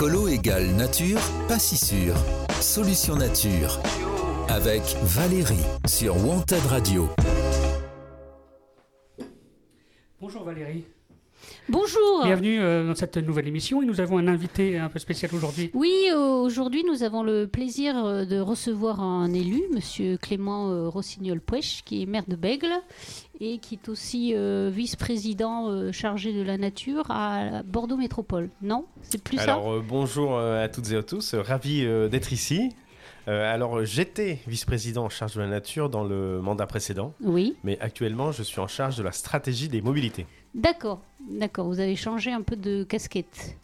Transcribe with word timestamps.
Écolo 0.00 0.28
égale 0.28 0.66
nature, 0.76 1.20
pas 1.46 1.58
si 1.58 1.76
sûr. 1.76 2.14
Solution 2.62 3.16
nature. 3.16 3.82
Avec 4.48 4.80
Valérie 5.02 5.66
sur 5.86 6.16
Wanted 6.26 6.64
Radio. 6.70 7.06
Bonjour 10.18 10.42
Valérie. 10.44 10.86
Bonjour. 11.68 12.24
Bienvenue 12.24 12.60
euh, 12.60 12.86
dans 12.86 12.94
cette 12.94 13.16
nouvelle 13.16 13.46
émission 13.48 13.82
et 13.82 13.86
nous 13.86 14.00
avons 14.00 14.18
un 14.18 14.26
invité 14.28 14.78
un 14.78 14.88
peu 14.88 14.98
spécial 14.98 15.30
aujourd'hui. 15.34 15.70
Oui, 15.74 15.92
euh, 16.12 16.16
aujourd'hui 16.16 16.84
nous 16.84 17.02
avons 17.02 17.22
le 17.22 17.46
plaisir 17.46 17.96
euh, 18.04 18.24
de 18.24 18.40
recevoir 18.40 19.00
un 19.00 19.32
élu, 19.32 19.62
Monsieur 19.72 20.16
Clément 20.16 20.90
Rossignol-Pouèche, 20.90 21.82
qui 21.84 22.02
est 22.02 22.06
maire 22.06 22.24
de 22.26 22.36
Bègle 22.36 22.72
et 23.40 23.58
qui 23.58 23.74
est 23.74 23.88
aussi 23.88 24.34
euh, 24.34 24.70
vice-président 24.72 25.68
euh, 25.70 25.92
chargé 25.92 26.32
de 26.32 26.42
la 26.42 26.58
nature 26.58 27.04
à 27.10 27.62
Bordeaux 27.62 27.96
Métropole. 27.96 28.50
Non? 28.62 28.84
C'est 29.02 29.22
plus 29.22 29.38
Alors 29.38 29.72
euh, 29.72 29.84
bonjour 29.86 30.36
euh, 30.36 30.64
à 30.64 30.68
toutes 30.68 30.90
et 30.90 30.96
à 30.96 31.02
tous, 31.02 31.34
ravi 31.34 31.84
euh, 31.84 32.08
d'être 32.08 32.32
ici. 32.32 32.70
Euh, 33.28 33.52
alors 33.52 33.84
j'étais 33.84 34.38
vice-président 34.46 35.04
en 35.04 35.08
charge 35.08 35.34
de 35.36 35.40
la 35.40 35.46
nature 35.46 35.88
dans 35.90 36.04
le 36.04 36.40
mandat 36.40 36.66
précédent, 36.66 37.14
ça 37.20 37.28
Oui. 37.28 37.54
mais 37.64 37.78
actuellement 37.80 38.32
je 38.32 38.42
suis 38.42 38.60
en 38.60 38.66
charge 38.66 38.96
de 38.96 39.02
la 39.02 39.12
stratégie 39.12 39.68
des 39.68 39.82
mobilités. 39.82 40.26
D'accord, 40.54 41.00
d'accord. 41.30 41.66
Vous 41.66 41.80
avez 41.80 41.96
changé 41.96 42.32
un 42.32 42.42
peu 42.42 42.56
de 42.56 42.84
casquette. 42.84 43.56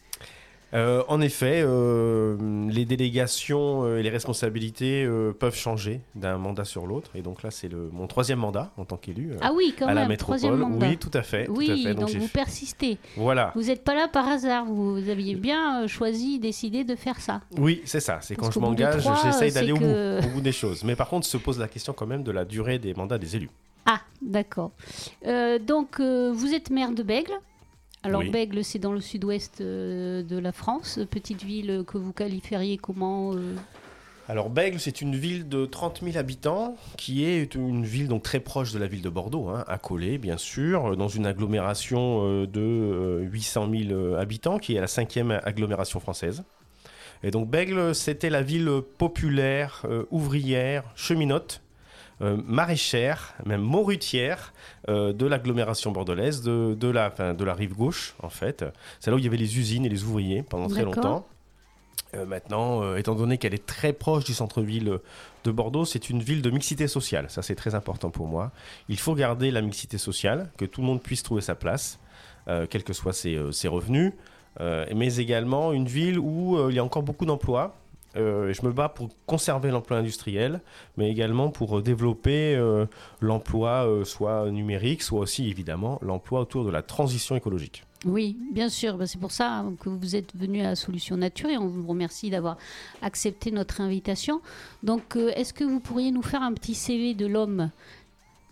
Euh, 0.73 1.01
en 1.07 1.21
effet, 1.21 1.61
euh, 1.63 2.35
les 2.69 2.83
délégations 2.83 3.85
euh, 3.85 3.99
et 3.99 4.03
les 4.03 4.09
responsabilités 4.09 5.05
euh, 5.05 5.31
peuvent 5.31 5.55
changer 5.55 6.01
d'un 6.15 6.37
mandat 6.37 6.65
sur 6.65 6.85
l'autre, 6.87 7.11
et 7.15 7.21
donc 7.21 7.41
là 7.41 7.51
c'est 7.51 7.69
le, 7.69 7.89
mon 7.93 8.05
troisième 8.05 8.39
mandat 8.39 8.73
en 8.75 8.83
tant 8.83 8.97
qu'élu 8.97 9.31
Ah 9.39 9.51
oui, 9.55 9.73
quand 9.79 9.87
à 9.87 9.93
la 9.93 10.01
même, 10.01 10.09
métropole. 10.09 10.39
troisième 10.39 10.57
mandat. 10.59 10.87
Oui, 10.89 10.97
tout 10.97 11.09
à 11.13 11.21
fait. 11.21 11.45
tout 11.45 11.53
à 11.53 11.55
Oui, 11.55 11.83
fait. 11.83 11.93
donc, 11.93 12.09
vous 12.09 12.27
persistez. 12.27 12.97
Voilà. 13.15 13.53
Vous 13.55 13.63
n'êtes 13.63 13.85
pas 13.85 13.95
là 13.95 14.09
par 14.09 14.27
hasard. 14.27 14.65
Vous, 14.65 14.95
vous 15.01 15.09
aviez 15.09 15.35
bien 15.35 15.87
choisi, 15.87 16.37
décidé 16.37 16.83
de 16.83 16.95
faire 16.97 17.21
ça. 17.21 17.39
Oui, 17.57 17.81
c'est 17.85 18.01
ça. 18.01 18.19
C'est 18.21 18.35
quand 18.35 18.51
je 18.51 18.59
m'engage, 18.59 19.07
j'essaye 19.23 19.53
d'aller 19.53 19.71
au, 19.71 19.77
bout, 19.77 19.85
au 20.27 20.29
bout 20.33 20.41
des 20.41 20.51
choses. 20.51 20.83
Mais 20.83 20.97
par 20.97 21.07
contre, 21.07 21.25
se 21.25 21.37
pose 21.37 21.59
la 21.59 21.69
question 21.69 21.93
quand 21.93 22.07
même 22.07 22.23
de 22.23 22.31
la 22.31 22.43
durée 22.43 22.77
des 22.77 22.93
mandats 22.93 23.17
des 23.17 23.37
élus. 23.37 23.49
Ah, 23.87 24.01
d'accord. 24.21 24.71
Euh, 25.25 25.57
donc, 25.59 25.99
euh, 25.99 26.31
vous 26.31 26.53
êtes 26.53 26.69
maire 26.69 26.91
de 26.91 27.01
Bègle. 27.03 27.31
Alors, 28.03 28.21
Oui. 28.21 28.29
Bègle, 28.29 28.63
c'est 28.63 28.79
dans 28.79 28.91
le 28.91 29.01
sud-ouest 29.01 29.61
euh, 29.61 30.23
de 30.23 30.37
la 30.37 30.51
France. 30.51 30.99
Petite 31.09 31.43
ville 31.43 31.83
que 31.87 31.97
vous 31.97 32.11
qualifieriez 32.13 32.77
comment 32.77 33.33
Alors 34.27 34.49
Bègle, 34.49 34.79
c'est 34.79 35.01
une 35.01 35.15
ville 35.15 35.47
de 35.47 35.65
30 35.65 36.01
000 36.03 36.17
habitants 36.17 36.75
qui 36.97 37.23
est 37.23 37.55
une 37.55 37.85
ville 37.85 38.09
donc 38.09 38.23
très 38.23 38.41
proche 38.41 38.73
de 38.73 38.79
la 38.79 38.87
ville 38.87 39.01
de 39.01 39.09
Bordeaux, 39.09 39.47
hein, 39.47 39.63
accolée 39.67 40.17
bien 40.17 40.37
sûr, 40.37 40.97
dans 40.97 41.07
une 41.07 41.25
agglomération 41.25 42.43
de 42.43 42.61
euh, 42.61 43.21
800 43.21 43.69
000 43.71 43.91
euh, 43.91 44.19
habitants 44.19 44.59
qui 44.59 44.75
est 44.75 44.81
la 44.81 44.87
cinquième 44.87 45.39
agglomération 45.43 45.99
française. 45.99 46.43
Et 47.23 47.31
donc 47.31 47.49
Bègle, 47.49 47.95
c'était 47.95 48.29
la 48.29 48.43
ville 48.43 48.69
populaire, 48.97 49.85
ouvrière, 50.11 50.83
cheminote, 50.95 51.61
euh, 52.21 52.37
maraîchère, 52.45 53.35
même 53.45 53.61
morutière 53.61 54.53
euh, 54.89 55.13
de 55.13 55.25
l'agglomération 55.25 55.91
bordelaise, 55.91 56.41
de, 56.41 56.75
de 56.79 56.87
la, 56.87 57.07
enfin, 57.07 57.33
de 57.33 57.43
la 57.43 57.53
rive 57.53 57.75
gauche 57.75 58.15
en 58.23 58.29
fait. 58.29 58.65
C'est 58.99 59.11
là 59.11 59.15
où 59.15 59.19
il 59.19 59.25
y 59.25 59.27
avait 59.27 59.37
les 59.37 59.57
usines 59.59 59.85
et 59.85 59.89
les 59.89 60.03
ouvriers 60.03 60.43
pendant 60.43 60.67
très 60.67 60.83
longtemps. 60.83 61.27
Euh, 62.13 62.25
maintenant, 62.25 62.83
euh, 62.83 62.95
étant 62.95 63.15
donné 63.15 63.37
qu'elle 63.37 63.53
est 63.53 63.65
très 63.65 63.93
proche 63.93 64.23
du 64.23 64.33
centre-ville 64.33 64.99
de 65.43 65.51
Bordeaux, 65.51 65.85
c'est 65.85 66.09
une 66.09 66.21
ville 66.21 66.41
de 66.41 66.49
mixité 66.49 66.87
sociale. 66.87 67.25
Ça, 67.29 67.41
c'est 67.41 67.55
très 67.55 67.75
important 67.75 68.09
pour 68.09 68.27
moi. 68.27 68.51
Il 68.87 68.97
faut 68.97 69.13
garder 69.13 69.51
la 69.51 69.61
mixité 69.61 69.97
sociale, 69.97 70.49
que 70.57 70.65
tout 70.65 70.81
le 70.81 70.87
monde 70.87 71.01
puisse 71.01 71.21
trouver 71.21 71.41
sa 71.41 71.55
place, 71.55 71.99
euh, 72.47 72.65
quels 72.69 72.83
que 72.83 72.93
soient 72.93 73.13
ses, 73.13 73.37
ses 73.51 73.67
revenus, 73.67 74.13
mais 74.95 75.17
également 75.17 75.71
une 75.71 75.85
ville 75.85 76.17
où 76.17 76.57
il 76.67 76.75
y 76.75 76.79
a 76.79 76.83
encore 76.83 77.03
beaucoup 77.03 77.27
d'emplois. 77.27 77.75
Euh, 78.17 78.53
je 78.53 78.65
me 78.65 78.71
bats 78.71 78.89
pour 78.89 79.09
conserver 79.25 79.71
l'emploi 79.71 79.97
industriel, 79.97 80.61
mais 80.97 81.09
également 81.09 81.49
pour 81.49 81.77
euh, 81.77 81.81
développer 81.81 82.55
euh, 82.55 82.85
l'emploi 83.21 83.87
euh, 83.87 84.03
soit 84.03 84.49
numérique, 84.49 85.03
soit 85.03 85.19
aussi 85.19 85.49
évidemment 85.49 85.99
l'emploi 86.01 86.41
autour 86.41 86.65
de 86.65 86.71
la 86.71 86.81
transition 86.81 87.35
écologique. 87.35 87.83
Oui, 88.05 88.37
bien 88.51 88.69
sûr. 88.69 88.97
Bah, 88.97 89.07
c'est 89.07 89.19
pour 89.19 89.31
ça 89.31 89.65
que 89.79 89.89
vous 89.89 90.15
êtes 90.15 90.35
venu 90.35 90.61
à 90.61 90.75
Solution 90.75 91.17
Nature 91.17 91.49
et 91.49 91.57
on 91.57 91.67
vous 91.67 91.87
remercie 91.87 92.29
d'avoir 92.29 92.57
accepté 93.01 93.51
notre 93.51 93.81
invitation. 93.81 94.41
Donc, 94.83 95.15
est-ce 95.15 95.53
que 95.53 95.63
vous 95.63 95.79
pourriez 95.79 96.11
nous 96.11 96.21
faire 96.21 96.43
un 96.43 96.53
petit 96.53 96.75
CV 96.75 97.15
de 97.15 97.25
l'homme 97.25 97.71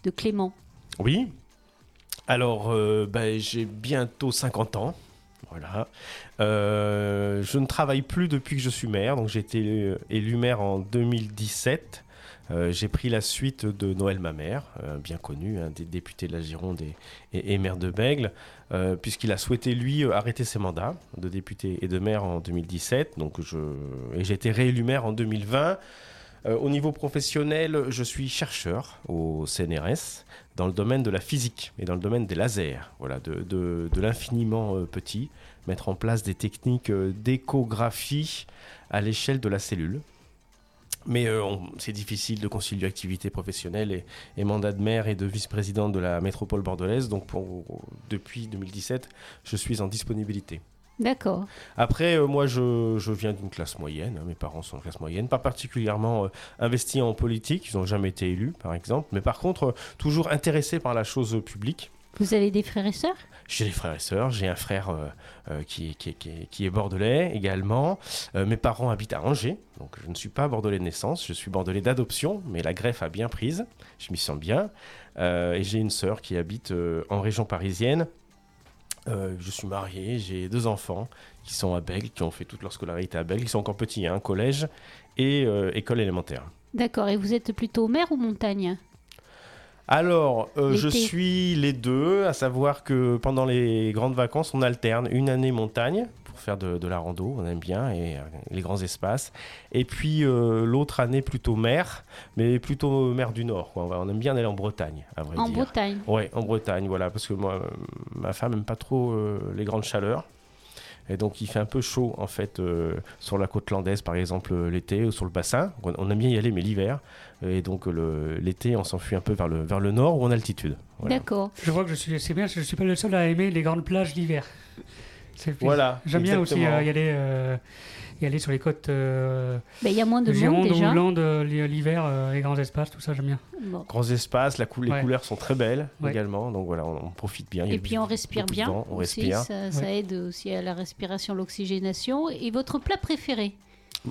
de 0.04 0.10
Clément? 0.10 0.52
Oui. 1.00 1.28
Alors, 2.28 2.74
ben, 3.08 3.40
j'ai 3.40 3.66
bientôt 3.66 4.32
50 4.32 4.78
ans. 4.78 4.96
Voilà. 5.50 5.88
Euh, 6.40 7.44
je 7.44 7.58
ne 7.58 7.66
travaille 7.66 8.02
plus 8.02 8.28
depuis 8.28 8.56
que 8.56 8.62
je 8.62 8.70
suis 8.70 8.88
maire. 8.88 9.16
Donc, 9.16 9.30
j'ai 9.30 9.40
été 9.40 9.96
élu, 10.10 10.36
maire 10.38 10.62
en 10.62 10.80
2017. 10.80 12.04
Euh, 12.52 12.72
j'ai 12.72 12.88
pris 12.88 13.10
la 13.10 13.22
suite 13.22 13.66
de 13.66 13.94
Noël 13.94 14.20
Mamère, 14.20 14.64
euh, 14.84 14.98
bien 14.98 15.18
connu, 15.18 15.60
un 15.60 15.72
des 15.72 15.86
députés 15.86 16.28
de 16.28 16.34
la 16.34 16.42
Gironde 16.42 16.80
et, 17.34 17.58
maire 17.58 17.78
de 17.78 17.90
Bègle, 17.90 18.32
puisqu'il 19.02 19.32
a 19.32 19.38
souhaité, 19.38 19.74
lui, 19.74 20.04
arrêter 20.04 20.44
ses 20.44 20.60
mandats 20.60 20.96
de 21.18 21.30
député 21.30 21.80
et 21.82 21.88
de 21.88 21.98
maire 21.98 22.24
en 22.24 22.40
2017. 22.40 23.14
Donc 23.18 23.42
je, 23.42 23.58
et 24.14 24.24
j'ai 24.24 24.34
été 24.36 24.52
réélu 24.52 24.84
maire 24.84 25.06
en 25.06 25.12
2020. 25.12 25.78
Euh, 26.46 26.58
au 26.58 26.70
niveau 26.70 26.92
professionnel, 26.92 27.86
je 27.90 28.04
suis 28.04 28.30
chercheur 28.30 29.00
au 29.08 29.46
CNRS 29.48 30.25
dans 30.56 30.68
le 30.68 30.74
domaine 30.74 31.04
de 31.04 31.10
la 31.10 31.20
physique 31.20 31.74
et 31.80 31.86
dans 31.86 31.96
le 31.96 32.00
domaine 32.00 32.26
des 32.26 32.36
lasers, 32.36 32.80
voilà, 33.00 33.20
de, 33.20 33.90
l'infiniment 33.98 34.76
euh, 34.78 34.86
petit, 34.86 35.30
mettre 35.68 35.90
en 35.90 35.96
place 35.96 36.24
des 36.24 36.34
techniques 36.36 36.90
euh, 36.90 37.12
d'échographie 37.14 38.46
à 38.90 39.02
l'échelle 39.02 39.40
de 39.40 39.50
la 39.50 39.60
cellule. 39.60 40.02
Mais 41.08 41.28
euh, 41.28 41.44
c'est 41.78 41.92
difficile 41.92 42.40
de 42.40 42.48
concilier 42.48 42.88
activité 42.88 43.30
professionnelle 43.30 43.92
et, 43.92 44.06
et 44.38 44.44
mandat 44.44 44.72
de 44.72 44.82
maire 44.82 45.08
et 45.08 45.14
de 45.16 45.26
vice-président 45.26 45.90
de 45.90 46.00
la 46.00 46.20
métropole 46.20 46.62
bordelaise. 46.62 47.10
Donc 47.10 47.28
pour- 47.28 47.64
depuis 48.10 48.48
2017, 48.48 49.10
je 49.44 49.56
suis 49.56 49.82
en 49.82 49.88
disponibilité. 49.88 50.62
D'accord. 51.00 51.46
Après, 51.76 52.16
euh, 52.18 52.26
moi, 52.26 52.48
je, 52.48 52.96
je 52.98 53.12
viens 53.12 53.34
d'une 53.34 53.50
classe 53.50 53.78
moyenne. 53.80 54.18
hein, 54.18 54.26
mes 54.26 54.36
parents 54.36 54.62
sont 54.62 54.78
de 54.78 54.82
classe 54.82 55.00
moyenne, 55.02 55.28
pas 55.28 55.40
particulièrement 55.40 56.26
euh, 56.26 56.28
investis 56.58 57.02
en 57.02 57.14
politique. 57.14 57.70
Ils 57.70 57.78
n'ont 57.78 57.86
jamais 57.86 58.10
été 58.10 58.32
élus, 58.32 58.54
par 58.64 58.74
exemple. 58.74 59.10
Mais 59.12 59.20
par 59.22 59.40
contre, 59.40 59.64
euh, 59.66 59.72
toujours 59.98 60.32
intéressés 60.32 60.80
par 60.80 60.94
la 60.94 61.04
chose 61.04 61.42
publique. 61.46 61.92
Vous 62.18 62.34
avez 62.34 62.50
des 62.50 62.64
frères 62.64 62.86
et 62.86 62.94
sœurs? 62.94 63.18
J'ai 63.50 63.66
des 63.66 63.72
frères 63.72 63.96
et 63.96 64.00
sœurs. 64.00 64.30
J'ai 64.32 64.48
un 64.48 64.56
frère 64.56 64.90
qui, 65.68 65.90
est, 65.90 65.94
qui, 65.96 66.12
est, 66.12 66.14
qui, 66.14 66.30
est, 66.30 66.48
qui 66.50 66.66
est 66.66 66.70
bordelais 66.70 67.36
également. 67.36 68.00
Mes 68.34 68.56
parents 68.56 68.90
habitent 68.90 69.12
à 69.12 69.22
Angers. 69.22 69.58
Donc, 69.80 69.98
je 70.02 70.10
ne 70.10 70.16
suis 70.16 70.30
pas 70.30 70.48
bordelais 70.48 70.80
de 70.80 70.84
naissance. 70.84 71.28
Je 71.28 71.34
suis 71.34 71.52
bordelais 71.52 71.82
d'adoption. 71.82 72.42
Mais 72.48 72.64
la 72.64 72.74
greffe 72.74 73.04
a 73.04 73.10
bien 73.10 73.28
prise. 73.28 73.66
Je 74.00 74.14
m'y 74.14 74.18
sens 74.18 74.40
bien. 74.40 74.70
Et 75.20 75.60
j'ai 75.62 75.78
une 75.80 75.90
sœur 75.90 76.22
qui 76.22 76.38
habite 76.38 76.74
en 77.10 77.20
région 77.20 77.44
parisienne. 77.44 78.08
Euh, 79.08 79.36
je 79.40 79.52
suis 79.52 79.68
marié, 79.68 80.18
j'ai 80.18 80.50
deux 80.50 80.66
enfants 80.66 81.08
qui 81.44 81.54
sont 81.54 81.76
à 81.76 81.82
Bègle, 81.82 82.10
qui 82.10 82.24
ont 82.24 82.32
fait 82.32 82.46
toute 82.46 82.62
leur 82.64 82.74
scolarité 82.74 83.18
à 83.18 83.24
Bègle, 83.24 83.44
qui 83.44 83.50
sont 83.50 83.60
encore 83.60 83.78
petits, 83.78 84.08
hein, 84.08 84.20
collège 84.20 84.68
et 85.18 85.46
euh, 85.46 85.72
école 85.76 86.02
élémentaire. 86.02 86.44
D'accord. 86.74 87.08
Et 87.08 87.16
vous 87.16 87.34
êtes 87.34 87.54
plutôt 87.54 87.88
mer 87.88 88.12
ou 88.12 88.18
montagne? 88.18 88.78
Alors, 89.88 90.50
euh, 90.58 90.74
je 90.74 90.88
suis 90.88 91.54
les 91.56 91.72
deux, 91.72 92.26
à 92.26 92.34
savoir 92.34 92.84
que 92.84 93.18
pendant 93.18 93.46
les 93.46 93.92
grandes 93.92 94.16
vacances, 94.16 94.54
on 94.56 94.64
alterne 94.64 95.08
une 95.12 95.30
année 95.30 95.52
montagne 95.52 96.08
pour 96.36 96.44
faire 96.44 96.58
de, 96.58 96.78
de 96.78 96.88
la 96.88 97.00
rando, 97.00 97.34
on 97.38 97.46
aime 97.46 97.60
bien, 97.60 97.90
et 97.92 98.18
euh, 98.18 98.22
les 98.52 98.62
grands 98.62 98.82
espaces. 98.82 99.32
Et 99.72 99.86
puis 99.86 100.24
euh, 100.24 100.66
l'autre 100.66 101.00
année 101.00 101.22
plutôt 101.22 101.56
mer, 101.56 102.04
mais 102.38 102.60
plutôt 102.60 103.14
mer 103.14 103.32
du 103.32 103.46
Nord. 103.46 103.72
quoi. 103.74 103.88
On, 103.90 104.10
aime 104.10 104.20
bien 104.20 104.36
aller 104.36 104.46
en 104.46 104.54
Bretagne, 104.54 105.06
à 105.16 105.24
vrai 105.24 105.38
En 105.38 105.46
dire. 105.46 105.56
Bretagne. 105.56 105.98
Ouais, 106.08 106.30
en 106.34 106.44
Bretagne, 106.44 106.88
voilà, 106.88 107.10
parce 107.10 107.26
que 107.26 107.34
moi, 107.34 107.54
euh, 107.54 107.68
ma 108.14 108.34
femme 108.34 108.54
aime 108.54 108.66
pas 108.66 108.76
trop 108.76 109.12
euh, 109.12 109.40
les 109.56 109.64
grandes 109.66 109.84
chaleurs. 109.84 110.26
Et 111.08 111.18
donc, 111.18 111.40
il 111.40 111.46
fait 111.46 111.60
un 111.60 111.66
peu 111.66 111.82
chaud, 111.82 112.16
en 112.18 112.26
fait, 112.26 112.60
euh, 112.60 112.96
sur 113.20 113.38
la 113.38 113.46
côte 113.46 113.70
landaise, 113.70 114.02
par 114.02 114.16
exemple, 114.16 114.52
euh, 114.54 114.72
l'été, 114.72 115.06
ou 115.06 115.12
sur 115.12 115.24
le 115.26 115.30
bassin. 115.30 115.72
On, 115.84 115.94
on 116.00 116.10
aime 116.10 116.18
bien 116.18 116.30
y 116.30 116.38
aller, 116.40 116.52
mais 116.52 116.62
l'hiver. 116.62 117.00
Et 117.46 117.62
donc, 117.62 117.88
euh, 117.88 118.40
l'été, 118.42 118.76
on 118.76 118.84
s'enfuit 118.84 119.16
un 119.16 119.22
peu 119.22 119.34
vers 119.34 119.48
le, 119.48 119.62
vers 119.62 119.80
le 119.80 119.92
nord 119.92 120.18
ou 120.20 120.24
en 120.26 120.32
altitude. 120.32 120.78
Voilà. 120.98 121.18
D'accord. 121.20 121.52
Je 121.62 121.70
vois 121.70 121.84
que 121.84 121.92
je 121.92 121.96
suis, 121.96 122.20
c'est 122.20 122.34
bien, 122.34 122.48
je 122.48 122.60
suis 122.62 122.76
pas 122.76 122.86
le 122.86 122.96
seul 122.96 123.14
à 123.14 123.28
aimer 123.28 123.52
les 123.52 123.62
grandes 123.62 123.86
plages 123.86 124.16
l'hiver. 124.16 124.46
C'est- 125.36 125.56
Voilà, 125.62 126.02
J'aime 126.06 126.24
bien 126.24 126.40
aussi 126.40 126.56
euh, 126.66 126.82
y 126.84 126.90
aller, 126.90 127.12
euh, 127.14 127.58
y 128.22 128.26
aller 128.26 128.40
sur 128.40 128.52
les 128.52 128.60
côtes 128.60 128.90
euh, 128.90 129.58
Ben, 129.84 129.90
Il 129.90 129.96
y 129.96 130.02
a 130.02 130.06
moins 130.06 130.22
de 130.22 130.32
de 130.32 130.48
monde 130.48 130.68
Gironde 130.74 131.16
déjà. 131.16 131.28
euh, 131.28 131.44
l'hiver, 131.68 132.04
euh, 132.06 132.34
les 132.34 132.42
grands 132.42 132.58
espaces, 132.58 132.90
tout 132.90 133.00
ça, 133.02 133.14
j'aime 133.14 133.26
bien. 133.26 133.40
Bon. 133.62 133.86
Grands 133.88 134.10
espaces, 134.10 134.58
la 134.58 134.66
cou- 134.66 134.82
les 134.82 134.92
Ouais. 134.92 135.02
couleurs 135.02 135.24
sont 135.24 135.36
très 135.36 135.56
belles 135.56 135.90
Ouais. 136.02 136.12
également. 136.12 136.52
Donc 136.52 136.66
voilà, 136.66 136.86
on, 136.86 137.08
on 137.08 137.10
profite 137.10 137.50
bien. 137.52 137.66
Et 137.66 137.78
puis 137.80 137.98
on 137.98 138.06
respire 138.06 138.46
bien. 138.46 138.68
vent, 138.68 138.88
on 138.90 138.96
aussi, 138.98 139.22
respire. 139.22 139.40
Ça, 139.40 139.72
ça 139.72 139.92
aide 139.92 140.14
aussi 140.14 140.52
à 140.54 140.62
la 140.62 140.74
respiration, 140.74 141.34
l'oxygénation. 141.34 142.30
Et 142.30 142.52
votre 142.52 142.80
plat 142.80 142.98
préféré? 142.98 143.54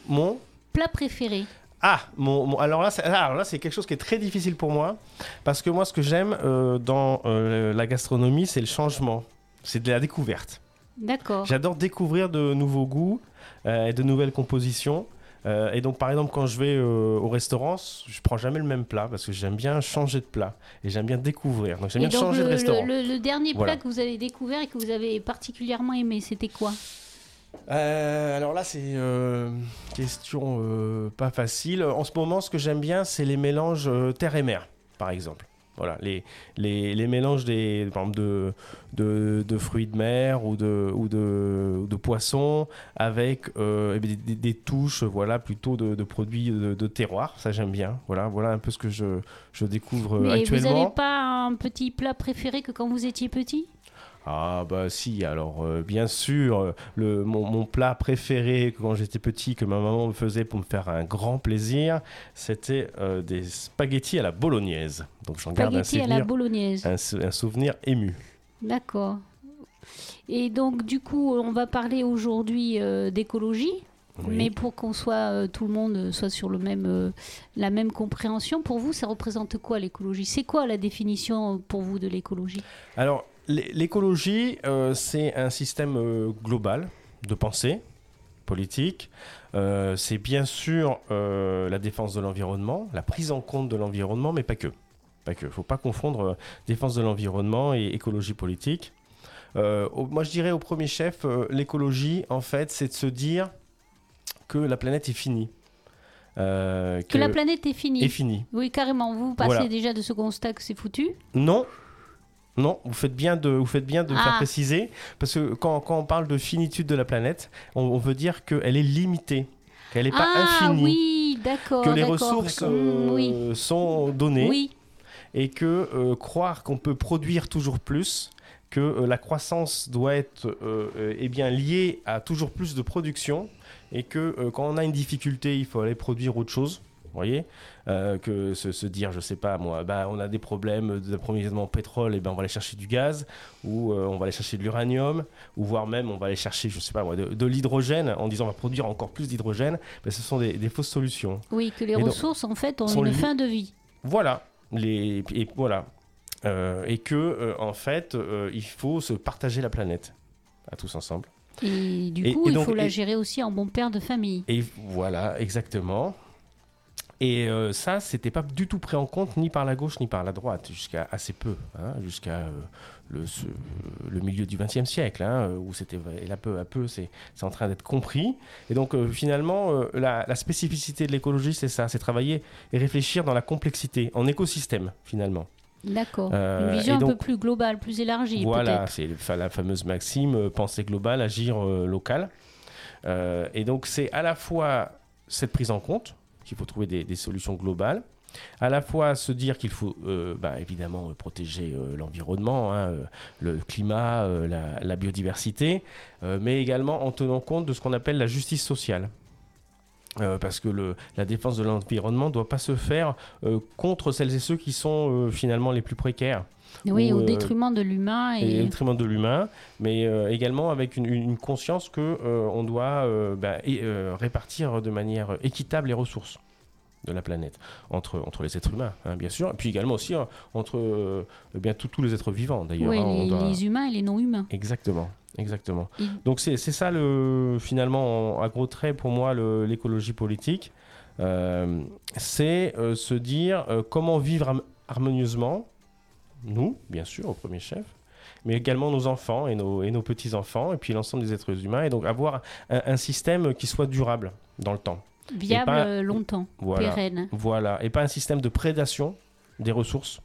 Mon? 0.08 0.38
Plat 0.72 0.88
préféré 0.88 1.44
Ah, 1.86 2.00
mon, 2.16 2.46
mon- 2.46 2.58
alors 2.58 2.82
là, 2.82 2.90
c'est, 2.90 3.02
alors 3.02 3.34
là, 3.36 3.44
c'est 3.44 3.58
quelque 3.58 3.72
chose 3.74 3.86
qui 3.86 3.92
est 3.94 3.98
très 3.98 4.18
difficile 4.18 4.56
pour 4.56 4.70
moi, 4.70 4.96
parce 5.44 5.60
que 5.62 5.68
moi, 5.70 5.84
ce 5.84 5.92
que 5.92 6.00
j'aime 6.02 6.36
euh, 6.42 6.78
dans 6.78 7.20
euh, 7.26 7.72
la 7.74 7.86
gastronomie, 7.86 8.46
c'est 8.46 8.60
le 8.60 8.66
changement, 8.66 9.22
c'est 9.62 9.82
de 9.82 9.90
la 9.92 10.00
découverte. 10.00 10.60
D'accord. 10.98 11.44
J'adore 11.46 11.76
découvrir 11.76 12.28
de 12.28 12.54
nouveaux 12.54 12.86
goûts 12.86 13.20
euh, 13.66 13.86
et 13.86 13.92
de 13.92 14.02
nouvelles 14.02 14.32
compositions. 14.32 15.06
Euh, 15.46 15.72
et 15.72 15.80
donc, 15.82 15.98
par 15.98 16.08
exemple, 16.10 16.30
quand 16.32 16.46
je 16.46 16.58
vais 16.58 16.74
euh, 16.76 17.18
au 17.18 17.28
restaurant, 17.28 17.76
je 18.06 18.20
prends 18.22 18.38
jamais 18.38 18.58
le 18.58 18.64
même 18.64 18.84
plat 18.86 19.08
parce 19.10 19.26
que 19.26 19.32
j'aime 19.32 19.56
bien 19.56 19.80
changer 19.82 20.20
de 20.20 20.24
plat 20.24 20.54
et 20.82 20.88
j'aime 20.88 21.04
bien 21.04 21.18
découvrir. 21.18 21.78
Donc, 21.78 21.90
j'aime 21.90 22.00
bien 22.00 22.08
donc, 22.08 22.20
changer 22.20 22.38
le, 22.38 22.44
de 22.46 22.50
restaurant. 22.50 22.86
le- 22.86 23.02
le 23.02 23.18
dernier 23.18 23.52
Voilà. 23.52 23.74
plat 23.74 23.82
que 23.82 23.86
vous 23.88 23.98
avez 23.98 24.16
découvert 24.16 24.62
et 24.62 24.66
que 24.68 24.78
vous 24.78 24.90
avez 24.90 25.20
particulièrement 25.20 25.92
aimé, 25.92 26.20
c'était 26.22 26.48
quoi? 26.48 26.72
Euh, 27.70 28.36
alors 28.36 28.52
là, 28.52 28.64
c'est 28.64 28.80
euh, 28.82 29.50
question 29.94 30.58
euh, 30.60 31.10
pas 31.10 31.30
facile. 31.30 31.84
En 31.84 32.04
ce 32.04 32.12
moment, 32.16 32.40
ce 32.40 32.50
que 32.50 32.58
j'aime 32.58 32.80
bien, 32.80 33.04
c'est 33.04 33.24
les 33.24 33.36
mélanges 33.36 33.86
euh, 33.88 34.12
terre 34.12 34.36
et 34.36 34.42
mer, 34.42 34.66
par 34.98 35.10
exemple. 35.10 35.46
Voilà, 35.76 35.98
les, 36.00 36.22
les, 36.56 36.94
les 36.94 37.06
mélanges 37.08 37.44
des, 37.44 37.88
par 37.92 38.04
exemple 38.04 38.18
de, 38.20 38.52
de, 38.92 39.44
de 39.46 39.58
fruits 39.58 39.86
de 39.88 39.96
mer 39.96 40.44
ou 40.44 40.54
de, 40.56 40.90
ou 40.94 41.08
de, 41.08 41.84
de 41.88 41.96
poissons 41.96 42.68
avec 42.94 43.50
euh, 43.56 43.98
des, 43.98 44.14
des- 44.16 44.36
des 44.36 44.54
touches 44.54 45.02
voilà, 45.02 45.38
plutôt 45.40 45.76
de, 45.76 45.94
de 45.96 46.04
produits 46.04 46.50
de, 46.50 46.86
terroir. 46.86 47.34
Ça, 47.38 47.50
j'aime 47.50 47.72
bien. 47.72 47.98
Voilà, 48.06 48.28
voilà 48.28 48.50
un 48.50 48.58
peu 48.58 48.70
ce 48.70 48.78
que 48.78 48.88
je, 48.88 49.18
je 49.52 49.64
découvre 49.64 50.16
euh, 50.16 50.20
Mais 50.20 50.28
vous 50.44 50.54
actuellement. 50.54 50.78
n'avez 50.78 50.90
pas 50.94 51.46
un 51.46 51.54
petit 51.56 51.90
plat 51.90 52.14
préféré 52.14 52.62
que 52.62 52.70
quand 52.70 52.88
vous 52.88 53.04
étiez 53.04 53.28
petit? 53.28 53.66
Ah 54.26 54.64
bah 54.68 54.88
si, 54.88 55.24
alors 55.24 55.64
euh, 55.64 55.82
bien 55.82 56.06
sûr, 56.06 56.58
euh, 56.58 56.72
le, 56.96 57.24
mon, 57.24 57.44
mon 57.44 57.66
plat 57.66 57.94
préféré 57.94 58.74
quand 58.78 58.94
j'étais 58.94 59.18
petit, 59.18 59.54
que 59.54 59.66
ma 59.66 59.76
maman 59.76 60.08
me 60.08 60.12
faisait 60.14 60.44
pour 60.44 60.60
me 60.60 60.64
faire 60.64 60.88
un 60.88 61.04
grand 61.04 61.38
plaisir, 61.38 62.00
c'était 62.34 62.88
euh, 62.98 63.20
des 63.20 63.42
spaghettis 63.42 64.18
à 64.18 64.22
la 64.22 64.32
bolognaise. 64.32 65.04
Donc 65.26 65.38
j'en 65.40 65.52
garde 65.52 65.74
un 65.76 65.84
Spaghetti 65.84 66.04
à 66.04 66.06
la 66.06 66.14
souvenir, 66.14 66.26
bolognaise. 66.26 66.86
un, 66.86 66.96
sou- 66.96 67.18
un 67.22 67.30
souvenir 67.30 67.74
ému. 67.84 68.14
D'accord. 68.62 69.18
Et 70.30 70.48
donc, 70.48 70.86
du 70.86 71.00
coup, 71.00 71.34
on 71.34 71.52
va 71.52 71.66
parler 71.66 72.02
aujourd'hui 72.02 72.80
euh, 72.80 73.10
d'écologie. 73.10 73.84
Oui. 74.26 74.36
Mais 74.36 74.50
pour 74.50 74.74
qu'on 74.76 74.92
soit 74.92 75.48
tout 75.48 75.66
le 75.66 75.72
monde 75.72 76.12
soit 76.12 76.30
sur 76.30 76.48
le 76.48 76.56
même 76.56 77.12
la 77.56 77.68
même 77.68 77.90
compréhension, 77.90 78.62
pour 78.62 78.78
vous, 78.78 78.92
ça 78.92 79.08
représente 79.08 79.58
quoi 79.58 79.80
l'écologie? 79.80 80.24
C'est 80.24 80.44
quoi 80.44 80.68
la 80.68 80.76
définition 80.76 81.58
pour 81.58 81.82
vous 81.82 81.98
de 81.98 82.06
l'écologie? 82.06 82.62
Alors 82.96 83.26
l'écologie, 83.48 84.58
euh, 84.66 84.94
c'est 84.94 85.34
un 85.34 85.50
système 85.50 85.96
euh, 85.96 86.30
global 86.42 86.88
de 87.28 87.34
pensée 87.34 87.80
politique. 88.46 89.10
Euh, 89.54 89.96
c'est 89.96 90.18
bien 90.18 90.44
sûr 90.44 90.98
la 91.10 91.78
défense 91.78 92.14
de 92.14 92.20
l'environnement, 92.20 92.88
la 92.92 93.02
prise 93.02 93.32
en 93.32 93.40
compte 93.40 93.68
de 93.68 93.76
l'environnement, 93.76 94.32
mais 94.32 94.42
pas 94.42 94.56
que. 94.56 94.68
Pas 95.24 95.34
que. 95.34 95.48
Faut 95.48 95.62
pas 95.62 95.78
confondre 95.78 96.36
défense 96.66 96.94
de 96.94 97.02
l'environnement 97.02 97.72
et 97.74 97.86
écologie 97.86 98.34
politique. 98.34 98.92
Au- 99.56 100.06
moi, 100.10 100.24
je 100.24 100.30
dirais 100.30 100.50
au 100.50 100.58
premier 100.58 100.86
chef, 100.88 101.24
l'écologie, 101.48 102.24
en 102.28 102.40
fait, 102.40 102.70
c'est 102.70 102.88
de 102.88 102.92
se 102.92 103.06
dire 103.06 103.50
que 104.48 104.58
la 104.58 104.76
planète 104.76 105.08
est 105.08 105.12
finie. 105.14 105.48
Euh, 106.36 107.00
Que 107.02 107.16
la 107.16 107.28
planète 107.28 107.64
est 107.64 107.72
finie. 107.72 108.02
est 108.04 108.08
finie. 108.08 108.44
Oui, 108.52 108.70
carrément. 108.70 109.14
Vous 109.14 109.34
passez 109.36 109.46
Voilà. 109.54 109.68
déjà 109.68 109.92
de 109.92 110.02
ce 110.02 110.12
constat 110.12 110.52
que 110.52 110.62
c'est 110.62 110.76
foutu? 110.76 111.10
Non. 111.34 111.64
Non, 112.56 112.78
vous 112.84 112.92
faites 112.92 113.16
bien 113.16 113.36
de, 113.36 113.48
vous 113.50 113.66
faites 113.66 113.86
bien 113.86 114.04
de 114.04 114.14
faire 114.14 114.34
Ah. 114.34 114.36
préciser, 114.36 114.90
parce 115.18 115.34
que 115.34 115.54
quand, 115.54 115.80
quand 115.80 115.98
on 115.98 116.04
parle 116.04 116.28
de 116.28 116.38
finitude 116.38 116.86
de 116.86 116.94
la 116.94 117.04
planète, 117.04 117.50
on, 117.74 117.82
on 117.82 117.98
veut 117.98 118.14
dire 118.14 118.44
qu'elle 118.44 118.76
est 118.76 118.82
limitée, 118.82 119.46
qu'elle 119.92 120.04
n'est 120.04 120.12
pas 120.12 120.26
ah 120.36 120.42
infinie, 120.62 120.84
oui, 120.84 121.38
que 121.68 121.90
les 121.90 122.04
ressources. 122.04 122.62
Mm, 122.62 123.08
oui, 123.10 123.32
euh, 123.34 123.54
sont 123.54 124.08
données, 124.10 124.48
oui. 124.48 124.70
et 125.34 125.48
que 125.50 125.88
euh, 125.92 126.14
croire 126.14 126.62
qu'on 126.62 126.78
peut 126.78 126.94
produire 126.94 127.48
toujours 127.48 127.80
plus, 127.80 128.30
que 128.70 128.80
euh, 128.80 129.06
la 129.06 129.18
croissance 129.18 129.88
doit 129.88 130.14
être 130.14 130.56
eh 131.18 131.28
bien, 131.28 131.50
liée 131.50 132.02
à 132.06 132.20
toujours 132.20 132.50
plus 132.52 132.76
de 132.76 132.82
production, 132.82 133.48
et 133.90 134.04
que 134.04 134.50
quand 134.50 134.68
on 134.68 134.76
a 134.76 134.84
une 134.84 134.92
difficulté, 134.92 135.58
il 135.58 135.64
faut 135.66 135.80
aller 135.80 135.94
produire 135.96 136.36
autre 136.36 136.52
chose. 136.52 136.82
Vous 137.14 137.18
voyez 137.20 137.44
Euh, 137.86 138.18
Que 138.18 138.54
se, 138.54 138.72
se 138.72 138.86
dire, 138.86 139.12
je 139.12 139.20
sais 139.20 139.36
pas 139.36 139.56
moi, 139.56 139.84
bah, 139.84 140.08
on 140.10 140.18
a 140.18 140.26
des 140.26 140.40
problèmes 140.40 140.98
d'approvisionnement 141.00 141.62
en 141.62 141.66
pétrole, 141.68 142.14
et 142.16 142.20
ben 142.20 142.32
on 142.32 142.34
va 142.34 142.40
aller 142.40 142.48
chercher 142.48 142.76
du 142.76 142.86
gaz, 142.88 143.24
ou 143.62 143.92
euh, 143.92 144.06
on 144.06 144.18
va 144.18 144.24
aller 144.24 144.32
chercher 144.32 144.56
de 144.58 144.62
l'uranium, 144.64 145.24
ou 145.56 145.64
voire 145.64 145.86
même 145.86 146.10
on 146.10 146.16
va 146.16 146.26
aller 146.26 146.36
chercher, 146.36 146.68
je 146.68 146.80
sais 146.80 146.92
pas 146.92 147.04
moi, 147.04 147.14
de, 147.14 147.26
de 147.26 147.46
l'hydrogène, 147.46 148.10
en 148.18 148.26
disant 148.28 148.44
on 148.44 148.48
va 148.48 148.52
produire 148.54 148.86
encore 148.86 149.10
plus 149.10 149.28
d'hydrogène. 149.28 149.78
Ben, 150.04 150.10
ce 150.10 150.22
sont 150.22 150.38
des, 150.38 150.54
des 150.54 150.68
fausses 150.68 150.88
solutions. 150.88 151.40
Oui, 151.52 151.72
que 151.78 151.84
les 151.84 151.92
Et 151.92 151.96
donc, 151.96 152.06
ressources, 152.06 152.42
en 152.44 152.54
fait, 152.56 152.80
ont 152.82 152.88
une 152.88 153.04
li- 153.06 153.14
fin 153.14 153.34
de 153.36 153.44
vie. 153.44 153.72
Voilà. 154.02 154.42
Les, 154.72 155.22
et 155.32 155.48
voilà. 155.54 155.86
Euh, 156.44 156.84
et 156.86 156.98
que, 156.98 157.54
en 157.60 157.72
fait, 157.74 158.16
il 158.52 158.62
faut 158.64 159.00
se 159.00 159.12
partager 159.12 159.62
la 159.62 159.70
planète 159.70 160.14
à 160.70 160.76
tous 160.76 160.94
ensemble. 160.96 161.28
Et 161.62 162.10
du 162.10 162.34
coup, 162.34 162.46
et 162.46 162.50
il 162.50 162.54
donc- 162.54 162.64
faut 162.66 162.74
la 162.74 162.88
gérer 162.88 163.14
aussi 163.14 163.40
en 163.42 163.52
bon 163.52 163.68
père 163.68 163.90
de 163.90 164.00
famille. 164.00 164.42
Et 164.48 164.64
voilà, 164.88 165.40
exactement. 165.40 166.14
Et 167.20 167.48
euh, 167.48 167.72
ça, 167.72 168.00
c'était 168.00 168.30
pas 168.32 168.42
du 168.42 168.66
tout 168.66 168.78
pris 168.78 168.96
en 168.96 169.06
compte 169.06 169.36
ni 169.36 169.48
par 169.48 169.64
la 169.64 169.76
gauche 169.76 170.00
ni 170.00 170.06
par 170.06 170.24
la 170.24 170.32
droite, 170.32 170.68
jusqu'à 170.70 171.06
assez 171.12 171.32
peu, 171.32 171.54
hein, 171.78 171.94
jusqu'à 172.02 172.38
euh, 172.38 172.50
le, 173.08 173.24
ce- 173.24 173.46
le 174.10 174.20
milieu 174.20 174.46
du 174.46 174.56
XXe 174.56 174.84
siècle, 174.84 175.22
hein, 175.22 175.50
où 175.56 175.72
c'était 175.72 175.98
et 176.20 176.26
là 176.26 176.36
peu 176.36 176.58
à 176.58 176.64
peu, 176.64 176.88
c'est 176.88 177.08
en 177.42 177.50
train 177.50 177.68
d'être 177.68 177.82
compris. 177.84 178.34
Et 178.68 178.74
donc 178.74 178.94
euh, 178.94 179.08
finalement, 179.08 179.70
euh, 179.72 179.90
la, 179.94 180.24
la 180.26 180.34
spécificité 180.34 181.06
de 181.06 181.12
l'écologie, 181.12 181.54
c'est 181.54 181.68
ça, 181.68 181.86
c'est 181.88 182.00
travailler 182.00 182.42
et 182.72 182.78
réfléchir 182.78 183.22
dans 183.24 183.34
la 183.34 183.42
complexité, 183.42 184.10
en 184.14 184.26
écosystème 184.26 184.92
finalement. 185.04 185.46
D'accord. 185.84 186.32
Une 186.34 186.70
vision 186.72 186.96
un 186.96 186.98
peu 186.98 187.16
plus 187.16 187.36
globale, 187.36 187.78
plus 187.78 188.00
élargie, 188.00 188.42
Voilà, 188.44 188.86
c'est 188.88 189.08
la 189.36 189.50
fameuse 189.50 189.84
maxime 189.84 190.48
penser 190.50 190.82
global, 190.82 191.20
agir 191.20 191.58
local. 191.62 192.30
Et 193.06 193.64
donc, 193.64 193.86
c'est 193.86 194.10
à 194.12 194.22
la 194.22 194.34
fois 194.34 194.92
cette 195.28 195.52
prise 195.52 195.70
en 195.70 195.80
compte, 195.80 196.14
qu'il 196.44 196.56
faut 196.56 196.64
trouver 196.64 196.86
des, 196.86 197.16
solutions 197.16 197.54
globales, 197.54 198.02
à 198.60 198.68
la 198.68 198.82
fois 198.82 199.14
se 199.14 199.32
dire 199.32 199.58
qu'il 199.58 199.70
faut 199.70 199.96
euh, 200.06 200.34
bah, 200.36 200.60
évidemment 200.60 201.10
euh, 201.10 201.14
protéger 201.14 201.72
euh, 201.72 201.96
l'environnement, 201.96 202.74
hein, 202.74 202.92
le 203.40 203.58
climat, 203.58 204.26
la, 204.28 204.96
biodiversité, 204.96 205.82
mais 206.22 206.60
également 206.60 207.04
en 207.06 207.12
tenant 207.12 207.40
compte 207.40 207.66
de 207.66 207.72
ce 207.72 207.80
qu'on 207.80 207.92
appelle 207.92 208.18
la 208.18 208.26
justice 208.26 208.62
sociale. 208.62 209.08
Parce 210.40 210.60
que 210.60 210.94
la 211.16 211.24
défense 211.24 211.56
de 211.56 211.64
l'environnement 211.64 212.28
ne 212.28 212.32
doit 212.32 212.48
pas 212.48 212.58
se 212.58 212.76
faire 212.76 213.16
contre 213.76 214.12
celles 214.12 214.32
et 214.32 214.38
ceux 214.38 214.56
qui 214.56 214.72
sont 214.72 215.28
finalement 215.32 215.72
les 215.72 215.82
plus 215.82 215.96
précaires 215.96 216.44
Oui, 216.86 217.12
ou, 217.12 217.16
au 217.16 217.20
euh, 217.20 217.24
détriment 217.24 217.72
de 217.74 217.80
l'humain. 217.82 218.34
et 218.36 218.60
au 218.60 218.64
détriment 218.64 218.96
de 218.96 219.04
l'humain, 219.04 219.48
mais 219.80 220.06
euh, 220.06 220.30
également 220.30 220.70
avec 220.70 220.96
une, 220.96 221.06
une 221.06 221.36
conscience 221.38 221.88
que 221.88 222.00
euh, 222.00 222.48
on 222.52 222.64
doit 222.64 223.06
bah, 223.36 223.58
et, 223.64 223.80
répartir 224.18 224.82
de 224.82 224.90
manière 224.90 225.36
équitable 225.42 225.88
les 225.88 225.94
ressources 225.94 226.38
de 227.06 227.12
la 227.12 227.20
planète 227.20 227.58
entre, 227.90 228.18
entre 228.26 228.42
les 228.42 228.56
êtres 228.56 228.72
humains, 228.72 228.94
hein, 229.04 229.16
bien 229.16 229.28
sûr, 229.28 229.50
et 229.50 229.54
puis 229.54 229.68
également 229.68 229.94
aussi 229.94 230.14
hein, 230.14 230.26
entre 230.54 230.78
euh, 230.78 231.24
bien 231.54 231.74
tous 231.74 232.00
les 232.00 232.14
êtres 232.14 232.32
vivants 232.32 232.64
d'ailleurs. 232.64 232.88
Oui, 232.90 232.98
hein, 232.98 233.14
les, 233.24 233.28
doit- 233.28 233.44
les 233.46 233.66
humains 233.66 233.86
et 233.88 233.90
les 233.92 234.00
non-humains. 234.02 234.46
Exactement, 234.50 235.10
exactement. 235.36 235.90
Et- 236.00 236.04
Donc 236.24 236.40
c'est 236.40 236.56
c'est 236.56 236.72
ça 236.72 236.90
le 236.90 237.58
finalement 237.60 238.38
en- 238.38 238.42
à 238.42 238.48
gros 238.48 238.66
traits 238.66 238.96
pour 238.96 239.10
moi 239.10 239.34
l'écologie 239.66 240.14
politique, 240.14 240.72
Euh, 241.20 241.82
c'est 242.16 242.74
euh, 242.76 242.96
se 242.96 243.14
dire 243.14 243.66
comment 243.88 244.18
vivre 244.18 244.64
harmonieusement, 244.88 245.68
nous 246.44 246.76
bien 246.90 247.04
sûr 247.04 247.28
au 247.28 247.34
premier 247.34 247.58
chef, 247.60 247.84
mais 248.44 248.54
également 248.54 248.90
nos 248.90 249.06
enfants 249.06 249.46
et 249.46 249.54
nos, 249.54 249.82
et 249.82 249.90
nos 249.90 250.02
petits 250.02 250.34
enfants 250.34 250.72
et 250.72 250.76
puis 250.76 250.92
l'ensemble 250.92 251.24
des 251.24 251.32
êtres 251.32 251.64
humains 251.64 251.84
et 251.84 251.90
donc 251.90 252.04
avoir 252.06 252.42
un, 252.70 252.82
un 252.86 252.96
système 252.96 253.54
qui 253.54 253.66
soit 253.66 253.86
durable 253.86 254.32
dans 254.58 254.72
le 254.72 254.78
temps. 254.78 255.02
Viable 255.34 255.64
pas- 255.66 255.84
euh, 255.86 256.02
longtemps, 256.02 256.46
Voilà. 256.58 256.88
pérenne. 256.90 257.28
Voilà, 257.32 257.82
et 257.82 257.88
pas 257.90 258.02
un 258.02 258.08
système 258.08 258.40
de 258.42 258.48
prédation 258.50 259.16
des 259.58 259.72
ressources 259.72 260.20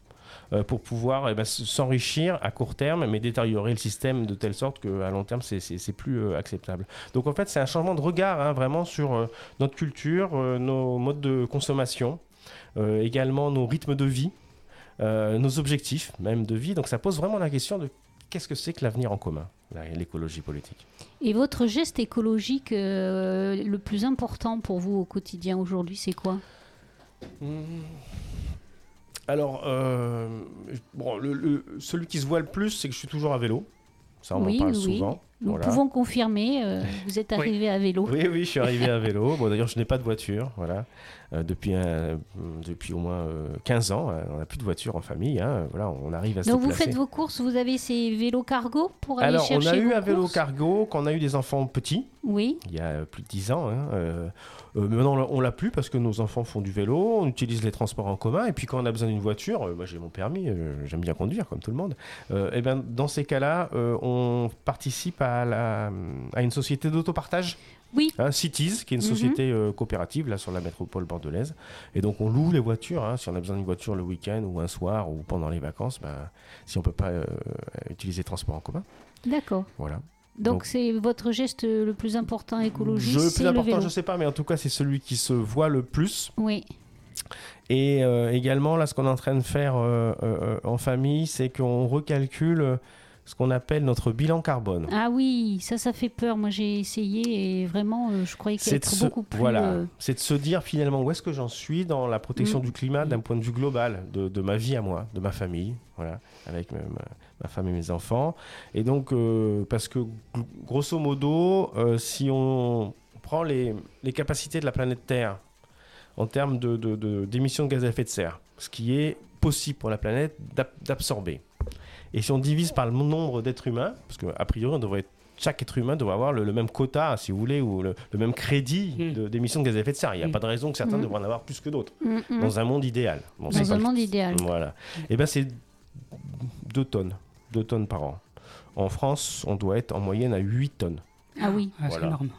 euh, 0.52 0.64
pour 0.64 0.82
pouvoir 0.82 1.30
eh 1.30 1.36
ben, 1.36 1.46
s'enrichir 1.46 2.38
à 2.42 2.52
court 2.52 2.76
terme, 2.76 3.06
mais 3.06 3.20
détériorer 3.20 3.72
le 3.72 3.78
système 3.78 4.26
de 4.26 4.34
telle 4.36 4.54
sorte 4.54 4.80
qu'à 4.80 5.10
long 5.10 5.24
terme, 5.24 5.42
c'est- 5.42 5.94
plus 5.94 6.20
euh, 6.20 6.38
acceptable. 6.38 6.86
Donc 7.14 7.28
en 7.28 7.34
fait, 7.34 7.48
c'est 7.48 7.60
un 7.60 7.66
changement 7.66 7.96
de 7.96 8.02
regard 8.02 8.42
hein, 8.42 8.52
vraiment 8.54 8.84
sur 8.84 9.14
euh, 9.14 9.28
notre 9.60 9.76
culture, 9.76 10.36
nos 10.60 10.98
modes 10.98 11.22
de 11.22 11.46
consommation, 11.46 12.20
également 12.78 13.52
nos 13.52 13.66
rythmes 13.68 13.96
de 13.96 14.06
vie, 14.06 14.32
nos 15.00 15.60
objectifs 15.60 16.12
même 16.20 16.46
de 16.46 16.56
vie. 16.56 16.74
Donc 16.74 16.88
ça 16.88 16.98
pose 17.00 17.18
vraiment 17.18 17.39
la 17.39 17.50
question 17.50 17.77
de 17.77 17.89
qu'est-ce 18.29 18.48
que 18.48 18.56
c'est 18.56 18.74
que 18.74 18.84
l'avenir 18.84 19.12
en 19.12 19.18
commun, 19.18 19.48
l'écologie 19.96 20.41
politique. 20.41 20.86
Et 21.22 21.34
votre 21.34 21.65
geste 21.68 22.00
écologique 22.00 22.72
euh, 22.72 23.56
le 23.63 23.77
plus 23.79 24.06
important 24.06 24.60
pour 24.60 24.79
vous 24.79 24.98
au 25.00 25.06
quotidien 25.06 25.58
aujourd'hui, 25.58 25.96
c'est 25.96 26.13
quoi? 26.13 26.38
Hmm. 27.41 27.82
Alors, 29.27 29.63
euh, 29.68 30.27
bon, 30.94 31.18
le- 31.18 31.34
le- 31.34 31.65
celui 31.79 32.08
qui 32.08 32.20
se 32.20 32.25
voit 32.25 32.39
le 32.39 32.46
plus, 32.48 32.72
c'est 32.72 32.88
que 32.88 32.94
je 32.94 33.00
suis 33.00 33.08
toujours 33.08 33.34
à 33.34 33.38
vélo. 33.38 33.63
Ça, 34.22 34.36
on 34.38 34.46
Oui, 34.46 34.56
en 34.56 34.60
parle 34.60 34.72
oui. 34.75 34.82
souvent. 34.98 35.22
Nous 35.41 35.51
Voilà. 35.51 35.65
pouvons 35.67 35.88
confirmer, 35.88 36.62
euh, 36.63 36.81
vous 37.08 37.17
êtes 37.17 37.31
Oui. 37.31 37.38
arrivé 37.39 37.69
à 37.69 37.79
vélo. 37.79 38.08
Oui, 38.12 38.27
oui, 38.29 38.39
je 38.39 38.50
suis 38.50 38.60
arrivé 38.60 38.86
à 38.89 39.00
vélo. 39.00 39.36
Bon, 39.39 39.50
d'ailleurs, 39.50 39.67
je 39.67 39.79
n'ai 39.79 39.86
pas 39.86 39.98
de 39.98 40.03
voiture, 40.03 40.51
voilà. 40.58 40.86
Euh, 41.31 41.43
depuis, 41.43 41.75
un- 41.75 42.19
depuis 42.65 42.91
au 42.93 42.98
moins 42.98 43.19
euh, 43.27 43.48
15 43.63 43.91
ans, 43.91 44.10
euh, 44.10 44.22
on 44.34 44.38
n'a 44.39 44.46
plus 44.48 44.58
de 44.58 44.63
voiture 44.63 44.96
en 44.96 45.01
famille. 45.01 45.39
hein. 45.39 45.67
Voilà, 45.69 45.89
on 45.91 46.12
arrive 46.12 46.39
à 46.39 46.43
se 46.43 46.50
Donc 46.50 46.62
vous 46.62 46.72
faites 46.72 46.96
vos 46.96 47.05
courses, 47.05 47.39
vous 47.39 47.55
avez 47.55 47.77
ces 47.77 48.15
vélos 48.15 48.41
cargo 48.41 48.91
pour 49.00 49.19
aller 49.19 49.27
Alors, 49.29 49.43
on 49.51 49.62
chercher 49.62 49.69
a 49.69 49.75
eu 49.77 49.89
vos 49.89 49.96
un 49.96 50.00
vélo 50.00 50.27
cargo 50.27 50.88
quand 50.89 51.03
on 51.03 51.05
a 51.05 51.13
eu 51.13 51.19
des 51.19 51.36
enfants 51.36 51.67
petits, 51.67 52.08
Oui, 52.24 52.58
il 52.67 52.75
y 52.75 52.79
a 52.79 52.86
euh, 52.86 53.05
plus 53.05 53.22
de 53.22 53.27
10 53.27 53.51
ans. 53.51 53.69
hein, 53.69 53.89
euh, 53.93 54.27
euh, 54.75 54.88
maintenant, 54.88 55.27
on 55.29 55.39
l'a 55.39 55.51
plus 55.51 55.69
parce 55.72 55.89
que 55.89 56.00
nos 56.00 56.19
enfants 56.19 56.43
font 56.43 56.62
du 56.62 56.72
vélo, 56.72 57.19
on 57.22 57.27
utilise 57.27 57.63
les 57.63 57.72
transports 57.72 58.08
en 58.08 58.15
commun. 58.17 58.46
Et 58.48 58.51
puis, 58.51 58.65
quand 58.65 58.81
on 58.81 58.86
a 58.88 58.91
besoin 58.91 59.08
d'une 59.10 59.19
voiture, 59.19 59.67
euh, 59.67 59.75
moi 59.75 59.86
j'ai 59.86 60.00
mon 60.00 60.10
permis, 60.10 60.50
euh, 60.50 60.84
j'aime 60.88 61.01
bien 61.01 61.13
conduire 61.13 61.48
comme 61.48 61.60
tout 61.60 61.69
le 61.72 61.77
monde. 61.77 61.96
euh, 62.31 62.50
et 62.53 62.62
ben, 62.63 62.84
dans 62.88 63.08
ces 63.08 63.24
cas-là, 63.24 63.69
euh, 63.75 63.96
on 64.01 64.50
participe 64.65 65.22
à, 65.22 65.29
la, 65.46 65.92
à 66.34 66.42
une 66.42 66.52
société 66.52 66.90
d'autopartage. 66.90 67.58
oui. 67.96 68.12
Hein, 68.20 68.32
Cities, 68.32 68.84
qui 68.86 68.94
est 68.94 68.98
une 68.98 69.04
Mhm. 69.04 69.10
société 69.10 69.52
euh, 69.52 69.72
coopérative 69.72 70.28
là 70.30 70.38
sur 70.38 70.52
la 70.52 70.62
métropole 70.62 71.06
bordelaise. 71.06 71.56
Et 71.96 72.02
donc 72.02 72.22
on 72.22 72.30
loue 72.30 72.52
les 72.52 72.60
voitures. 72.60 73.04
hein, 73.04 73.18
si 73.18 73.30
on 73.30 73.36
a 73.36 73.40
besoin 73.40 73.56
d'une 73.56 73.66
voiture 73.66 73.96
le 73.96 74.04
week-end 74.04 74.44
ou 74.44 74.60
un 74.60 74.68
soir 74.68 75.10
ou 75.10 75.24
pendant 75.28 75.50
les 75.50 75.60
vacances, 75.60 76.00
ben, 76.00 76.30
si 76.66 76.78
on 76.78 76.82
peut 76.84 76.92
pas 76.92 77.10
euh, 77.10 77.24
utiliser 77.90 78.20
les 78.20 78.24
transports 78.26 78.56
en 78.56 78.60
commun, 78.60 78.84
D'accord. 79.26 79.66
voilà. 79.78 80.00
Donc 80.38 80.66
c'est 80.66 80.92
votre 80.94 81.32
geste 81.32 81.64
le 81.64 81.94
plus 81.94 82.16
important 82.16 82.60
écologique, 82.62 83.16
le 83.16 83.34
plus 83.34 83.44
le 83.44 83.50
important, 83.50 83.66
vélo. 83.78 83.82
je 83.82 83.90
sais 83.90 84.04
pas, 84.04 84.18
mais 84.18 84.26
en 84.26 84.32
tout 84.32 84.44
cas 84.46 84.56
c'est 84.56 84.70
celui 84.70 85.00
qui 85.02 85.18
se 85.18 85.34
voit 85.34 85.68
le 85.68 85.82
plus. 85.84 86.32
Oui, 86.38 86.64
Et 87.70 88.04
euh, 88.04 88.32
également 88.32 88.78
là, 88.78 88.88
ce 88.88 88.94
qu'on 88.94 89.06
est 89.06 89.10
en 89.10 89.16
train 89.16 89.36
de 89.36 89.42
faire 89.44 89.76
euh, 89.76 90.14
euh, 90.24 90.60
en 90.64 90.78
famille, 90.78 91.28
c'est 91.28 91.50
qu'on 91.50 91.88
recalcule 91.88 92.62
euh, 92.62 92.78
ce 93.30 93.36
qu'on 93.36 93.52
appelle 93.52 93.86
notre 93.86 94.12
bilan 94.12 94.42
carbone. 94.42 94.88
ah 94.92 95.08
oui, 95.12 95.60
ça, 95.62 95.78
ça 95.78 95.94
fait 95.94 96.10
peur. 96.10 96.36
Moi 96.36 96.50
j'ai 96.50 96.80
essayé 96.80 97.62
et 97.62 97.66
vraiment, 97.68 98.10
euh, 98.10 98.26
je 98.26 98.36
croyais 98.36 98.58
qu'il 98.58 98.72
de, 98.72 98.78
être 98.78 99.00
beaucoup 99.04 99.22
plus. 99.22 99.38
voilà, 99.38 99.66
euh, 99.70 99.86
c'est 100.00 100.16
de 100.16 100.20
se 100.20 100.34
dire 100.34 100.64
finalement 100.64 101.04
où 101.04 101.12
est-ce 101.12 101.22
que 101.22 101.32
j'en 101.32 101.48
suis 101.48 101.86
dans 101.86 102.08
la 102.08 102.18
protection 102.18 102.58
Mm. 102.58 102.64
du 102.64 102.72
climat 102.72 103.06
d'un 103.06 103.20
point 103.20 103.36
de 103.36 103.44
vue 103.44 103.52
global, 103.52 104.04
de, 104.12 104.30
de 104.30 104.42
ma 104.42 104.58
vie 104.58 104.76
à 104.76 104.82
moi, 104.82 105.06
de 105.14 105.20
ma 105.20 105.32
famille, 105.32 105.76
voilà, 105.96 106.20
avec 106.48 106.72
ma, 106.72 107.48
femme 107.50 107.68
et 107.68 107.72
mes 107.72 107.92
enfants. 107.92 108.36
Et 108.74 108.84
donc, 108.84 109.14
euh, 109.14 109.64
parce 109.70 109.88
que 109.88 110.00
gr- 110.00 110.46
grosso 110.66 110.98
modo, 110.98 111.72
si 112.00 112.30
on 112.32 112.96
prend 113.22 113.44
les, 113.44 113.76
les 114.02 114.12
capacités 114.12 114.60
de 114.60 114.66
la 114.66 114.72
planète 114.72 115.06
Terre 115.06 115.38
en 116.18 116.26
termes 116.26 116.58
de- 116.58 116.78
de- 116.78 116.96
de- 116.96 117.26
d'émissions 117.26 117.66
de, 117.66 117.70
gaz 117.70 117.86
à 117.86 117.90
effet 117.90 118.04
de 118.06 118.10
serre, 118.10 118.40
ce 118.58 118.70
qui 118.70 118.96
est 119.00 119.18
possible 119.40 119.78
pour 119.78 119.92
la 119.92 120.00
planète 120.00 120.36
d'ab- 120.56 120.72
d'absorber. 120.82 121.42
Et 122.13 122.22
si 122.22 122.32
on 122.32 122.39
divise 122.39 122.72
par 122.72 122.86
le 122.86 122.92
nombre 122.92 123.42
d'êtres 123.42 123.68
humains, 123.68 123.94
parce 124.08 124.18
qu'a 124.18 124.46
priori, 124.46 124.75
on 124.75 124.80
devrait 124.80 125.06
chaque 125.38 125.62
être 125.62 125.78
humain 125.78 125.96
devrait 125.96 126.16
avoir 126.16 126.34
le, 126.34 126.44
le 126.44 126.51
même 126.51 126.70
quota, 126.70 127.16
si 127.16 127.32
vous 127.32 127.38
voulez, 127.38 127.62
ou 127.62 127.82
le, 127.82 127.96
le 128.12 128.20
même 128.20 128.34
crédit 128.34 128.94
Mm. 128.98 129.13
de- 129.13 129.28
d'émissions 129.30 129.62
de, 129.62 129.66
gaz 129.68 129.78
à 129.78 129.80
effet 129.80 129.92
de 129.94 129.98
serre. 129.98 130.13
Il 130.16 130.18
n'y 130.18 130.24
a 130.24 130.28
Mm. 130.28 130.32
pas 130.32 130.39
de 130.39 130.46
raison 130.48 130.72
que 130.72 130.78
certains 130.78 130.98
Mm. 130.98 131.01
devraient 131.04 131.20
en 131.20 131.24
avoir 131.24 131.42
plus 131.44 131.62
que 131.62 131.70
d'autres, 131.70 131.94
dans 132.30 132.60
un 132.60 132.63
monde 132.66 132.84
idéal. 132.84 133.22
Bon, 133.39 133.48
Dans 133.50 133.58
pas 133.60 133.72
un 133.74 133.78
le- 133.78 133.84
monde 133.84 133.98
idéal. 133.98 134.36
Voilà. 134.42 134.74
Et 135.10 135.16
bien, 135.16 135.25
c'est 135.25 135.48
2 136.74 136.84
tonnes. 136.84 137.13
2 137.54 137.63
tonnes 137.63 137.88
par 137.88 138.04
an. 138.04 138.20
En 138.75 138.89
France, 138.89 139.46
on 139.48 139.56
doit 139.56 139.78
être 139.78 139.94
en 139.96 140.00
moyenne 140.00 140.34
à 140.34 140.38
8 140.38 140.70
tonnes. 140.78 141.00
Ah 141.42 141.50
oui. 141.54 141.70
Ah, 141.82 141.89
c'est 141.89 141.98
énorme. 142.04 142.30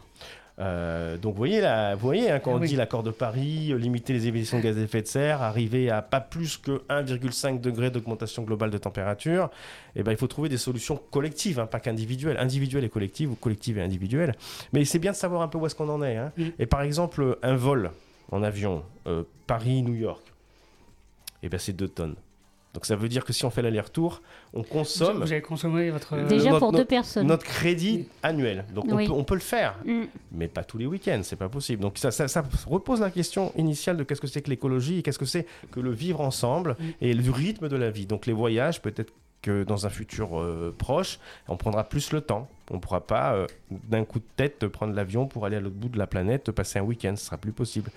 Euh, 0.60 1.16
donc 1.16 1.32
vous 1.32 1.38
voyez, 1.38 1.60
là, 1.62 1.94
vous 1.94 2.02
voyez 2.02 2.30
hein, 2.30 2.38
quand 2.38 2.52
Ah 2.52 2.56
on 2.56 2.60
oui. 2.60 2.68
dit 2.68 2.76
l'accord 2.76 3.02
de 3.02 3.10
Paris, 3.10 3.72
euh, 3.72 3.78
limiter 3.78 4.12
les 4.12 4.26
émissions 4.28 4.58
de 4.58 4.62
gaz 4.62 4.76
à 4.76 4.80
effet 4.82 5.00
de 5.00 5.06
serre, 5.06 5.40
arriver 5.40 5.88
à 5.90 6.02
pas 6.02 6.20
plus 6.20 6.58
que 6.58 6.82
1,5 6.90 7.60
degré 7.62 7.90
d'augmentation 7.90 8.42
globale 8.42 8.70
de 8.70 8.76
température, 8.76 9.48
eh 9.96 10.02
ben, 10.02 10.12
il 10.12 10.18
faut 10.18 10.26
trouver 10.26 10.50
des 10.50 10.58
solutions 10.58 11.00
collectives, 11.10 11.58
hein, 11.60 11.66
pas 11.66 11.80
qu'individuelles, 11.80 12.36
individuelles 12.38 12.84
et 12.84 12.90
collectives, 12.90 13.30
ou 13.32 13.36
collectives 13.36 13.78
et 13.78 13.82
individuelles. 13.82 14.34
Mais 14.74 14.84
c'est 14.84 14.98
bien 14.98 15.12
de 15.12 15.16
savoir 15.16 15.40
un 15.42 15.48
peu 15.48 15.56
où 15.56 15.64
est-ce 15.64 15.74
qu'on 15.74 15.88
en 15.88 16.02
est. 16.02 16.16
hein. 16.18 16.32
Et 16.58 16.66
par 16.66 16.82
exemple, 16.82 17.38
un 17.42 17.56
vol 17.56 17.90
en 18.30 18.42
avion, 18.42 18.82
euh, 19.06 19.22
Paris-New 19.46 19.94
York, 19.94 20.22
eh 21.42 21.48
ben, 21.48 21.58
c'est 21.58 21.72
2 21.72 21.88
tonnes. 21.88 22.16
Donc 22.74 22.86
ça 22.86 22.94
veut 22.94 23.08
dire 23.08 23.24
que 23.24 23.32
si 23.32 23.44
on 23.44 23.50
fait 23.50 23.62
l'aller-retour, 23.62 24.22
on 24.54 24.62
consomme 24.62 25.16
Vous 25.24 25.32
avez 25.32 25.42
consommé 25.42 25.90
votre. 25.90 26.16
Déjà 26.28 26.50
notre- 26.50 26.58
pour 26.60 26.70
deux 26.72 26.78
notre- 26.78 26.88
personnes. 26.88 27.26
notre 27.26 27.44
crédit 27.44 28.06
annuel. 28.22 28.64
Donc 28.72 28.84
on, 28.88 28.96
peut, 28.96 29.10
on 29.12 29.24
peut 29.24 29.34
le 29.34 29.40
faire 29.40 29.74
Mm. 29.84 30.02
mais 30.32 30.46
pas 30.46 30.62
tous 30.62 30.78
les 30.78 30.86
week-ends, 30.86 31.20
c'est 31.24 31.34
pas 31.36 31.48
possible. 31.48 31.82
Donc 31.82 31.98
ça, 31.98 32.10
ça- 32.12 32.28
ça 32.28 32.44
repose 32.68 33.00
la 33.00 33.10
question 33.10 33.52
initiale 33.56 33.96
de 33.96 34.04
qu'est-ce 34.04 34.20
que 34.20 34.28
c'est 34.28 34.42
que 34.42 34.50
l'écologie 34.50 34.98
et 34.98 35.02
qu'est-ce 35.02 35.18
que 35.18 35.24
c'est 35.24 35.46
que 35.72 35.80
le 35.80 35.90
vivre 35.90 36.20
ensemble 36.20 36.76
Mm. 36.78 36.84
et 37.00 37.12
le 37.14 37.30
rythme 37.32 37.68
de 37.68 37.76
la 37.76 37.90
vie. 37.90 38.06
Donc 38.06 38.26
les 38.26 38.32
voyages, 38.32 38.80
peut-être 38.80 39.12
que 39.42 39.64
dans 39.64 39.86
un 39.86 39.90
futur 39.90 40.38
euh, 40.38 40.72
proche, 40.76 41.18
on 41.48 41.56
prendra 41.56 41.82
plus 41.84 42.12
le 42.12 42.20
temps. 42.20 42.46
On 42.70 42.74
ne 42.74 42.78
pourra 42.78 43.00
pas 43.06 43.32
euh, 43.34 43.46
d'un 43.70 44.04
coup 44.04 44.18
de 44.20 44.24
tête 44.36 44.66
prendre 44.68 44.92
l'avion 44.94 45.26
pour 45.26 45.44
aller 45.46 45.56
à 45.56 45.60
l'autre 45.60 45.74
bout 45.76 45.88
de 45.88 45.98
la 45.98 46.06
planète, 46.06 46.52
passer 46.52 46.78
un 46.78 46.82
week-end, 46.82 47.14
ce 47.16 47.24
sera 47.24 47.38
plus 47.38 47.50
possible. 47.52 47.90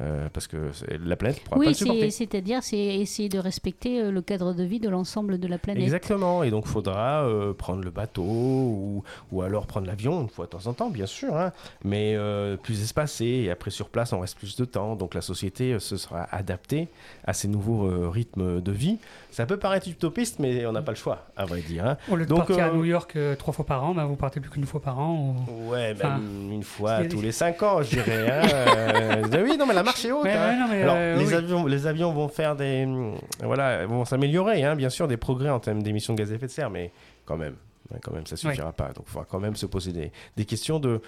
Euh, 0.00 0.28
parce 0.32 0.48
que 0.48 0.72
la 1.04 1.14
planète 1.14 1.36
ne 1.38 1.44
pourra 1.44 1.54
pas 1.54 1.60
Oui, 1.60 1.68
le 1.68 1.74
supporter. 1.74 2.10
c'est- 2.10 2.26
c'est-à-dire 2.26 2.64
c'est 2.64 2.76
essayer 2.76 3.28
de 3.28 3.38
respecter 3.38 4.00
euh, 4.02 4.10
le 4.10 4.22
cadre 4.22 4.52
de 4.52 4.64
vie 4.64 4.80
de 4.80 4.88
l'ensemble 4.88 5.38
de 5.38 5.46
la 5.46 5.56
planète. 5.56 5.84
Exactement, 5.84 6.42
et 6.42 6.50
donc 6.50 6.64
il 6.66 6.72
faudra 6.72 7.22
euh, 7.22 7.52
prendre 7.52 7.84
le 7.84 7.90
bateau 7.90 8.22
ou, 8.24 9.04
ou 9.30 9.42
alors 9.42 9.68
prendre 9.68 9.86
l'avion 9.86 10.20
une 10.22 10.28
fois 10.28 10.46
de 10.46 10.50
temps 10.50 10.66
en 10.66 10.72
temps, 10.72 10.90
bien 10.90 11.06
sûr, 11.06 11.36
hein, 11.36 11.52
mais 11.84 12.14
euh, 12.16 12.56
plus 12.56 12.82
espacé, 12.82 13.24
et 13.24 13.50
après 13.52 13.70
sur 13.70 13.88
place 13.88 14.12
on 14.12 14.18
reste 14.18 14.36
plus 14.36 14.56
de 14.56 14.64
temps, 14.64 14.96
donc 14.96 15.14
la 15.14 15.20
société 15.20 15.74
euh, 15.74 15.78
se 15.78 15.96
sera 15.96 16.26
adaptée 16.32 16.88
à 17.24 17.32
ces 17.32 17.46
nouveaux 17.46 17.86
euh, 17.86 18.08
rythmes 18.08 18.60
de 18.60 18.72
vie. 18.72 18.98
Ça 19.30 19.46
peut 19.46 19.58
paraître 19.58 19.88
utopiste, 19.88 20.40
mais 20.40 20.66
on 20.66 20.72
n'a 20.72 20.82
pas 20.82 20.92
le 20.92 20.96
choix, 20.96 21.26
à 21.36 21.44
vrai 21.44 21.60
dire. 21.60 21.86
hein. 21.86 21.96
Au 22.10 22.16
lieu 22.16 22.24
de 22.24 22.28
Donc, 22.30 22.46
partir 22.48 22.64
à 22.64 22.70
New 22.70 22.84
York 22.84 23.14
euh, 23.14 23.36
trois 23.36 23.52
fois 23.54 23.64
par 23.64 23.84
an, 23.84 23.94
bah, 23.94 24.04
vous 24.06 24.16
partez 24.16 24.40
plus 24.40 24.50
qu'une 24.50 24.66
fois 24.66 24.80
par 24.82 24.98
an. 24.98 25.36
ou- 25.48 25.70
Ouais, 25.70 25.92
Enfin, 25.94 26.18
même 26.18 26.50
une 26.52 26.62
fois 26.64 27.04
tous 27.04 27.20
les 27.20 27.30
cinq 27.32 27.62
ans, 27.62 27.80
je 27.82 27.90
dirais. 27.90 28.28
hein, 28.28 28.48
euh, 28.48 29.22
oui, 29.44 29.56
non, 29.56 29.66
mais 29.66 29.74
la 29.74 29.83
marche 29.84 30.04
est 30.04 30.12
haute. 30.12 30.26
Hein. 30.26 30.28
ouais, 30.50 30.58
non, 30.58 30.66
mais, 30.68 30.82
Alors, 30.82 30.94
euh, 30.98 31.16
les, 31.16 31.26
oui. 31.28 31.34
avions, 31.34 31.66
les 31.66 31.86
avions 31.86 32.12
vont 32.12 32.28
faire 32.28 32.56
des. 32.56 32.84
hum, 32.84 33.14
Voilà, 33.42 33.86
vont 33.86 34.04
s'améliorer, 34.04 34.64
hein, 34.64 34.74
bien 34.76 34.90
sûr, 34.90 35.06
des 35.08 35.16
progrès 35.16 35.50
en 35.50 35.60
termes 35.60 35.82
d'émissions 35.82 36.14
de 36.14 36.18
gaz 36.18 36.32
à 36.32 36.34
effet 36.34 36.46
de 36.46 36.50
serre, 36.52 36.70
mais 36.70 36.90
quand 37.24 37.36
même, 37.36 37.54
ouais, 37.92 37.98
quand 38.02 38.12
même 38.12 38.26
ça 38.26 38.36
suffira 38.36 38.72
pas. 38.72 38.88
Donc, 38.92 39.04
il 39.06 39.10
faudra 39.10 39.26
quand 39.30 39.40
même 39.40 39.56
se 39.56 39.66
poser 39.66 39.92
des, 39.92 40.10
des 40.36 40.44
questions 40.44 40.78
de 40.80 41.00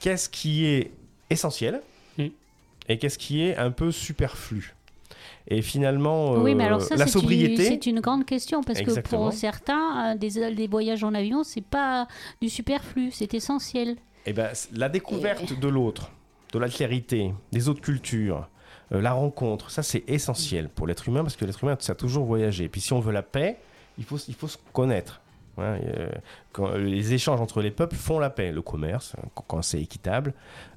qu'est-ce 0.00 0.28
qui 0.28 0.66
est 0.66 0.90
essentiel 1.30 1.80
Mm. 2.18 2.28
et 2.88 2.98
qu'est-ce 2.98 3.18
qui 3.18 3.42
est 3.42 3.56
un 3.56 3.70
peu 3.70 3.90
superflu. 3.92 4.74
Et 5.48 5.60
finalement, 5.62 6.32
Oui, 6.32 6.54
mais 6.54 6.64
euh, 6.64 6.66
alors 6.68 6.80
ça, 6.82 6.96
la 6.96 7.06
c'est 7.06 7.12
une, 7.14 7.20
sobriété. 7.20 7.64
c'est 7.64 7.86
une 7.86 8.00
grande 8.00 8.24
question 8.24 8.62
parce 8.62 8.78
Exactement. 8.80 9.26
que 9.28 9.30
pour 9.30 9.32
certains, 9.38 10.12
euh, 10.12 10.16
des, 10.16 10.54
des 10.54 10.66
voyages 10.66 11.04
en 11.04 11.14
avion, 11.14 11.44
c'est 11.44 11.60
pas 11.64 12.08
du 12.40 12.48
superflu, 12.48 13.10
c'est 13.12 13.32
essentiel. 13.34 13.96
Eh 14.24 14.32
ben, 14.32 14.48
la 14.74 14.88
découverte 14.88 15.58
de 15.58 15.68
l'autre, 15.68 16.10
de 16.56 16.60
l'altérité, 16.60 17.32
des 17.52 17.68
autres 17.68 17.80
cultures, 17.80 18.48
euh, 18.92 19.00
la 19.00 19.12
rencontre, 19.12 19.70
ça 19.70 19.82
c'est 19.82 20.04
essentiel 20.08 20.68
pour 20.68 20.86
l'être 20.86 21.08
humain 21.08 21.22
parce 21.22 21.36
que 21.36 21.44
l'être 21.44 21.62
humain, 21.62 21.76
ça 21.78 21.92
a 21.92 21.94
toujours 21.96 22.24
voyagé. 22.24 22.64
Et 22.64 22.68
puis 22.68 22.80
si 22.80 22.92
on 22.92 23.00
veut 23.00 23.12
la 23.12 23.22
paix, 23.22 23.58
il 23.98 24.04
faut, 24.04 24.18
il 24.28 24.34
faut 24.34 24.48
se 24.48 24.58
connaître. 24.72 25.20
Hein, 25.58 25.78
euh, 25.84 26.10
quand, 26.52 26.68
euh, 26.68 26.76
les 26.78 27.14
échanges 27.14 27.40
entre 27.40 27.62
les 27.62 27.70
peuples 27.70 27.96
font 27.96 28.18
la 28.18 28.28
paix. 28.28 28.52
Le 28.52 28.60
commerce, 28.62 29.14
hein, 29.16 29.26
quand, 29.34 29.44
quand 29.48 29.62
c'est 29.62 29.80
équitable, 29.80 30.34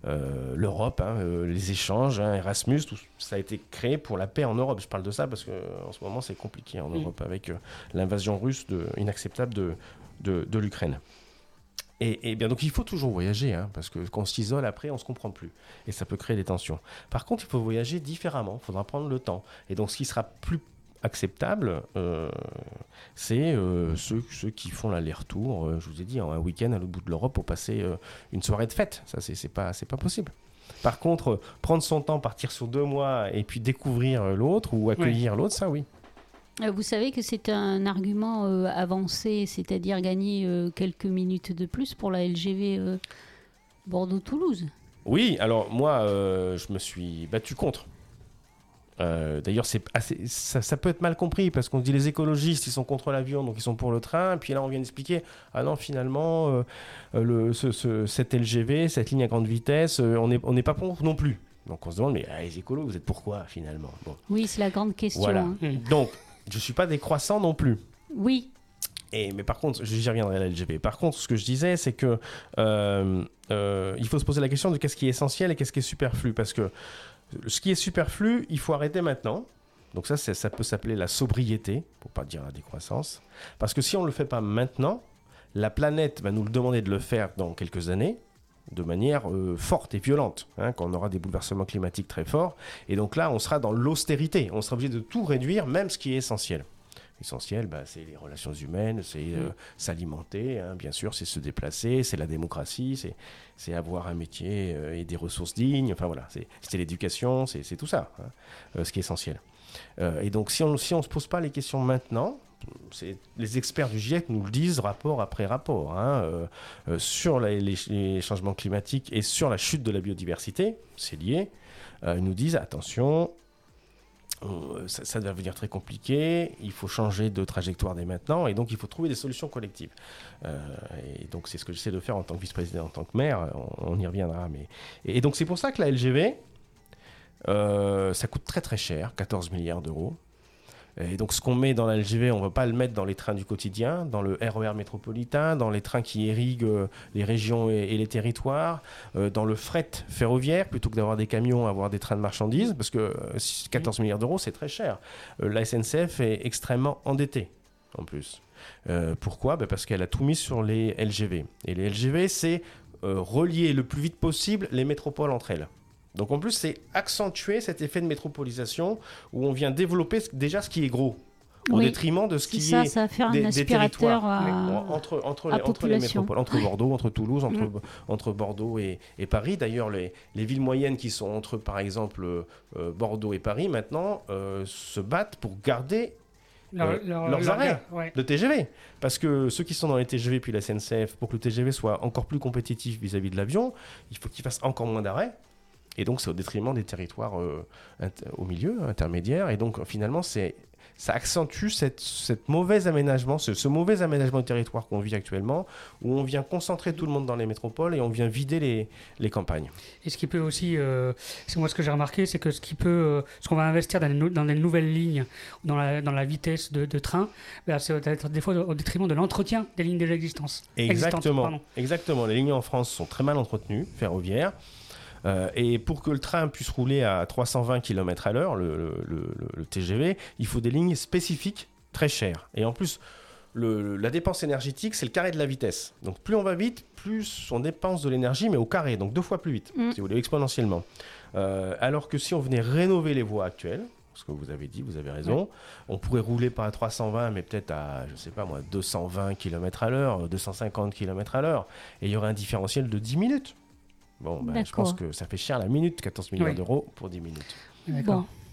euh, 0.08 0.54
l'Europe, 0.56 1.02
hein, 1.02 1.18
euh, 1.20 1.46
les 1.46 1.72
échanges, 1.72 2.20
hein, 2.22 2.36
Erasmus, 2.36 2.82
tout 2.86 2.98
ça 3.18 3.36
a 3.36 3.40
été 3.40 3.62
créé 3.72 3.98
pour 3.98 4.18
la 4.18 4.26
paix 4.28 4.46
en 4.46 4.56
Europe. 4.56 4.80
Je 4.80 4.88
parle 4.88 5.04
de 5.04 5.12
ça 5.12 5.28
parce 5.28 5.44
que 5.44 5.52
euh, 5.52 5.88
en 5.88 5.92
ce 5.92 6.04
moment 6.04 6.22
c'est 6.22 6.36
compliqué 6.36 6.80
en 6.80 6.90
Mm. 6.90 6.96
Europe 6.96 7.22
avec 7.26 7.52
l'invasion 7.94 8.40
russe 8.40 8.66
de, 8.68 8.88
inacceptable 8.98 9.54
de, 9.54 9.74
de, 10.22 10.46
de 10.50 10.60
l'Ukraine. 10.60 11.00
Et, 12.02 12.32
et 12.32 12.36
bien 12.36 12.48
donc 12.48 12.64
il 12.64 12.70
faut 12.70 12.84
toujours 12.84 13.12
voyager, 13.12 13.54
hein, 13.54 13.70
parce 13.74 13.90
que 13.90 14.00
quand 14.08 14.22
on 14.22 14.26
s'isole 14.26 14.66
après, 14.66 14.90
on 14.90 14.98
se 14.98 15.06
comprend 15.06 15.32
plus. 15.32 15.52
Et 15.88 15.92
ça 15.92 16.06
peut 16.06 16.18
créer 16.18 16.38
des 16.38 16.46
tensions. 16.46 16.80
Par 17.10 17.26
contre, 17.26 17.44
il 17.44 17.50
faut 17.50 17.60
voyager 17.60 18.00
différemment, 18.00 18.60
il 18.62 18.66
faudra 18.66 18.86
prendre 18.86 19.10
le 19.10 19.20
temps. 19.20 19.44
Et 19.70 19.76
donc 19.76 19.92
ce 19.92 19.98
qui 19.98 20.06
sera 20.06 20.24
plus 20.24 20.60
acceptable, 21.04 21.84
euh, 21.96 22.30
c'est 23.16 23.54
euh, 23.54 23.96
ceux, 23.96 24.24
ceux 24.32 24.50
qui 24.50 24.70
font 24.70 24.90
l'aller-retour, 24.90 25.66
euh, 25.66 25.80
je 25.80 25.90
vous 25.90 26.02
ai 26.02 26.06
dit, 26.06 26.20
en 26.20 26.32
un 26.32 26.38
week-end 26.38 26.72
à 26.72 26.80
l'autre 26.80 26.92
bout 26.92 27.02
de 27.02 27.10
l'Europe 27.10 27.34
pour 27.34 27.46
passer 27.46 27.86
une 28.32 28.44
soirée 28.44 28.68
de 28.68 28.74
fête. 28.74 29.02
Ça, 29.06 29.22
c'est 29.22 29.36
c'est 29.36 29.50
pas, 29.50 29.74
c'est 29.74 29.86
pas 29.86 29.98
possible. 29.98 30.32
Par 30.84 31.00
contre, 31.00 31.40
prendre 31.62 31.84
son 31.84 32.02
temps, 32.02 32.20
partir 32.20 32.52
sur 32.52 32.68
deux 32.68 32.84
mois 32.84 33.34
et 33.34 33.44
puis 33.44 33.60
découvrir 33.60 34.24
l'autre 34.36 34.74
ou 34.74 34.90
accueillir 34.90 35.36
l'autre, 35.36 35.54
ça 35.54 35.70
oui. 35.70 35.84
Euh, 36.62 36.72
Vous 36.72 36.82
savez 36.82 37.12
que 37.12 37.22
c'est 37.22 37.50
un 37.50 37.86
argument 37.86 38.46
euh, 38.46 38.66
avancé, 38.66 39.46
c'est-à-dire 39.46 40.02
gagner 40.02 40.46
euh, 40.46 40.70
quelques 40.72 41.06
minutes 41.06 41.52
de 41.56 41.66
plus 41.66 41.94
pour 41.94 42.12
la 42.12 42.26
LGV 42.26 42.78
euh, 42.80 42.98
Bordeaux-Toulouse. 43.88 44.66
Oui, 45.06 45.38
alors 45.40 45.72
moi, 45.72 46.06
je 46.06 46.72
me 46.72 46.78
suis 46.78 47.26
battu 47.28 47.56
contre. 47.56 47.86
D'ailleurs, 49.00 49.66
c'est 49.66 49.82
ça, 50.28 50.62
ça 50.62 50.76
peut 50.78 50.90
être 50.90 51.00
mal 51.02 51.16
compris 51.16 51.50
parce 51.52 51.70
qu'on 51.70 51.80
dit 51.80 51.94
les 51.94 52.10
écologistes, 52.10 52.68
ils 52.68 52.72
sont 52.72 52.84
contre 52.84 53.12
l'avion, 53.12 53.44
donc 53.46 53.56
ils 53.58 53.62
sont 53.62 53.76
pour 53.76 53.92
le 53.94 54.02
train. 54.02 54.38
Puis 54.38 54.54
là, 54.54 54.62
on 54.62 54.68
vient 54.68 54.78
d'expliquer, 54.78 55.24
ah 55.54 55.64
non, 55.64 55.78
finalement, 55.78 56.64
le, 57.14 57.54
ce, 57.54 57.72
ce- 57.72 58.06
cette 58.06 58.34
LGV, 58.34 58.90
cette 58.90 59.10
ligne 59.12 59.24
à 59.24 59.28
grande 59.28 59.48
vitesse, 59.48 60.00
on 60.02 60.28
n'est 60.28 60.40
on 60.44 60.54
pas 60.62 60.74
pour 60.74 61.02
non 61.02 61.16
plus. 61.16 61.40
Donc 61.66 61.88
on 61.88 61.92
se 61.92 61.98
demande, 61.98 62.14
mais 62.14 62.28
ah, 62.30 62.42
les 62.44 62.60
écolos, 62.60 62.84
vous 62.84 62.98
êtes 62.98 63.06
pourquoi 63.06 63.46
finalement? 63.46 63.90
Bon, 64.06 64.16
Oui, 64.30 64.46
c'est 64.48 64.60
la 64.60 64.70
grande 64.70 64.96
question. 64.96 65.22
voilà. 65.22 65.42
hein. 65.44 65.56
Donc, 65.90 66.10
je 66.50 66.60
suis 66.60 66.74
pas 66.74 66.88
décroissant 66.88 67.40
non 67.40 67.54
plus. 67.54 67.78
Oui, 68.14 68.52
Et, 69.12 69.32
mais 69.34 69.44
par 69.44 69.60
contre, 69.60 69.84
j'y 69.84 70.08
reviendrai 70.08 70.38
à 70.38 70.40
la 70.40 70.48
LGV. 70.50 70.80
Par 70.80 70.98
contre, 70.98 71.18
ce 71.18 71.28
que 71.28 71.36
je 71.36 71.46
disais, 71.46 71.78
c'est 71.78 71.94
que 71.94 72.20
euh, 72.58 73.24
euh, 73.52 73.96
il 73.98 74.08
faut 74.08 74.20
se 74.20 74.26
poser 74.26 74.42
la 74.42 74.50
question 74.50 74.72
de 74.72 74.78
qu'est-ce 74.78 74.96
qui 74.96 75.08
est 75.08 75.10
essentiel 75.10 75.52
et 75.52 75.56
qu'est-ce 75.56 75.72
qui 75.72 75.80
est 75.80 75.84
superflu. 75.84 76.34
Parce 76.34 76.54
que 76.54 76.72
ce 77.48 77.62
qui 77.62 77.72
est 77.72 77.76
superflu, 77.76 78.46
il 78.50 78.60
faut 78.60 78.74
arrêter 78.74 79.02
maintenant. 79.02 79.46
Donc 79.94 80.06
ça, 80.06 80.18
ça 80.18 80.50
peut 80.50 80.64
s'appeler 80.64 80.96
la 80.96 81.08
sobriété, 81.08 81.84
pour 82.00 82.12
pas 82.12 82.24
dire 82.24 82.44
la 82.44 82.52
décroissance. 82.52 83.22
Parce 83.58 83.74
que 83.74 83.82
si 83.82 83.98
on 83.98 84.02
ne 84.02 84.06
le 84.06 84.12
fait 84.12 84.26
pas 84.26 84.42
maintenant, 84.42 85.02
la 85.56 85.72
planète 85.72 86.22
va 86.22 86.32
nous 86.32 86.44
le 86.44 86.52
demander 86.52 86.82
de 86.84 86.92
le 86.92 87.00
faire 87.00 87.30
dans 87.38 87.54
quelques 87.54 87.90
années 87.90 88.18
de 88.72 88.84
manière 88.84 89.30
euh, 89.30 89.56
forte 89.58 89.94
et 89.94 90.00
violente, 90.00 90.48
hein, 90.58 90.72
quand 90.72 90.90
on 90.90 90.94
aura 90.94 91.10
des 91.10 91.20
bouleversements 91.20 91.66
climatiques 91.66 92.08
très 92.08 92.26
forts. 92.26 92.56
Et 92.88 92.96
donc 92.96 93.16
là, 93.16 93.32
on 93.32 93.40
sera 93.40 93.60
dans 93.60 93.72
l'austérité. 93.72 94.50
On 94.54 94.62
sera 94.62 94.76
obligé 94.76 94.90
de 94.90 95.00
tout 95.00 95.24
réduire, 95.24 95.68
même 95.68 95.90
ce 95.90 95.98
qui 95.98 96.14
est 96.14 96.18
essentiel 96.18 96.66
essentiel, 97.22 97.68
bah, 97.68 97.82
c'est 97.84 98.06
les 98.06 98.16
relations 98.16 98.54
humaines, 98.54 99.02
c'est 99.04 99.34
euh, 99.34 99.50
mm. 99.50 99.54
s'alimenter, 99.78 100.60
hein, 100.62 100.76
bien 100.76 100.94
sûr, 100.94 101.14
c'est 101.14 101.26
se 101.26 101.42
déplacer, 101.42 102.04
c'est 102.04 102.16
la 102.16 102.28
démocratie, 102.28 103.14
c'est 103.58 103.74
avoir 103.74 104.08
un 104.08 104.14
métier 104.14 104.74
euh, 104.74 104.96
et 104.96 105.04
des 105.04 105.18
ressources 105.18 105.54
dignes, 105.54 105.92
enfin 105.92 106.06
voilà, 106.06 106.30
c'est 106.30 106.78
l'éducation, 106.78 107.46
c'est 107.46 107.76
tout 107.76 107.88
ça, 107.88 108.10
hein, 108.20 108.84
ce 108.86 108.94
qui 108.94 109.00
est 109.00 109.02
essentiel. 109.02 109.42
et 110.22 110.30
donc 110.30 110.50
si 110.50 110.64
on 110.64 110.72
ne 110.72 110.78
si 110.78 110.94
on 110.94 111.02
se 111.02 111.10
pose 111.10 111.28
pas 111.28 111.42
les 111.42 111.50
questions 111.50 111.80
maintenant, 111.80 112.40
les 113.38 113.58
experts 113.58 113.90
du 113.90 114.00
GIEC 114.00 114.30
nous 114.30 114.44
le 114.44 114.52
disent 114.52 114.80
rapport 114.80 115.22
après 115.22 115.46
rapport, 115.46 115.98
hein, 115.98 116.48
sur 116.98 117.40
les, 117.40 118.22
changements 118.22 118.54
climatiques 118.54 119.10
et 119.14 119.22
sur 119.22 119.50
la 119.50 119.58
chute 119.58 119.84
de 119.84 119.92
la 119.92 120.02
biodiversité, 120.02 120.76
c'est 120.98 121.16
lié, 121.16 121.50
ils 122.04 122.24
nous 122.24 122.34
disent 122.34 122.56
attention, 122.56 123.32
euh, 124.44 124.88
ça, 124.88 125.04
ça, 125.04 125.20
va 125.20 125.32
devenir 125.32 125.54
très 125.54 125.68
compliqué, 125.68 126.56
il 126.62 126.72
faut 126.72 126.88
changer 126.88 127.30
de 127.30 127.44
trajectoire 127.44 127.94
dès 127.94 128.06
maintenant, 128.06 128.48
et 128.48 128.54
donc 128.54 128.72
il 128.72 128.78
faut 128.78 128.88
trouver 128.88 129.10
des 129.10 129.16
solutions 129.16 129.50
collectives. 129.50 129.90
Euh, 130.46 130.58
et 131.20 131.26
donc 131.26 131.50
c'est 131.50 131.58
ce 131.58 131.66
que 131.66 131.74
j'essaie 131.74 131.92
de 131.92 132.00
faire 132.00 132.16
en 132.16 132.24
tant 132.24 132.36
que 132.36 132.42
vice-président, 132.42 132.86
en 132.86 132.90
tant 132.90 133.04
que 133.04 133.18
maire, 133.18 133.52
on, 133.78 134.00
y 134.00 134.08
reviendra. 134.08 134.48
Mais... 134.48 134.68
Et, 135.04 135.20
donc 135.20 135.36
c'est 135.36 135.46
pour 135.46 135.58
ça 135.58 135.72
que 135.74 135.82
la 135.82 135.92
LGV, 135.92 136.38
euh, 137.50 138.14
ça 138.14 138.28
coûte 138.28 138.46
très 138.46 138.62
très 138.62 138.78
cher, 138.78 139.14
14 139.16 139.52
milliards 139.52 139.82
d'euros. 139.82 140.16
Et 141.00 141.16
donc 141.16 141.32
ce 141.32 141.40
qu'on 141.40 141.56
met 141.56 141.74
dans 141.74 141.86
la 141.86 141.96
LGV, 141.98 142.32
on 142.32 142.38
ne 142.38 142.42
va 142.42 142.50
pas 142.50 142.66
le 142.66 142.74
mettre 142.74 142.94
dans 142.94 143.06
les 143.06 143.16
trains 143.16 143.34
du 143.34 143.46
quotidien, 143.46 144.06
dans 144.06 144.22
le 144.22 144.38
RER 144.42 144.68
e 144.68 144.74
métropolitain, 144.74 145.56
dans 145.56 145.70
les 145.70 145.82
trains 145.82 146.02
qui 146.02 146.28
irriguent 146.28 146.66
euh, 146.66 146.88
les 147.16 147.24
régions 147.24 147.70
et, 147.70 147.98
les 147.98 148.08
territoires, 148.08 148.82
euh, 149.16 149.30
dans 149.30 149.46
le 149.46 149.56
fret 149.56 149.90
ferroviaire, 150.10 150.68
plutôt 150.68 150.90
que 150.90 150.96
d'avoir 150.96 151.16
des 151.16 151.28
camions, 151.28 151.68
avoir 151.68 151.90
des 151.90 152.00
trains 152.00 152.18
de 152.18 152.22
marchandises, 152.22 152.74
parce 152.74 152.90
que 152.90 153.14
14 153.72 154.00
euh, 154.00 154.04
milliards 154.04 154.20
d'euros, 154.20 154.38
c'est 154.38 154.52
très 154.52 154.68
cher. 154.68 155.00
la 155.40 155.64
SNCF 155.64 156.20
est 156.20 156.46
extrêmement 156.46 157.00
endettée, 157.06 157.50
en 157.98 158.04
plus. 158.04 158.42
pourquoi? 159.22 159.56
Ben, 159.56 159.68
Parce 159.68 159.86
qu'elle 159.86 160.02
a 160.02 160.08
tout 160.08 160.24
mis 160.24 160.36
sur 160.36 160.64
les 160.64 160.94
LGV. 160.98 161.46
Et 161.66 161.76
les 161.76 161.90
LGV, 161.90 162.28
c'est 162.28 162.62
relier 163.04 163.72
le 163.72 163.84
plus 163.84 164.02
vite 164.02 164.18
possible 164.18 164.68
les 164.72 164.84
métropoles 164.84 165.32
entre 165.32 165.52
elles. 165.52 165.68
Donc 166.16 166.32
en 166.32 166.40
plus, 166.40 166.52
c'est 166.52 166.76
accentuer 166.94 167.62
cet 167.62 167.82
effet 167.82 168.02
de 168.02 168.08
métropolisation 168.08 169.00
où 169.32 169.46
on 169.46 169.52
vient 169.52 169.72
développer 169.72 170.20
déjà 170.34 170.62
ce 170.62 170.70
qui 170.70 170.84
est 170.84 170.90
gros 170.90 171.16
au 171.72 171.80
détriment 171.80 172.28
de 172.28 172.38
ce 172.38 172.48
qui 172.48 172.62
ça, 172.62 172.84
est 172.84 172.88
ça 172.88 173.02
va 173.02 173.08
faire 173.08 173.30
un 173.30 173.46
aspirateur 173.46 174.24
entre, 174.24 175.22
entre, 175.24 175.50
les, 175.50 175.62
entre 175.62 175.88
les 175.88 176.00
métropoles, 176.00 176.38
entre 176.38 176.60
Bordeaux, 176.60 176.94
entre 176.94 177.10
Toulouse, 177.10 177.44
entre, 177.44 177.62
mm. 177.62 177.82
entre 178.08 178.32
Bordeaux 178.32 178.80
et, 178.80 179.00
et 179.18 179.26
Paris. 179.26 179.58
D'ailleurs, 179.58 179.90
les, 179.90 180.14
les, 180.36 180.46
villes 180.46 180.62
moyennes 180.62 180.98
qui 180.98 181.10
sont 181.10 181.30
entre, 181.30 181.58
par 181.58 181.80
exemple, 181.80 182.26
euh, 182.26 182.92
Bordeaux 182.92 183.34
et 183.34 183.40
Paris, 183.40 183.70
maintenant, 183.70 184.24
euh, 184.30 184.64
se 184.66 185.00
battent 185.00 185.36
pour 185.38 185.58
garder 185.64 186.14
euh, 186.78 187.00
leurs 187.06 187.50
arrêts 187.50 187.82
de 188.16 188.22
TGV. 188.22 188.68
Parce 189.00 189.18
que 189.18 189.50
ceux 189.50 189.64
qui 189.64 189.74
sont 189.74 189.88
dans 189.88 189.98
les 189.98 190.06
TGV 190.06 190.40
puis 190.40 190.52
la 190.52 190.62
SNCF, 190.62 191.16
pour 191.18 191.30
que 191.30 191.34
le 191.34 191.40
TGV 191.40 191.72
soit 191.72 192.04
encore 192.04 192.26
plus 192.26 192.40
compétitif 192.40 193.00
vis-à-vis 193.00 193.30
-vis 193.30 193.32
de 193.32 193.38
l'avion, 193.38 193.74
il 194.12 194.18
faut 194.18 194.30
qu'il 194.30 194.44
fasse 194.44 194.60
encore 194.64 194.88
moins 194.88 195.02
d'arrêts. 195.02 195.34
Et 196.00 196.06
donc, 196.06 196.22
c'est 196.22 196.30
au 196.30 196.34
détriment 196.34 196.74
des 196.74 196.86
territoires 196.86 197.40
euh, 197.40 197.66
au 198.38 198.46
milieu, 198.46 198.82
intermédiaires. 198.88 199.50
Et 199.50 199.58
donc, 199.58 199.84
finalement, 199.84 200.22
c'est 200.22 200.56
ça 201.00 201.14
accentue 201.14 201.70
cette, 201.70 202.02
cette 202.02 202.50
aménagement, 202.50 203.38
ce, 203.38 203.68
mauvais 203.70 204.02
aménagement 204.02 204.40
du 204.40 204.46
territoire 204.46 204.86
qu'on 204.88 205.00
vit 205.00 205.16
actuellement, 205.16 205.66
où 206.02 206.14
on 206.14 206.24
vient 206.24 206.44
concentrer 206.44 206.94
tout 206.94 207.06
le 207.06 207.12
monde 207.12 207.26
dans 207.26 207.38
les 207.38 207.46
métropoles 207.46 207.96
et 207.96 208.02
on 208.02 208.10
vient 208.10 208.28
vider 208.28 208.60
les, 208.60 208.90
les 209.18 209.30
campagnes. 209.30 209.72
Et 210.04 210.10
ce 210.10 210.18
qui 210.18 210.28
peut 210.28 210.40
aussi, 210.40 210.76
euh, 210.76 211.14
c'est 211.48 211.58
moi 211.58 211.70
ce 211.70 211.76
que 211.76 211.84
j'ai 211.84 211.92
remarqué, 211.92 212.26
c'est 212.26 212.38
que 212.38 212.52
ce 212.52 212.60
qui 212.60 212.76
peut, 212.76 212.90
euh, 212.90 213.22
ce 213.40 213.48
qu'on 213.48 213.56
va 213.56 213.64
investir 213.64 214.02
dans 214.02 214.08
les, 214.08 214.30
dans 214.30 214.44
les, 214.44 214.56
nouvelles 214.56 214.94
lignes, 214.94 215.26
dans 215.64 215.78
la, 215.78 216.02
dans 216.02 216.12
la 216.12 216.26
vitesse 216.26 216.74
de, 216.74 216.86
de 216.86 217.00
train, 217.00 217.30
bah, 217.66 217.80
ça 217.80 217.98
va 217.98 218.12
être 218.12 218.28
des 218.28 218.42
fois 218.42 218.54
au 218.56 218.74
détriment 218.74 219.08
de 219.08 219.14
l'entretien 219.14 219.68
des 219.78 219.84
lignes 219.84 219.98
déjà 219.98 220.16
existantes. 220.16 220.64
Exactement. 220.76 221.62
Exactement. 221.78 222.26
Les 222.26 222.36
lignes 222.36 222.52
en 222.52 222.62
France 222.62 222.90
sont 222.90 223.06
très 223.06 223.24
mal 223.24 223.38
entretenues, 223.38 223.88
ferroviaires. 223.98 224.52
Euh, 225.26 225.50
et 225.56 225.80
pour 225.80 226.02
que 226.02 226.12
le 226.12 226.20
train 226.20 226.48
puisse 226.48 226.70
rouler 226.70 227.04
à 227.04 227.26
320 227.26 227.82
km 227.82 228.28
à 228.28 228.34
l'heure, 228.34 228.56
le, 228.56 228.94
TGV, 229.70 230.18
il 230.40 230.46
faut 230.46 230.62
des 230.62 230.72
lignes 230.72 230.96
spécifiques 230.96 231.68
très 231.92 232.08
chères. 232.08 232.50
Et 232.56 232.66
en 232.66 232.74
plus, 232.74 233.00
la 233.56 234.10
dépense 234.10 234.44
énergétique, 234.44 234.96
c'est 234.96 235.06
le 235.06 235.12
carré 235.12 235.32
de 235.32 235.38
la 235.38 235.46
vitesse. 235.46 235.94
Donc 236.04 236.20
plus 236.20 236.36
on 236.36 236.44
va 236.44 236.56
vite, 236.56 236.86
plus 236.96 237.50
on 237.52 237.60
dépense 237.60 238.02
de 238.02 238.10
l'énergie, 238.10 238.50
mais 238.50 238.58
au 238.58 238.66
carré, 238.66 238.98
donc 238.98 239.14
deux 239.14 239.22
fois 239.22 239.42
plus 239.42 239.52
vite, 239.52 239.74
mm. 239.76 239.92
si 239.92 240.02
vous 240.02 240.08
voulez, 240.08 240.18
exponentiellement. 240.18 240.84
Euh, 241.36 241.76
alors 241.80 242.08
que 242.08 242.18
si 242.18 242.34
on 242.34 242.40
venait 242.40 242.62
rénover 242.62 243.14
les 243.14 243.22
voies 243.22 243.46
actuelles, 243.46 243.86
ce 244.20 244.26
que 244.26 244.32
vous 244.32 244.50
avez 244.50 244.68
dit, 244.68 244.82
vous 244.82 244.98
avez 244.98 245.12
raison. 245.12 245.48
On 245.88 245.98
pourrait 245.98 246.22
rouler 246.22 246.50
pas 246.50 246.66
à 246.66 246.72
320, 246.72 247.32
mais 247.32 247.42
peut-être 247.42 247.72
à, 247.72 248.06
je 248.08 248.16
sais 248.18 248.32
pas 248.32 248.44
moi, 248.44 248.60
220 248.70 249.36
km 249.36 249.84
à 249.84 249.90
l'heure, 249.90 250.28
250 250.28 250.94
km 250.94 251.36
à 251.36 251.42
l'heure. 251.42 251.68
Et 252.02 252.08
il 252.08 252.12
y 252.12 252.18
aurait 252.18 252.28
un 252.28 252.34
différentiel 252.34 252.90
de 252.90 253.00
10 253.00 253.18
minutes. 253.18 253.56
Bon, 254.22 254.42
ben, 254.44 254.66
je 254.66 254.72
pense 254.74 254.94
que 254.94 255.12
ça 255.12 255.26
fait 255.26 255.38
cher 255.38 255.60
la 255.60 255.68
minute, 255.68 256.02
14 256.02 256.32
millions 256.32 256.54
d'euros 256.54 256.88
pour 256.96 257.10
10 257.10 257.22
minutes. 257.22 257.56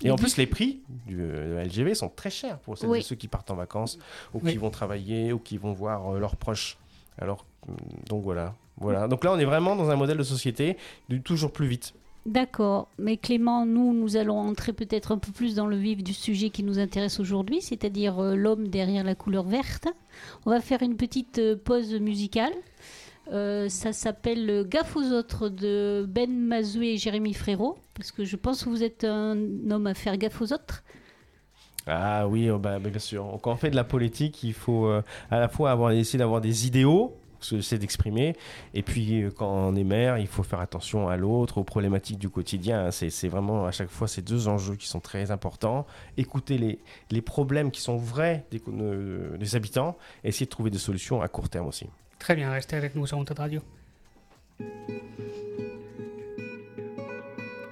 Et 0.03 0.11
en 0.11 0.17
plus, 0.17 0.37
les 0.37 0.47
prix 0.47 0.81
du 1.07 1.19
euh, 1.21 1.65
LGV 1.65 1.95
sont 1.95 2.09
très 2.09 2.31
chers 2.31 2.59
pour 2.59 2.77
ceux 2.77 3.17
qui 3.17 3.29
partent 3.29 3.51
en 3.51 3.57
vacances, 3.57 3.99
ou 4.35 4.41
qui 4.41 4.57
vont 4.57 4.71
travailler, 4.71 5.33
ou 5.33 5.39
qui 5.39 5.57
vont 5.59 5.73
voir 5.73 6.15
euh, 6.15 6.19
leurs 6.19 6.37
proches. 6.37 6.79
Alors, 7.19 7.45
mm, 7.67 7.73
donc 8.09 8.23
voilà. 8.23 8.55
voilà. 8.79 9.09
Donc 9.09 9.25
là, 9.25 9.33
on 9.33 9.39
est 9.39 9.45
vraiment 9.45 9.77
dans 9.77 9.91
un 9.91 9.97
modèle 9.97 10.19
de 10.19 10.23
société 10.23 10.77
du 11.09 11.23
toujours 11.23 11.53
plus 11.53 11.67
vite. 11.67 11.95
D'accord, 12.27 12.89
mais 12.99 13.17
Clément, 13.17 13.65
nous, 13.67 13.93
nous 13.93 14.17
allons 14.17 14.39
entrer 14.39 14.73
peut-être 14.73 15.13
un 15.13 15.19
peu 15.19 15.31
plus 15.31 15.55
dans 15.55 15.69
le 15.69 15.77
vif 15.77 16.03
du 16.03 16.13
sujet 16.13 16.51
qui 16.51 16.65
nous 16.65 16.81
intéresse 16.81 17.21
aujourd'hui, 17.21 17.63
c'est-à-dire 17.63 18.19
euh, 18.19 18.35
l'homme 18.35 18.67
derrière 18.67 19.05
la 19.05 19.15
couleur 19.15 19.45
verte. 19.45 19.87
On 20.45 20.51
va 20.51 20.61
faire 20.61 20.83
une 20.83 20.97
petite 20.97 21.41
pause 21.63 21.95
musicale. 21.95 22.53
Euh, 23.33 23.69
ça 23.69 23.93
s'appelle 23.93 24.67
Gaffe 24.69 24.97
aux 24.97 25.13
autres 25.13 25.49
de 25.49 26.07
Ben 26.09 26.31
Mazoué 26.31 26.93
et 26.93 26.97
Jérémy 26.97 27.35
Frérot, 27.35 27.77
parce 27.95 28.13
que 28.13 28.25
je 28.25 28.37
pense 28.37 28.65
que 28.65 28.69
vous 28.69 28.85
êtes 28.85 29.05
un 29.05 29.37
homme 29.71 29.87
à 29.87 29.95
faire 29.95 30.17
gaffe 30.17 30.41
aux 30.41 30.53
autres. 30.53 30.85
Ah 31.89 32.27
oui, 32.29 32.51
oh 32.51 32.59
bah, 32.59 32.79
bien 32.79 32.99
sûr. 32.99 33.39
Quand 33.43 33.53
on 33.53 33.57
fait 33.57 33.71
de 33.71 33.77
la 33.77 33.85
politique, 33.85 34.43
il 34.43 34.53
faut 34.53 34.87
euh, 34.87 35.03
à 35.31 35.41
la 35.41 35.49
fois 35.49 35.71
avoir, 35.71 35.91
essayer 35.93 36.19
d'avoir 36.19 36.41
des 36.41 36.67
idéaux, 36.67 37.17
c'est 37.41 37.79
d'exprimer, 37.79 38.35
et 38.75 38.83
puis 38.83 39.23
euh, 39.23 39.31
quand 39.31 39.49
on 39.49 39.77
est 39.77 39.85
maire, 39.85 40.19
il 40.19 40.27
faut 40.27 40.43
faire 40.43 40.61
attention 40.61 41.09
à 41.09 41.17
l'autre, 41.17 41.59
aux 41.59 41.65
problématiques 41.65 42.19
du 42.19 42.29
quotidien. 42.29 42.91
C'est 42.91 43.29
vraiment 43.29 43.67
à 43.67 43.73
chaque 43.73 43.91
fois 43.91 44.09
ces 44.09 44.23
deux 44.23 44.49
enjeux 44.49 44.77
qui 44.77 44.87
sont 44.87 45.01
très 45.01 45.31
importants. 45.31 45.87
Écouter 46.17 46.59
les, 46.59 46.79
les 47.11 47.23
problèmes 47.23 47.71
qui 47.71 47.81
sont 47.81 47.97
vrais 47.97 48.47
des, 48.51 48.61
des 49.39 49.57
habitants, 49.57 49.97
et 50.25 50.29
essayer 50.29 50.47
de 50.47 50.51
trouver 50.51 50.71
des 50.71 50.79
solutions 50.79 51.23
à 51.23 51.29
court 51.29 51.49
terme 51.49 51.67
aussi. 51.67 51.87
Très 52.19 52.35
bien, 52.35 52.51
restez 52.51 52.77
avec 52.77 52.95
nous 52.95 53.07
sur 53.07 53.19
Montée 53.19 53.35
Radio. 53.35 53.61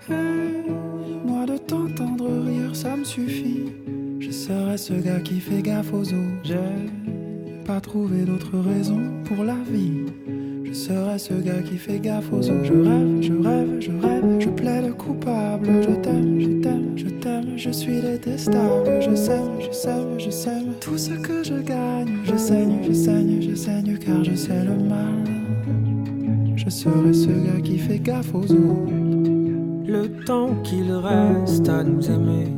moi 0.08 1.46
de 1.46 1.56
t'entendre 1.56 2.28
rire, 2.46 2.76
ça 2.76 2.96
me 2.96 3.04
suffit. 3.04 3.72
Je 4.20 4.30
serai 4.30 4.76
ce 4.76 4.94
gars 4.94 5.20
qui 5.20 5.40
fait 5.40 5.62
gaffe 5.62 5.92
aux 5.92 6.12
autres. 6.12 6.44
J'ai 6.44 7.64
pas 7.64 7.80
trouvé 7.80 8.24
d'autre 8.24 8.58
raison 8.58 9.22
pour 9.24 9.44
la 9.44 9.56
vie. 9.70 10.04
Je 10.74 10.80
serai 10.80 11.18
ce 11.20 11.34
gars 11.34 11.62
qui 11.62 11.78
fait 11.78 12.00
gaffe 12.00 12.32
aux 12.32 12.50
autres. 12.50 12.64
Je 12.64 12.72
rêve, 12.72 13.20
je 13.20 13.32
rêve, 13.32 13.78
je 13.78 13.92
rêve, 13.92 14.40
je 14.40 14.48
plaide 14.48 14.92
coupable. 14.94 15.68
Je 15.68 15.94
t'aime, 16.02 16.40
je 16.40 16.48
t'aime, 16.60 16.92
je 16.96 17.08
t'aime, 17.10 17.56
je 17.56 17.70
suis 17.70 18.00
détestable. 18.00 19.00
Je 19.00 19.14
sème, 19.14 19.60
je 19.60 19.70
sème, 19.70 20.18
je 20.18 20.30
sème 20.30 20.72
tout 20.80 20.98
ce 20.98 21.12
que 21.12 21.44
je 21.44 21.54
gagne. 21.62 22.08
Je 22.24 22.36
saigne, 22.36 22.78
je 22.88 22.92
saigne, 22.92 23.40
je 23.40 23.54
saigne 23.54 23.96
car 23.98 24.24
je 24.24 24.34
sais 24.34 24.64
le 24.64 24.74
mal. 24.88 25.22
Je 26.56 26.68
serai 26.68 27.12
ce 27.12 27.28
gars 27.28 27.60
qui 27.62 27.78
fait 27.78 28.00
gaffe 28.00 28.34
aux 28.34 28.42
autres. 28.42 28.92
Le 29.86 30.08
temps 30.24 30.56
qu'il 30.64 30.90
reste 30.90 31.68
à 31.68 31.84
nous 31.84 32.04
aimer. 32.10 32.48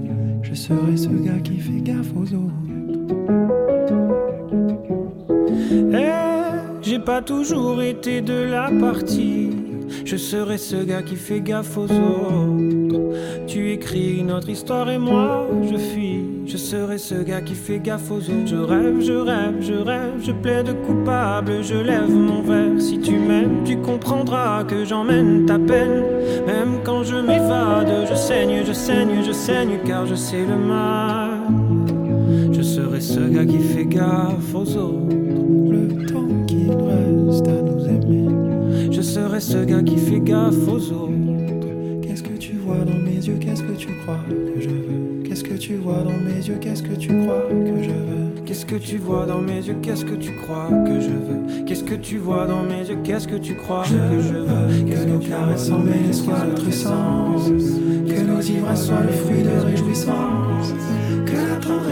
Je 0.41 0.55
serai 0.55 0.97
ce 0.97 1.09
gars 1.09 1.41
qui 1.45 1.59
fait 1.59 1.83
gaffe 1.83 2.17
aux 2.17 2.35
autres. 2.35 2.55
Et 5.93 6.26
j'ai 6.87 7.01
pas 7.01 7.21
toujours 7.21 7.83
été 7.83 8.21
de 8.21 8.45
la 8.45 8.71
partie. 8.71 9.51
Je 10.05 10.17
serai 10.17 10.57
ce 10.57 10.77
gars 10.77 11.03
qui 11.03 11.17
fait 11.17 11.41
gaffe 11.41 11.77
aux 11.77 11.91
autres. 11.91 13.01
Tu 13.49 13.73
écris 13.73 14.23
notre 14.23 14.49
histoire 14.49 14.89
et 14.89 14.99
moi, 14.99 15.49
je 15.69 15.77
fuis. 15.77 16.25
Je 16.47 16.57
serai 16.57 16.99
ce 16.99 17.17
gars 17.17 17.41
qui 17.41 17.55
fait 17.55 17.81
gaffe 17.81 18.09
aux 18.11 18.19
autres. 18.19 18.47
Je 18.47 18.57
rêve, 18.57 19.01
je 19.01 19.13
rêve, 19.15 19.57
je 19.61 19.75
rêve, 19.75 20.13
je 20.21 20.31
plaide 20.31 20.77
coupable, 20.87 21.61
je 21.63 21.75
lève 21.75 22.09
mon 22.09 22.43
verre. 22.43 22.81
Si 22.81 23.01
tu 23.01 23.19
m'aimes, 23.19 23.65
tu 23.65 23.79
comprendras 23.79 24.63
que 24.63 24.85
j'emmène 24.85 25.45
ta 25.45 25.59
peine. 25.59 26.05
Même 26.47 26.79
quand 26.85 27.03
je 27.03 27.17
m'évade, 27.17 28.07
je 28.09 28.15
saigne, 28.15 28.63
je 28.65 28.73
saigne, 28.73 29.25
je 29.27 29.33
saigne, 29.33 29.81
car 29.85 30.07
je 30.07 30.15
sais 30.15 30.45
le 30.47 30.57
mal. 30.57 31.41
Je 32.53 32.63
serai 32.63 33.01
ce 33.01 33.21
gars 33.21 33.45
qui 33.45 33.59
fait 33.59 33.87
gaffe 33.87 34.55
aux 34.55 34.77
autres. 34.77 35.17
Ce 39.39 39.59
gars 39.59 39.83
qui 39.83 39.99
fait 39.99 40.21
gaffe 40.21 40.67
aux 40.67 40.93
autres. 40.93 41.13
Qu'est-ce 42.03 42.23
que 42.23 42.39
tu 42.39 42.55
vois 42.55 42.79
dans 42.79 42.99
mes 42.99 43.17
yeux 43.17 43.37
Qu'est-ce 43.39 43.63
que 43.63 43.73
tu 43.73 43.89
crois 44.03 44.19
que 44.29 44.61
je 44.63 44.69
veux 44.71 45.23
Qu'est-ce 45.25 45.45
que 45.45 45.55
tu 45.55 45.75
vois 45.77 46.03
dans 46.03 46.19
mes 46.19 46.47
yeux 46.47 46.57
Qu'est-ce 46.59 46.83
que 46.83 46.95
tu 46.95 47.09
crois 47.09 47.43
que 47.51 47.83
je 47.83 47.91
veux 47.91 48.45
Qu'est-ce 48.47 48.65
que 48.65 48.77
tu 48.77 48.97
vois 48.97 49.27
dans 49.27 49.43
mes 49.43 49.61
yeux 49.61 49.77
Qu'est-ce 49.83 50.07
que 50.07 50.15
tu 50.15 50.33
crois 50.37 50.71
que 50.87 51.01
je 51.01 51.11
veux 51.11 51.65
Qu'est-ce 51.67 51.85
que 51.85 51.95
tu 51.95 52.17
vois 52.17 52.47
dans 52.47 52.63
mes 52.63 52.89
yeux 52.89 52.99
Qu'est-ce 53.05 53.29
que 53.29 53.37
tu 53.37 53.55
crois 53.57 53.83
que 53.83 54.21
je 54.21 54.33
veux 54.39 54.85
Que 54.91 55.05
nos 55.05 55.19
caresses 55.19 55.71
emmêlées 55.71 56.15
soient 56.15 56.47
notre 56.49 56.67
essence 56.67 57.49
Que 57.49 58.21
nos 58.23 58.41
ivresses 58.41 58.87
soient 58.87 59.03
le 59.03 59.13
fruit 59.13 59.43
de 59.43 59.67
réjouissance 59.67 60.73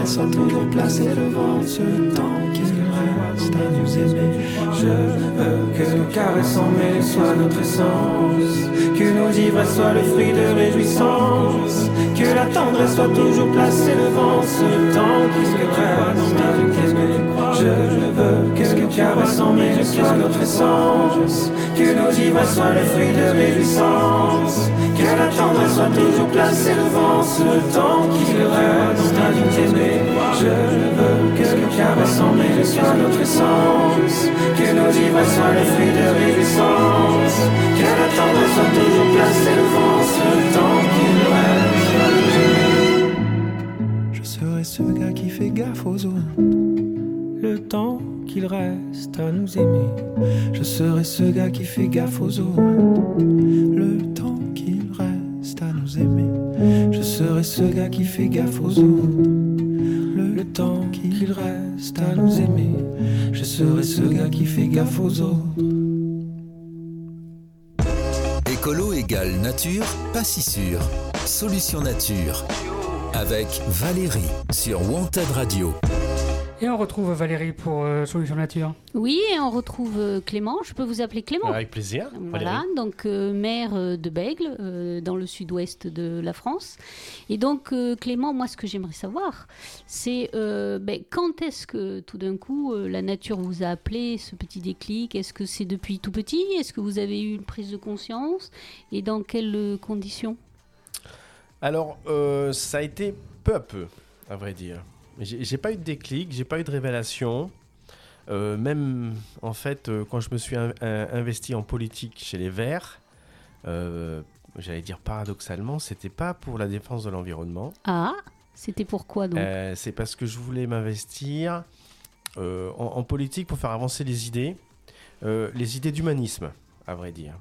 Que 0.05 0.11
soit 0.11 0.29
toujours 0.29 0.67
placée 0.69 1.05
devant 1.05 1.63
ce 1.65 1.81
temps 2.15 2.39
qu'il 2.53 2.63
reste 2.63 3.55
à 3.55 3.71
nous 3.75 3.97
aimer. 3.97 4.37
Je 4.71 4.85
veux 4.85 5.65
que 5.73 6.13
caresses 6.13 6.57
emmêlées 6.57 7.01
soient 7.01 7.35
notre 7.35 7.59
essence 7.59 8.69
Que 8.95 9.03
nos 9.17 9.31
ivresses 9.31 9.75
soient 9.75 9.93
le 9.93 10.03
fruit 10.03 10.31
de 10.31 10.53
réjouissance 10.53 11.89
Que 12.15 12.35
la 12.35 12.45
tendresse 12.53 12.93
soit 12.93 13.07
toujours 13.07 13.51
placée 13.51 13.95
devant 13.95 14.43
ce 14.43 14.93
temps 14.93 15.25
qu'il 15.33 15.65
reste. 15.73 16.35
À 16.37 16.53
nous 16.53 16.91
aimer 16.91 17.15
Je 17.57 18.75
veux 18.75 18.85
que 18.85 18.95
caresses 18.95 19.39
emmêlées 19.39 19.83
soient 19.83 20.17
notre 20.17 20.39
essence 20.39 21.51
Que 21.75 21.93
nos 21.93 22.09
ivresses 22.09 22.55
soient 22.55 22.71
le 22.71 22.85
fruit 22.85 23.11
de 23.11 23.37
réjouissance 23.37 24.71
Que 24.97 25.03
la 25.03 25.27
tendresse 25.27 25.73
soit 25.75 25.91
toujours 25.91 26.27
placée 26.27 26.73
devant 26.73 27.21
ce 27.21 27.43
temps 27.75 28.07
qu'il 28.15 28.37
reste 28.37 29.17
à 29.19 29.29
nous 29.35 29.53
aimer 29.59 29.99
Je 30.39 30.47
veux 30.47 31.19
que 31.35 31.45
nos 31.59 31.67
caresses 31.75 32.19
emmêlées 32.21 32.63
soient 32.63 32.95
notre 32.95 33.19
essence. 33.19 34.29
Que 34.57 34.67
nos 34.71 34.89
ivresses 34.89 35.35
soient 35.35 35.51
le 35.51 35.65
fruit 35.71 35.91
de 35.99 36.07
réjouissance 36.23 37.37
Que 37.75 37.87
la 37.99 38.07
tendresse 38.15 38.53
soit 38.55 38.71
toujours 38.79 39.09
placée 39.15 39.55
devant 39.59 39.99
ce 40.15 40.27
temps 40.55 40.79
reste 41.33 41.95
à 41.99 42.07
nous 42.15 42.33
aimer 42.45 43.13
Je 44.13 44.23
serai 44.23 44.63
ce 44.63 44.83
gars 44.83 45.11
qui 45.13 45.29
fait 45.29 45.49
gaffe 45.49 45.85
aux 45.85 46.05
autres 46.05 46.74
le 47.41 47.59
temps 47.59 47.99
qu'il 48.27 48.45
reste 48.45 49.19
à 49.19 49.31
nous 49.31 49.57
aimer. 49.57 49.89
Je 50.53 50.63
serai 50.63 51.03
ce 51.03 51.23
gars 51.23 51.49
qui 51.49 51.63
fait 51.63 51.87
gaffe 51.87 52.21
aux 52.21 52.39
autres. 52.39 52.61
Le 53.19 54.13
temps 54.13 54.39
qu'il 54.53 54.85
reste 54.97 55.61
à 55.61 55.71
nous 55.73 55.97
aimer. 55.97 56.29
Je 56.91 57.01
serai 57.01 57.43
ce 57.43 57.63
gars 57.63 57.89
qui 57.89 58.03
fait 58.03 58.27
gaffe 58.27 58.59
aux 58.61 58.79
autres. 58.79 59.09
Le, 60.15 60.43
temps 60.43 60.85
qu'il 60.91 61.33
reste 61.33 61.99
à 61.99 62.15
nous 62.15 62.39
aimer. 62.39 62.75
Je 63.33 63.43
serai 63.43 63.83
ce 63.83 64.01
gars 64.01 64.29
qui 64.29 64.45
fait 64.45 64.67
gaffe 64.67 64.99
aux 64.99 65.21
autres. 65.21 65.43
Écolo 68.51 68.93
égale 68.93 69.31
nature, 69.41 69.85
pas 70.13 70.23
si 70.23 70.41
sûr. 70.41 70.79
Solution 71.25 71.81
nature. 71.81 72.45
Avec 73.13 73.47
Valérie 73.67 74.31
sur 74.51 74.81
Wanted 74.89 75.29
Radio. 75.33 75.73
Et 76.61 76.69
on 76.69 76.77
retrouve 76.77 77.11
Valérie 77.11 77.51
pour 77.51 77.83
euh, 77.83 78.05
Solution 78.05 78.35
Nature. 78.35 78.73
Oui, 78.93 79.19
et 79.33 79.39
on 79.41 79.49
retrouve 79.51 79.99
euh, 79.99 80.21
Clément. 80.21 80.63
Je 80.63 80.73
peux 80.73 80.83
vous 80.85 81.01
appeler 81.01 81.21
Clément 81.21 81.49
Avec 81.49 81.69
plaisir. 81.69 82.09
Voilà, 82.17 82.59
Valérie. 82.59 82.75
donc 82.77 83.05
euh, 83.05 83.33
maire 83.33 83.75
euh, 83.75 83.97
de 83.97 84.09
Bègle, 84.09 84.55
euh, 84.61 85.01
dans 85.01 85.17
le 85.17 85.25
sud-ouest 85.25 85.85
de 85.85 86.21
la 86.23 86.31
France. 86.31 86.77
Et 87.27 87.37
donc, 87.37 87.73
euh, 87.73 87.97
Clément, 87.97 88.33
moi, 88.33 88.47
ce 88.47 88.55
que 88.55 88.67
j'aimerais 88.67 88.93
savoir, 88.93 89.47
c'est 89.85 90.29
euh, 90.33 90.79
ben, 90.79 91.01
quand 91.09 91.41
est-ce 91.41 91.67
que 91.67 91.99
tout 91.99 92.17
d'un 92.17 92.37
coup 92.37 92.73
euh, 92.73 92.87
la 92.87 93.01
nature 93.01 93.37
vous 93.37 93.61
a 93.63 93.67
appelé, 93.67 94.17
ce 94.17 94.35
petit 94.35 94.59
déclic? 94.61 95.13
Est-ce 95.13 95.33
que 95.33 95.45
c'est 95.45 95.65
depuis 95.65 95.99
tout 95.99 96.11
petit? 96.11 96.41
Est-ce 96.57 96.71
que 96.71 96.79
vous 96.79 96.99
avez 96.99 97.21
eu 97.21 97.35
une 97.35 97.43
prise 97.43 97.69
de 97.69 97.77
conscience? 97.77 98.49
Et 98.93 99.01
dans 99.01 99.23
quelles 99.23 99.77
conditions? 99.81 100.37
Alors, 101.61 101.97
euh, 102.07 102.53
ça 102.53 102.77
a 102.77 102.81
été 102.81 103.13
peu 103.43 103.55
à 103.55 103.59
peu, 103.59 103.87
à 104.29 104.37
vrai 104.37 104.53
dire. 104.53 104.81
J'ai 105.19 105.57
pas 105.57 105.71
eu 105.71 105.77
de 105.77 105.83
déclic, 105.83 106.31
j'ai 106.31 106.43
pas 106.43 106.59
eu 106.59 106.63
de 106.63 106.71
révélation. 106.71 107.49
Euh, 108.29 108.57
même, 108.57 109.13
en 109.41 109.53
fait, 109.53 109.87
euh, 109.87 110.03
quand 110.09 110.19
je 110.19 110.29
me 110.31 110.37
suis 110.37 110.55
in- 110.55 110.73
in- 110.81 111.07
investi 111.13 111.53
en 111.55 111.61
politique 111.61 112.15
chez 112.17 112.37
les 112.37 112.49
Verts, 112.49 112.99
euh, 113.67 114.21
j'allais 114.57 114.81
dire 114.81 114.97
paradoxalement, 114.97 115.79
c'était 115.79 116.09
pas 116.09 116.33
pour 116.33 116.57
la 116.57 116.67
défense 116.67 117.03
de 117.03 117.09
l'environnement. 117.11 117.71
Ah, 117.85 118.13
c'était 118.53 118.83
pourquoi 118.85 119.27
donc? 119.27 119.39
Euh, 119.39 119.73
c'est 119.75 119.91
parce 119.91 120.15
que 120.15 120.25
je 120.25 120.39
voulais 120.39 120.65
m'investir 120.67 121.63
euh, 122.37 122.71
en, 122.77 122.85
en 122.97 123.03
politique 123.03 123.47
pour 123.47 123.57
faire 123.59 123.69
avancer 123.71 124.03
les 124.03 124.27
idées, 124.27 124.57
euh, 125.23 125.49
les 125.55 125.77
idées 125.77 125.91
d'humanisme, 125.91 126.51
à 126.87 126.95
vrai 126.95 127.11
dire. 127.11 127.35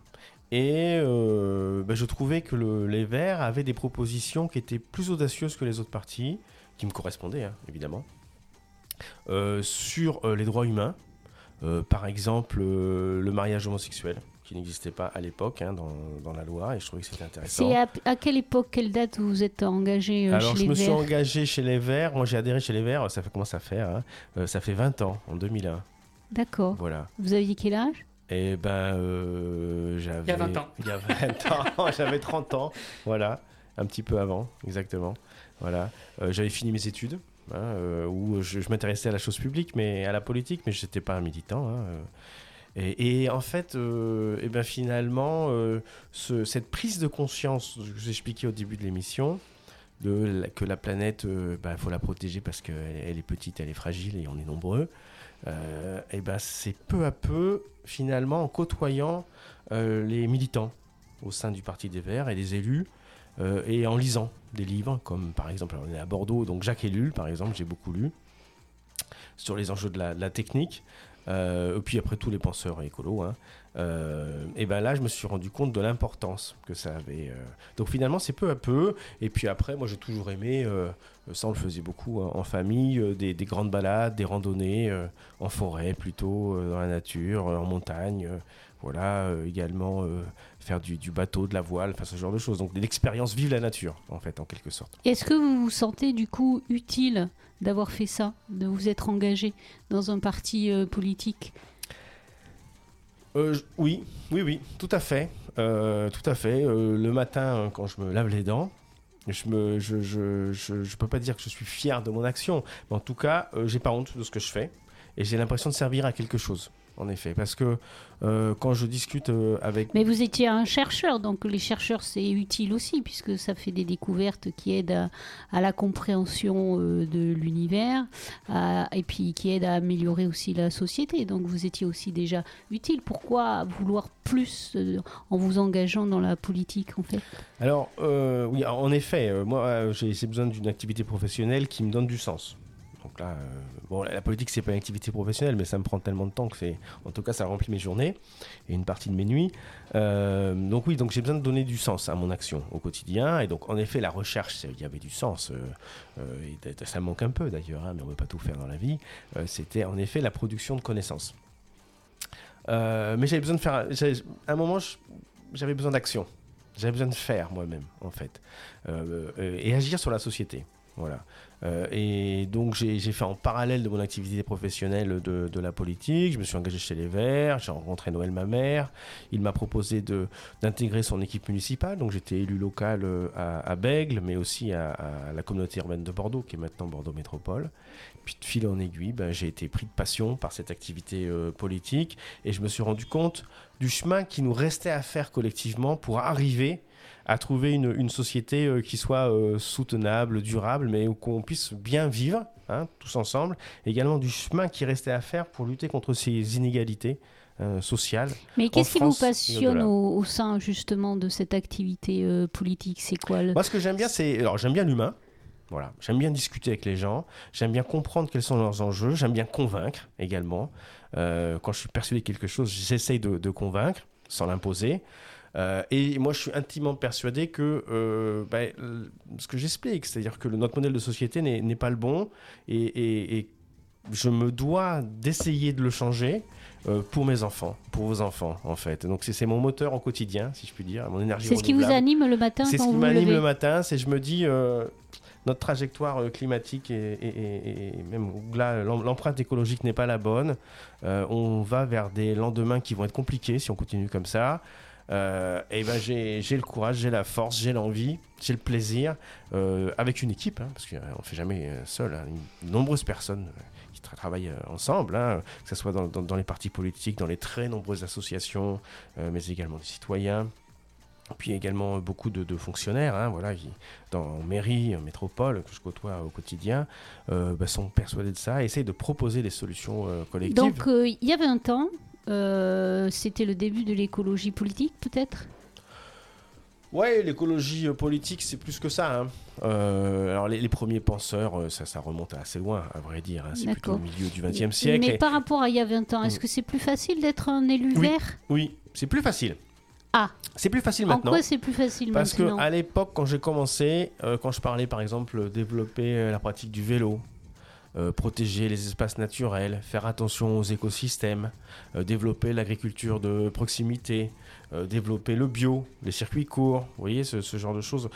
Et 0.52 0.98
euh, 1.00 1.82
ben, 1.82 1.94
je 1.96 2.04
trouvais 2.04 2.42
que 2.42 2.54
le- 2.54 2.86
les 2.86 3.04
Verts 3.04 3.40
avaient 3.40 3.64
des 3.64 3.74
propositions 3.74 4.46
qui 4.48 4.58
étaient 4.58 4.78
plus 4.78 5.10
audacieuses 5.10 5.56
que 5.56 5.64
les 5.64 5.80
autres 5.80 5.90
partis, 5.90 6.38
qui 6.78 6.86
me 6.86 6.90
correspondaient, 6.90 7.44
hein, 7.44 7.54
évidemment, 7.68 8.04
euh, 9.28 9.62
sur 9.62 10.20
euh, 10.24 10.36
les 10.36 10.44
droits 10.44 10.66
humains. 10.66 10.94
Euh, 11.62 11.82
par 11.82 12.06
exemple, 12.06 12.58
euh, 12.60 13.20
le 13.22 13.32
mariage 13.32 13.66
homosexuel, 13.66 14.16
qui 14.42 14.54
n'existait 14.54 14.90
pas 14.90 15.06
à 15.06 15.20
l'époque 15.20 15.62
hein, 15.62 15.72
dans, 15.72 15.92
dans 16.22 16.32
la 16.34 16.44
loi, 16.44 16.76
et 16.76 16.80
je 16.80 16.86
trouvais 16.86 17.00
que 17.02 17.08
c'était 17.08 17.24
intéressant. 17.24 17.68
C'est 17.70 17.76
à, 17.76 17.88
à 18.04 18.16
quelle 18.16 18.36
époque, 18.36 18.68
quelle 18.70 18.90
date 18.90 19.18
vous 19.18 19.42
êtes 19.42 19.62
engagé 19.62 20.28
euh, 20.28 20.34
Alors, 20.36 20.52
chez 20.52 20.56
je 20.58 20.62
les 20.64 20.68
me 20.68 20.74
suis 20.74 20.90
engagé 20.90 21.46
chez 21.46 21.62
les 21.62 21.78
Verts. 21.78 22.14
Moi, 22.14 22.26
j'ai 22.26 22.36
adhéré 22.36 22.60
chez 22.60 22.72
les 22.74 22.82
Verts. 22.82 23.10
Ça 23.10 23.22
fait 23.22 23.30
comment 23.32 23.44
ça 23.46 23.60
fait 23.60 23.80
hein 23.80 24.02
Euh, 24.36 24.46
Ça 24.46 24.60
fait 24.60 24.74
20 24.74 25.00
ans, 25.02 25.18
en 25.28 25.36
2001. 25.36 25.82
D'accord. 26.32 26.74
Voilà. 26.78 27.08
Vous 27.18 27.32
aviez 27.32 27.54
quel 27.54 27.74
âge? 27.74 28.04
Et 28.28 28.56
ben, 28.56 28.70
euh, 28.70 29.98
j'avais. 30.00 30.24
Il 30.24 30.28
y 30.30 30.32
a 30.32 30.36
20 30.36 30.56
ans. 30.56 30.66
Il 30.80 30.86
y 30.86 30.90
a 30.90 30.96
20 30.98 31.50
ans. 31.50 31.86
j'avais 31.96 32.18
30 32.18 32.54
ans. 32.54 32.72
Voilà. 33.06 33.40
Un 33.78 33.86
petit 33.86 34.02
peu 34.02 34.18
avant, 34.18 34.48
exactement. 34.66 35.14
Voilà. 35.64 35.90
Euh, 36.22 36.30
j'avais 36.32 36.50
fini 36.50 36.72
mes 36.72 36.86
études. 36.86 37.18
hein, 37.52 37.56
euh, 37.56 38.06
où 38.06 38.40
je, 38.42 38.60
m'intéressais 38.70 39.08
à 39.08 39.12
la 39.12 39.18
chose 39.18 39.38
publique, 39.38 39.74
mais 39.76 40.04
à 40.06 40.12
la 40.12 40.20
politique, 40.20 40.60
mais 40.66 40.72
je 40.72 40.84
n'étais 40.84 41.00
pas 41.00 41.14
un 41.16 41.20
militant. 41.20 41.66
hein, 41.68 41.84
euh. 41.88 42.02
Et, 42.76 43.30
en 43.30 43.40
fait, 43.40 43.76
et 43.76 44.48
ben 44.48 44.62
finalement, 44.64 45.48
ce- 46.10 46.44
cette 46.44 46.68
prise 46.70 46.98
de 46.98 47.06
conscience 47.06 47.74
que 47.78 47.84
je 47.84 47.92
vous 47.92 48.08
expliquais 48.08 48.48
au 48.48 48.50
début 48.52 48.76
de 48.76 48.82
l'émission, 48.82 49.38
que 50.02 50.64
la 50.64 50.76
planète, 50.76 51.24
il 51.24 51.58
faut 51.78 51.88
la 51.90 52.00
protéger 52.00 52.40
parce 52.40 52.60
qu'elle 52.60 52.74
elle 53.06 53.16
est 53.16 53.22
petite, 53.22 53.60
elle 53.60 53.68
est 53.68 53.74
fragile 53.74 54.16
et 54.16 54.26
on 54.26 54.36
est 54.38 54.44
nombreux. 54.44 54.88
Et 56.10 56.20
ben 56.20 56.38
c'est 56.40 56.74
peu 56.88 57.04
à 57.04 57.12
peu, 57.12 57.62
finalement, 57.84 58.42
en 58.42 58.48
côtoyant 58.48 59.24
les 59.70 60.26
militants 60.26 60.72
au 61.22 61.30
sein 61.30 61.52
du 61.52 61.62
Parti 61.62 61.88
des 61.88 62.00
Verts 62.00 62.28
et 62.28 62.34
les 62.34 62.56
élus, 62.56 62.86
et 63.68 63.86
en 63.86 63.96
lisant 63.96 64.32
des 64.54 64.64
livres, 64.64 65.00
comme 65.04 65.32
par 65.32 65.50
exemple, 65.50 65.76
on 65.84 65.92
est 65.92 65.98
à 65.98 66.06
Bordeaux, 66.06 66.44
donc 66.44 66.62
Jacques 66.62 66.84
Ellul, 66.84 67.12
par 67.12 67.28
exemple, 67.28 67.54
j'ai 67.54 67.64
beaucoup 67.64 67.92
lu, 67.92 68.10
sur 69.36 69.56
les 69.56 69.70
enjeux 69.70 69.90
de 69.90 69.98
la, 69.98 70.30
technique, 70.30 70.82
euh, 71.28 71.78
et 71.78 71.80
puis 71.80 71.98
après 71.98 72.16
tous 72.16 72.30
les 72.30 72.38
penseurs 72.38 72.82
écolos. 72.82 73.22
hein. 73.22 73.34
Euh, 73.76 74.46
et 74.54 74.66
ben 74.66 74.80
là, 74.80 74.94
je 74.94 75.00
me 75.00 75.08
suis 75.08 75.26
rendu 75.26 75.50
compte 75.50 75.72
de 75.72 75.80
l'importance 75.80 76.54
que 76.64 76.74
ça 76.74 76.94
avait. 76.94 77.30
euh. 77.30 77.44
Donc 77.76 77.88
finalement, 77.88 78.20
c'est 78.20 78.32
peu 78.32 78.50
à 78.50 78.54
peu. 78.54 78.94
Et 79.20 79.30
puis 79.30 79.48
après, 79.48 79.74
moi, 79.74 79.88
j'ai 79.88 79.96
toujours 79.96 80.30
aimé, 80.30 80.64
ça 81.32 81.48
on 81.48 81.50
le 81.50 81.56
faisait 81.56 81.80
beaucoup 81.80 82.20
hein, 82.20 82.30
en 82.34 82.44
famille, 82.44 83.02
des, 83.16 83.34
des 83.34 83.44
grandes 83.44 83.70
balades, 83.70 84.14
des 84.14 84.24
randonnées 84.24 84.92
en 85.40 85.48
forêt 85.48 85.94
plutôt, 85.94 86.60
dans 86.70 86.78
la 86.78 86.88
nature, 86.88 87.46
en 87.46 87.64
montagne. 87.64 88.28
voilà, 88.80 89.32
également 89.44 90.06
faire 90.64 90.80
du, 90.80 90.96
du 90.96 91.10
bateau, 91.10 91.46
de 91.46 91.54
la 91.54 91.60
voile, 91.60 91.92
enfin 91.94 92.04
ce 92.04 92.16
genre 92.16 92.32
de 92.32 92.38
choses. 92.38 92.58
Donc 92.58 92.70
l'expérience 92.74 93.34
vive 93.34 93.50
la 93.50 93.60
nature, 93.60 94.00
en 94.08 94.18
fait, 94.18 94.40
en 94.40 94.44
quelque 94.44 94.70
sorte. 94.70 94.98
Est-ce 95.04 95.24
que 95.24 95.34
vous 95.34 95.60
vous 95.60 95.70
sentez 95.70 96.12
du 96.12 96.26
coup 96.26 96.62
utile 96.68 97.28
d'avoir 97.60 97.90
fait 97.90 98.06
ça, 98.06 98.34
de 98.48 98.66
vous 98.66 98.88
être 98.88 99.08
engagé 99.08 99.52
dans 99.90 100.10
un 100.10 100.18
parti 100.18 100.70
euh, 100.70 100.86
politique? 100.86 101.52
Euh, 103.36 103.56
oui, 103.78 104.04
oui, 104.30 104.42
oui, 104.42 104.60
tout 104.78 104.88
à 104.90 105.00
fait. 105.00 105.28
Euh, 105.58 106.10
tout 106.10 106.28
à 106.28 106.34
fait. 106.34 106.62
Le 106.62 107.10
matin, 107.12 107.56
euh, 107.56 107.68
quand 107.68 107.86
je 107.86 108.00
me 108.00 108.12
lave 108.12 108.28
les 108.28 108.42
dents, 108.42 108.70
je 109.28 109.48
me, 109.48 109.78
je, 109.78 110.02
je, 110.02 110.52
je, 110.52 110.82
je 110.82 110.96
peux 110.96 111.08
pas 111.08 111.18
dire 111.18 111.36
que 111.36 111.42
je 111.42 111.48
suis 111.48 111.64
fier 111.64 112.02
de 112.02 112.10
mon 112.10 112.24
action, 112.24 112.62
mais 112.90 112.96
en 112.96 113.00
tout 113.00 113.14
cas, 113.14 113.50
j'ai 113.64 113.78
pas 113.78 113.90
honte 113.90 114.16
de 114.16 114.22
ce 114.22 114.30
que 114.30 114.40
je 114.40 114.50
fais 114.50 114.70
et 115.16 115.24
j'ai 115.24 115.36
l'impression 115.36 115.70
de 115.70 115.74
servir 115.74 116.04
à 116.04 116.12
quelque 116.12 116.38
chose. 116.38 116.70
En 116.96 117.08
effet, 117.08 117.34
parce 117.34 117.54
que 117.54 117.76
euh, 118.22 118.54
quand 118.58 118.72
je 118.72 118.86
discute 118.86 119.28
euh, 119.28 119.58
avec... 119.60 119.92
Mais 119.94 120.04
vous 120.04 120.22
étiez 120.22 120.48
un 120.48 120.64
chercheur, 120.64 121.20
donc 121.20 121.44
les 121.44 121.58
chercheurs, 121.58 122.02
c'est 122.02 122.30
utile 122.30 122.72
aussi, 122.72 123.02
puisque 123.02 123.38
ça 123.38 123.54
fait 123.54 123.72
des 123.72 123.84
découvertes 123.84 124.48
qui 124.56 124.76
aident 124.76 124.92
à, 124.92 125.10
à 125.50 125.60
la 125.60 125.72
compréhension 125.72 126.78
euh, 126.78 127.06
de 127.06 127.32
l'univers, 127.32 128.06
et 128.92 129.02
puis 129.02 129.34
qui 129.34 129.50
aident 129.50 129.64
à 129.64 129.74
améliorer 129.74 130.26
aussi 130.26 130.54
la 130.54 130.70
société. 130.70 131.24
Donc 131.24 131.42
vous 131.42 131.66
étiez 131.66 131.86
aussi 131.86 132.12
déjà 132.12 132.44
utile. 132.70 133.00
Pourquoi 133.02 133.64
vouloir 133.64 134.08
plus 134.22 134.76
en 135.30 135.36
vous 135.36 135.58
engageant 135.58 136.06
dans 136.06 136.20
la 136.20 136.36
politique, 136.36 136.98
en 136.98 137.02
fait? 137.02 137.20
Alors, 137.60 137.90
oui, 137.98 138.64
en 138.64 138.92
effet, 138.92 139.44
moi, 139.44 139.92
j'ai 139.92 140.26
besoin 140.26 140.46
d'une 140.46 140.68
activité 140.68 141.04
professionnelle 141.04 141.68
qui 141.68 141.82
me 141.82 141.90
donne 141.90 142.06
du 142.06 142.18
sens. 142.18 142.56
Donc 143.04 143.20
là, 143.20 143.32
euh, 143.32 143.60
bon, 143.90 144.02
la 144.02 144.22
politique, 144.22 144.48
c'est 144.48 144.62
pas 144.62 144.70
une 144.70 144.78
activité 144.78 145.12
professionnelle, 145.12 145.56
mais 145.56 145.66
ça 145.66 145.76
me 145.76 145.84
prend 145.84 146.00
tellement 146.00 146.26
de 146.26 146.30
temps 146.30 146.48
que 146.48 146.56
c'est, 146.56 146.78
en 147.04 147.10
tout 147.10 147.22
cas, 147.22 147.34
ça 147.34 147.44
remplit 147.44 147.70
mes 147.70 147.78
journées 147.78 148.16
et 148.68 148.74
une 148.74 148.86
partie 148.86 149.10
de 149.10 149.14
mes 149.14 149.26
nuits. 149.26 149.52
Euh, 149.94 150.54
donc 150.54 150.86
oui, 150.86 150.96
donc 150.96 151.12
j'ai 151.12 151.20
besoin 151.20 151.36
de 151.36 151.42
donner 151.42 151.64
du 151.64 151.76
sens 151.76 152.08
à 152.08 152.14
mon 152.14 152.30
action 152.30 152.62
au 152.70 152.78
quotidien. 152.78 153.40
Et 153.40 153.46
donc, 153.46 153.68
en 153.68 153.76
effet, 153.76 154.00
la 154.00 154.08
recherche, 154.10 154.64
il 154.64 154.80
y 154.80 154.84
avait 154.84 154.98
du 154.98 155.10
sens. 155.10 155.52
euh, 156.18 156.74
ça 156.84 157.00
manque 157.00 157.22
un 157.22 157.30
peu 157.30 157.50
d'ailleurs, 157.50 157.84
hein, 157.84 157.92
mais 157.94 158.02
on 158.02 158.06
ne 158.06 158.10
peut 158.10 158.16
pas 158.16 158.26
tout 158.26 158.38
faire 158.38 158.56
dans 158.56 158.66
la 158.66 158.76
vie. 158.76 158.98
C'était 159.46 159.84
en 159.84 159.98
effet 159.98 160.20
la 160.20 160.30
production 160.30 160.76
de 160.76 160.80
connaissances. 160.80 161.34
Mais 162.68 163.26
j'avais 163.26 163.40
besoin 163.40 163.56
de 163.56 163.60
faire. 163.60 163.86
À 164.46 164.52
un 164.52 164.56
moment, 164.56 164.78
j'avais 165.52 165.74
besoin 165.74 165.92
d'action. 165.92 166.26
J'avais 166.76 166.92
besoin 166.92 167.06
de 167.06 167.14
faire 167.14 167.52
moi-même, 167.52 167.84
en 168.00 168.10
fait, 168.10 168.40
et 169.38 169.74
agir 169.74 169.98
sur 169.98 170.10
la 170.10 170.18
société. 170.18 170.64
Voilà. 170.96 171.24
Euh, 171.64 171.86
et 171.90 172.46
donc 172.46 172.74
j'ai 172.74 172.98
fait 172.98 173.24
en 173.24 173.34
parallèle 173.34 173.82
de 173.82 173.88
mon 173.88 174.00
activité 174.00 174.42
professionnelle 174.42 175.20
de, 175.20 175.60
la 175.60 175.72
politique. 175.72 176.34
Je 176.34 176.38
me 176.38 176.44
suis 176.44 176.56
engagé 176.56 176.78
chez 176.78 176.94
les 176.94 177.06
Verts. 177.06 177.58
J'ai 177.58 177.72
rencontré 177.72 178.10
Noël 178.10 178.30
Mamère. 178.30 178.90
Il 179.32 179.40
m'a 179.40 179.52
proposé 179.52 180.02
d'intégrer 180.62 181.02
son 181.02 181.20
équipe 181.20 181.48
municipale. 181.48 181.98
Donc 181.98 182.10
j'étais 182.10 182.36
élu 182.36 182.58
local 182.58 183.00
euh, 183.04 183.28
à, 183.34 183.60
à 183.60 183.76
Bègle, 183.76 184.20
mais 184.20 184.36
aussi 184.36 184.72
à, 184.72 184.90
à 184.90 185.32
la 185.32 185.42
communauté 185.42 185.80
urbaine 185.80 186.04
de 186.04 186.12
Bordeaux, 186.12 186.42
qui 186.42 186.56
est 186.56 186.58
maintenant 186.58 186.86
Bordeaux 186.86 187.12
Métropole. 187.12 187.70
Puis 188.24 188.36
de 188.40 188.44
fil 188.44 188.66
en 188.66 188.78
aiguille, 188.78 189.12
ben, 189.12 189.32
j'ai 189.32 189.48
été 189.48 189.68
pris 189.68 189.86
de 189.86 189.90
passion 189.90 190.36
par 190.36 190.52
cette 190.52 190.70
activité 190.70 191.26
euh, 191.26 191.50
politique 191.50 192.16
et 192.44 192.52
je 192.52 192.60
me 192.62 192.68
suis 192.68 192.82
rendu 192.82 193.06
compte 193.06 193.44
du 193.80 193.88
chemin 193.88 194.24
qui 194.24 194.42
nous 194.42 194.52
restait 194.52 194.90
à 194.90 195.02
faire 195.02 195.30
collectivement 195.30 195.96
pour 195.96 196.18
arriver 196.18 196.80
à 197.26 197.38
trouver 197.38 197.72
une, 197.72 197.94
une 197.96 198.10
société 198.10 198.66
euh, 198.66 198.80
qui 198.80 198.96
soit 198.96 199.30
euh, 199.30 199.58
soutenable, 199.58 200.42
durable, 200.42 200.88
mais 200.88 201.08
où 201.08 201.14
qu'on 201.14 201.42
puisse 201.42 201.72
bien 201.72 202.08
vivre, 202.08 202.44
hein, 202.68 202.86
tous 202.98 203.16
ensemble. 203.16 203.56
Également 203.86 204.18
du 204.18 204.28
chemin 204.28 204.68
qui 204.68 204.84
restait 204.84 205.10
à 205.10 205.20
faire 205.20 205.46
pour 205.46 205.66
lutter 205.66 205.88
contre 205.88 206.12
ces 206.12 206.56
inégalités 206.56 207.18
euh, 207.60 207.80
sociales. 207.80 208.30
Mais 208.56 208.68
qu'est-ce 208.68 208.94
qui 208.94 208.98
vous 208.98 209.14
passionne 209.14 209.82
au, 209.82 210.16
au 210.16 210.24
sein 210.24 210.58
justement 210.58 211.16
de 211.16 211.28
cette 211.28 211.54
activité 211.54 212.24
euh, 212.24 212.46
politique? 212.46 213.00
C'est 213.00 213.16
quoi 213.16 213.42
le... 213.42 213.52
Moi, 213.52 213.62
ce 213.62 213.70
que 213.70 213.78
j'aime 213.78 213.96
bien, 213.96 214.08
c'est. 214.08 214.40
Alors, 214.40 214.58
j'aime 214.58 214.72
bien 214.72 214.84
l'humain. 214.84 215.14
Voilà. 215.70 215.92
J'aime 215.98 216.18
bien 216.18 216.30
discuter 216.30 216.70
avec 216.72 216.84
les 216.84 216.94
gens. 216.94 217.24
J'aime 217.52 217.72
bien 217.72 217.82
comprendre 217.82 218.28
quels 218.30 218.42
sont 218.42 218.56
leurs 218.56 218.82
enjeux. 218.82 219.14
J'aime 219.14 219.32
bien 219.32 219.46
convaincre 219.46 220.08
également. 220.18 220.70
Euh, 221.16 221.58
quand 221.58 221.72
je 221.72 221.78
suis 221.78 221.88
persuadé 221.88 222.20
de 222.20 222.26
quelque 222.26 222.46
chose, 222.46 222.70
j'essaye 222.70 223.18
de, 223.18 223.38
de 223.38 223.50
convaincre 223.50 224.02
sans 224.28 224.46
l'imposer. 224.46 225.02
Euh, 225.56 225.82
et 225.90 226.18
moi, 226.18 226.32
je 226.32 226.38
suis 226.40 226.50
intimement 226.54 226.94
persuadé 226.94 227.46
que 227.46 227.84
euh, 227.88 228.44
ben, 228.50 228.72
ce 229.38 229.46
que 229.46 229.56
j'explique, 229.56 230.04
c'est-à-dire 230.06 230.38
que 230.38 230.48
le- 230.48 230.56
notre 230.56 230.76
modèle 230.76 230.92
de 230.92 230.98
société 230.98 231.42
n'est 231.42 231.76
pas 231.76 231.90
le 231.90 231.96
bon 231.96 232.28
et, 232.66 232.76
et- 232.76 233.36
et 233.38 233.48
je 234.12 234.28
me 234.30 234.50
dois 234.50 235.00
d'essayer 235.02 235.72
de 235.72 235.82
le 235.82 235.90
changer 235.90 236.42
euh, 236.88 237.00
pour 237.12 237.24
mes 237.24 237.42
enfants, 237.44 237.76
pour 237.92 238.04
vos 238.06 238.20
enfants, 238.20 238.56
en 238.64 238.76
fait. 238.76 239.06
Donc, 239.06 239.24
c'est 239.24 239.46
mon 239.46 239.58
moteur 239.58 239.94
au 239.94 240.00
quotidien, 240.00 240.50
si 240.52 240.66
je 240.66 240.74
puis 240.74 240.84
dire, 240.84 241.08
mon 241.08 241.20
énergie 241.20 241.46
C'est 241.48 241.56
ce 241.56 241.62
qui 241.62 241.72
vous 241.72 241.84
anime 241.96 242.26
le 242.28 242.36
matin 242.36 242.64
C'est 242.66 242.76
ce 242.76 242.82
qui 242.82 242.88
m'anime 242.98 243.30
le 243.30 243.40
matin, 243.40 243.82
c'est 243.82 243.96
je 243.96 244.06
me 244.08 244.20
dis 244.20 244.44
euh, 244.44 244.84
notre 245.46 245.60
trajectoire 245.60 246.18
euh, 246.18 246.28
climatique 246.28 246.90
et, 246.90 247.12
et- 247.14 247.28
et- 247.28 247.98
et 248.00 248.02
même 248.02 248.30
là 248.54 248.82
l'em- 248.84 249.02
l'empreinte 249.02 249.40
écologique 249.40 249.82
n'est 249.84 249.94
pas 249.94 250.04
la 250.06 250.18
bonne. 250.18 250.56
On 251.02 251.62
va 251.62 251.84
vers 251.86 252.10
des 252.10 252.34
lendemains 252.34 252.80
qui 252.80 252.92
vont 252.94 253.04
être 253.04 253.12
compliqués 253.12 253.58
si 253.58 253.70
on 253.70 253.74
continue 253.76 254.08
comme 254.10 254.26
ça. 254.26 254.60
Euh, 255.10 255.60
et 255.70 255.84
ben 255.84 255.98
j'ai 256.00 256.40
le 256.56 256.62
courage, 256.62 256.96
j'ai 256.96 257.10
la 257.10 257.24
force, 257.24 257.58
j'ai 257.58 257.72
l'envie, 257.74 258.18
j'ai 258.40 258.54
le 258.54 258.58
plaisir 258.58 259.16
euh, 259.52 259.92
avec 259.98 260.22
une 260.22 260.30
équipe, 260.30 260.60
hein, 260.60 260.68
parce 260.72 260.86
qu'on 260.86 260.96
ne 260.96 261.22
fait 261.22 261.36
jamais 261.36 261.68
euh, 261.68 261.84
seul. 261.84 262.14
hein, 262.14 262.24
nombreuses 262.62 263.04
personnes 263.04 263.48
euh, 263.48 263.60
qui 263.92 264.00
tra- 264.00 264.16
travaillent 264.16 264.48
euh, 264.48 264.56
ensemble, 264.72 265.14
hein, 265.16 265.42
que 265.62 265.68
ce 265.68 265.74
soit 265.74 265.92
dans, 265.92 266.36
les 266.36 266.42
partis 266.44 266.70
politiques, 266.70 267.18
dans 267.18 267.26
les 267.26 267.36
très 267.36 267.68
nombreuses 267.68 268.02
associations, 268.02 268.80
euh, 269.18 269.28
mais 269.30 269.44
également 269.46 269.76
des 269.76 269.84
citoyens. 269.84 270.48
Puis 271.38 271.52
également 271.52 271.98
beaucoup 272.00 272.28
de, 272.28 272.56
fonctionnaires, 272.56 273.14
hein, 273.14 273.28
voilà, 273.30 273.54
qui, 273.54 273.70
dans 274.10 274.38
mairie, 274.40 274.94
en 274.94 275.00
métropole, 275.00 275.62
que 275.62 275.74
je 275.74 275.80
côtoie 275.80 276.20
au 276.22 276.28
quotidien, 276.28 276.86
euh, 277.32 277.54
bah, 277.54 277.66
sont 277.66 277.88
persuadés 277.88 278.30
de 278.30 278.36
ça 278.36 278.62
et 278.62 278.66
essayent 278.66 278.84
de 278.84 278.92
proposer 278.92 279.42
des 279.42 279.48
solutions 279.50 280.06
euh, 280.06 280.24
collectives. 280.30 280.56
Donc 280.56 280.86
euh, 280.86 281.08
il 281.08 281.16
y 281.26 281.32
a 281.32 281.38
20 281.38 281.68
ans, 281.70 281.88
euh, 282.28 283.08
c'était 283.10 283.44
le 283.44 283.54
début 283.54 283.84
de 283.84 283.92
l'écologie 283.92 284.50
politique 284.50 284.92
peut-être? 285.00 285.46
Ouais, 286.92 287.24
l'écologie 287.24 287.88
euh, 287.88 287.92
politique, 287.92 288.40
c'est 288.42 288.56
plus 288.56 288.78
que 288.78 288.88
ça. 288.88 289.20
hein. 289.22 289.26
Euh, 289.64 290.30
alors 290.30 290.46
les, 290.46 290.60
les 290.60 290.68
premiers 290.68 291.00
penseurs, 291.00 291.70
ça, 291.70 291.86
ça 291.86 291.98
remonte 291.98 292.34
à 292.34 292.40
assez 292.40 292.60
loin, 292.60 292.84
à 292.94 293.00
vrai 293.00 293.20
dire. 293.20 293.44
hein. 293.46 293.54
C'est 293.56 293.70
plutôt 293.72 293.94
au 293.94 293.98
milieu 293.98 294.28
du 294.28 294.40
XXe 294.42 294.70
siècle. 294.76 295.04
Mais 295.04 295.14
et- 295.14 295.18
par 295.18 295.32
rapport 295.32 295.60
à 295.60 295.68
il 295.68 295.74
y 295.74 295.80
a 295.80 295.84
20 295.84 296.12
ans, 296.14 296.22
est-ce 296.22 296.36
Mm. 296.36 296.42
que 296.42 296.46
c'est 296.46 296.62
plus 296.62 296.78
facile 296.78 297.20
d'être 297.20 297.48
un 297.48 297.68
élu 297.68 297.92
Oui. 297.96 298.08
vert? 298.08 298.38
Oui, 298.48 298.76
c'est 298.92 299.08
plus 299.08 299.22
facile. 299.22 299.56
Ah. 300.12 300.30
C'est 300.54 300.70
plus 300.70 300.80
facile 300.82 301.06
En 301.06 301.16
maintenant. 301.16 301.32
quoi 301.32 301.42
c'est 301.42 301.58
plus 301.58 301.72
facile 301.72 302.12
Parce 302.12 302.38
maintenant? 302.38 302.58
à 302.58 302.70
l'époque, 302.70 303.10
quand 303.12 303.26
j'ai 303.26 303.40
commencé, 303.40 304.12
euh, 304.22 304.38
quand 304.38 304.52
je 304.52 304.60
parlais 304.60 304.86
par 304.86 305.00
exemple 305.00 305.50
développer 305.50 306.30
la 306.30 306.38
pratique 306.38 306.70
du 306.70 306.80
vélo, 306.82 307.18
euh, 307.96 308.10
protéger 308.10 308.68
les 308.68 308.88
espaces 308.88 309.18
naturels, 309.18 309.78
faire 309.82 310.04
attention 310.04 310.58
aux 310.58 310.64
écosystèmes, 310.64 311.52
euh, 311.94 312.02
développer 312.02 312.52
l'agriculture 312.52 313.20
de 313.20 313.48
proximité, 313.50 314.32
euh, 314.72 314.84
développer 314.84 315.36
le 315.36 315.46
bio, 315.46 315.86
les 316.02 316.10
circuits 316.10 316.44
courts, 316.44 316.80
vous 316.80 317.02
voyez 317.02 317.22
ce, 317.22 317.40
ce 317.40 317.56
genre 317.56 317.72
de 317.72 317.80
choses, 317.80 318.08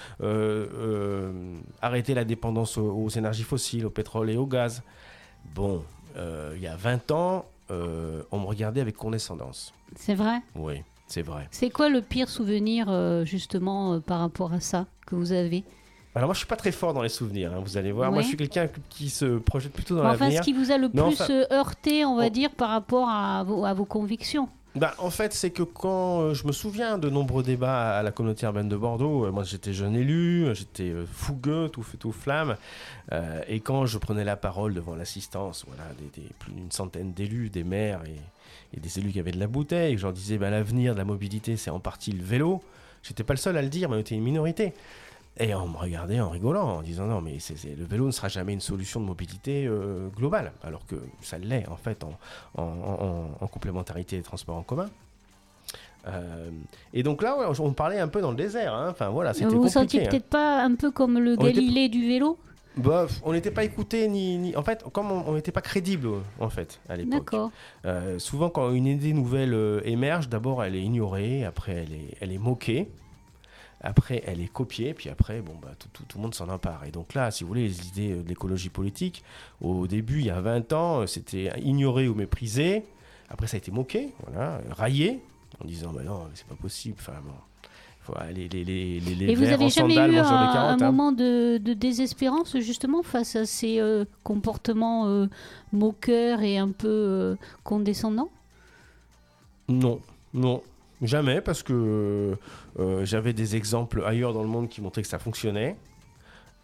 arrêter 1.81 2.15
la 2.15 2.25
dépendance 2.25 2.77
aux, 2.77 2.91
aux 2.91 3.09
énergies 3.09 3.45
fossiles, 3.45 3.87
au 3.87 3.91
pétrole 3.91 4.31
et 4.31 4.37
au 4.37 4.47
gaz. 4.47 4.83
Bon, 5.55 5.85
il 6.17 6.61
y 6.61 6.67
a 6.67 6.75
20 6.75 7.13
ans, 7.13 7.47
on 7.71 8.41
me 8.41 8.47
regardait 8.47 8.81
avec 8.81 8.97
condescendance. 8.97 9.73
C'est 9.95 10.17
vrai? 10.17 10.41
Oui, 10.57 10.83
c'est 11.07 11.23
vrai. 11.23 11.47
C'est 11.53 11.71
quoi 11.71 11.89
le 11.89 12.03
pire 12.03 12.29
souvenir 12.29 13.25
justement 13.25 14.01
par 14.01 14.19
rapport 14.19 14.53
à 14.53 14.59
ça 14.59 14.87
que 15.07 15.15
vous 15.15 15.31
avez? 15.31 15.63
Alors 16.15 16.29
moi 16.29 16.35
je 16.35 16.39
suis 16.39 16.47
pas 16.47 16.57
très 16.57 16.73
fort 16.73 16.95
dans 16.95 17.03
les 17.03 17.09
souvenirs, 17.09 17.53
hein, 17.55 17.61
vous 17.65 17.77
allez 17.77 17.93
voir. 17.93 18.11
Moi 18.11 18.23
je 18.23 18.29
suis 18.29 18.37
quelqu'un 18.37 18.69
qui 18.89 19.09
se 19.11 19.39
projette 19.39 19.73
plutôt 19.73 19.95
dans 19.95 20.01
Enfin, 20.05 20.13
l'avenir. 20.25 20.41
ce 20.41 20.45
qui 20.45 20.53
vous 20.53 20.71
a 20.73 20.79
le 20.79 20.89
plus 20.89 21.01
enfin- 21.01 21.27
euh, 21.31 21.45
heurté, 21.53 22.05
on 22.05 22.17
va 22.17 22.31
dire, 22.31 22.51
par 22.51 22.71
rapport 22.71 23.09
à 23.09 23.45
vos, 23.45 23.65
à 23.65 23.73
vos 23.75 23.85
convictions 23.85 24.49
Bah, 24.75 24.95
en 24.99 25.11
fait 25.11 25.33
c'est 25.33 25.51
que 25.51 25.63
quand 25.63 26.21
euh, 26.23 26.35
je 26.35 26.47
me 26.47 26.53
souviens 26.53 26.99
de 26.99 27.09
nombreux 27.11 27.43
débats 27.43 27.99
à 27.99 28.03
la 28.03 28.11
communauté 28.11 28.47
urbaine 28.47 28.69
de 28.69 28.77
Bordeaux, 28.77 29.27
euh, 29.27 29.31
moi 29.31 29.45
j'étais 29.45 29.73
jeune 29.73 29.95
élu, 29.95 30.47
j'étais 30.55 30.93
fougueux, 31.13 31.69
tout 31.69 31.83
feu 31.83 31.99
tout 31.99 32.11
flamme, 32.13 32.57
euh, 33.13 33.41
et 33.47 33.61
quand 33.61 33.87
je 33.87 33.99
prenais 33.99 34.25
la 34.25 34.37
parole 34.37 34.75
devant 34.75 34.97
l'assistance, 34.97 35.65
voilà, 35.69 35.85
des, 36.01 36.21
des- 36.23 36.29
plus 36.39 36.53
d'une 36.53 36.71
centaine 36.73 37.13
d'élus, 37.13 37.49
des 37.51 37.65
maires 37.65 38.01
et, 38.07 38.77
et 38.77 38.81
des 38.81 38.99
élus 38.99 39.13
qui 39.13 39.21
avaient 39.21 39.31
de 39.33 39.41
la 39.41 39.47
bouteille, 39.47 39.93
et 39.93 39.95
que 39.95 40.01
je 40.01 40.07
leur 40.07 40.13
disais 40.15 40.39
bah, 40.39 40.51
l'avenir 40.51 40.95
de 40.95 40.99
la 40.99 41.05
mobilité 41.05 41.57
c'est 41.57 41.71
en 41.71 41.81
partie 41.81 42.13
le 42.13 42.25
vélo, 42.25 42.63
j'étais 43.03 43.25
pas 43.25 43.35
le 43.35 43.39
seul 43.39 43.57
à 43.57 43.63
le 43.63 43.69
dire, 43.69 43.89
mais 43.89 43.97
on 43.97 44.01
était 44.01 44.15
une 44.17 44.23
minorité. 44.25 44.75
Et 45.41 45.55
on 45.55 45.69
me 45.69 45.77
regardait 45.77 46.19
en 46.21 46.31
rigolant, 46.31 46.79
en 46.79 46.83
disant 46.83 47.07
non, 47.07 47.21
mais 47.21 47.39
le 47.79 47.85
vélo 47.85 48.07
ne 48.07 48.11
sera 48.11 48.29
jamais 48.29 48.53
une 48.53 48.61
solution 48.61 49.01
de 49.01 49.07
mobilité 49.07 49.67
euh, 49.67 50.09
globale, 50.17 50.53
alors 50.65 50.85
que 50.87 50.97
ça 51.23 51.39
l'est 51.39 51.67
en 51.69 51.77
fait 51.77 52.03
en, 52.03 52.19
en, 52.57 52.63
en- 52.65 53.29
en 53.41 53.47
complémentarité 53.47 54.17
des 54.17 54.23
transports 54.23 54.57
en 54.57 54.63
commun. 54.65 54.91
Euh, 56.07 56.51
et 56.95 57.03
donc 57.03 57.23
là, 57.23 57.37
ouais, 57.39 57.47
on 57.61 57.73
parlait 57.73 57.99
un 58.01 58.09
peu 58.09 58.21
dans 58.21 58.31
le 58.31 58.37
désert. 58.37 58.73
hein. 58.75 58.89
Enfin 58.91 59.11
voilà, 59.11 59.35
c'était 59.35 59.47
Vous 59.51 59.63
vous 59.63 59.69
sentiez 59.69 60.07
hein. 60.07 60.09
peut-être 60.11 60.29
pas 60.29 60.63
un 60.63 60.75
peu 60.75 60.91
comme 60.91 61.19
le 61.19 61.33
On 61.39 61.45
était- 61.47 61.53
Galilée 61.55 61.89
du 61.89 62.07
vélo? 62.09 62.39
On 63.25 63.33
n'était 63.33 63.51
pas 63.51 63.65
écouté 63.65 64.07
ni, 64.07 64.39
ni- 64.39 64.55
en 64.57 64.63
fait, 64.63 64.85
comme 64.93 65.11
on 65.11 65.33
n'était 65.35 65.51
pas 65.51 65.61
crédible 65.61 66.09
en 66.39 66.49
fait 66.49 66.79
à 66.89 66.95
l'époque. 66.97 67.11
D'accord. 67.33 67.51
Euh, 67.85 68.21
souvent, 68.21 68.51
quand 68.51 68.71
une 68.71 68.87
idée 68.87 69.13
nouvelle 69.13 69.53
euh, 69.53 69.81
émerge, 69.85 70.29
d'abord 70.29 70.63
elle 70.63 70.77
est 70.77 70.83
ignorée, 70.83 71.45
après 71.45 71.73
elle 71.73 71.93
est, 71.93 72.15
elle 72.21 72.31
est 72.33 72.39
moquée, 72.39 72.89
après 73.81 74.23
elle 74.27 74.41
est 74.41 74.49
copiée, 74.53 74.95
puis 74.95 75.09
après, 75.09 75.41
bon, 75.41 75.55
bah, 75.61 75.71
tout, 75.79 75.89
tout- 75.93 76.05
tout 76.05 76.19
le 76.19 76.23
monde 76.23 76.35
s'en 76.35 76.49
empare. 76.49 76.85
Et 76.85 76.91
donc 76.91 77.15
là, 77.15 77.31
si 77.31 77.45
vous 77.45 77.49
voulez, 77.49 77.69
les 77.69 77.87
idées 77.89 78.13
euh, 78.13 78.23
de 78.23 78.29
l'écologie 78.29 78.71
politique, 78.71 79.23
au 79.61 79.87
début, 79.87 80.21
il 80.21 80.27
y 80.27 80.31
a 80.31 80.41
20 80.41 80.73
ans, 80.73 81.01
euh, 81.01 81.07
c'était 81.07 81.53
ignoré 81.63 82.09
ou 82.09 82.15
méprisé. 82.15 82.85
Après, 83.29 83.47
ça 83.47 83.57
a 83.57 83.59
été 83.59 83.71
moqué, 83.71 84.13
voilà, 84.27 84.61
raillé, 84.71 85.21
en 85.63 85.67
disant, 85.67 85.93
bah 85.93 86.03
non, 86.03 86.27
c'est 86.35 86.47
pas 86.47 86.55
possible. 86.55 86.97
Enfin, 86.99 87.19
bon, 87.25 87.33
faut 88.01 88.15
aller 88.19 88.49
les, 88.49 88.65
les, 88.65 89.01
les, 89.01 89.15
les 89.15 89.31
Et 89.31 89.35
vous 89.35 89.45
verts 89.45 89.55
avez 89.55 89.67
en 89.67 89.69
jamais 89.69 89.95
sandales 89.95 90.13
eu 90.13 90.17
un, 90.19 90.25
hein. 90.27 90.77
moment 90.79 91.13
de, 91.13 91.59
de 91.59 91.75
désespérance 91.75 92.57
justement 92.59 93.03
face 93.03 93.37
à 93.37 93.45
ces 93.45 93.81
euh, 93.81 94.05
comportements 94.25 95.07
euh, 95.09 95.27
moqueurs 95.73 96.41
et 96.43 96.57
un 96.59 96.71
peu 96.71 96.89
euh, 96.89 97.37
condescendants? 97.65 98.31
Non, 99.69 100.01
non. 100.33 100.63
Jamais, 101.01 101.41
parce 101.41 101.63
que 101.63 102.37
euh, 102.79 103.05
j'avais 103.05 103.33
des 103.33 103.55
exemples 103.55 104.03
ailleurs 104.05 104.33
dans 104.33 104.43
le 104.43 104.49
monde 104.49 104.69
qui 104.69 104.81
montraient 104.81 105.03
que 105.03 105.09
ça 105.09 105.19
fonctionnait. 105.19 105.77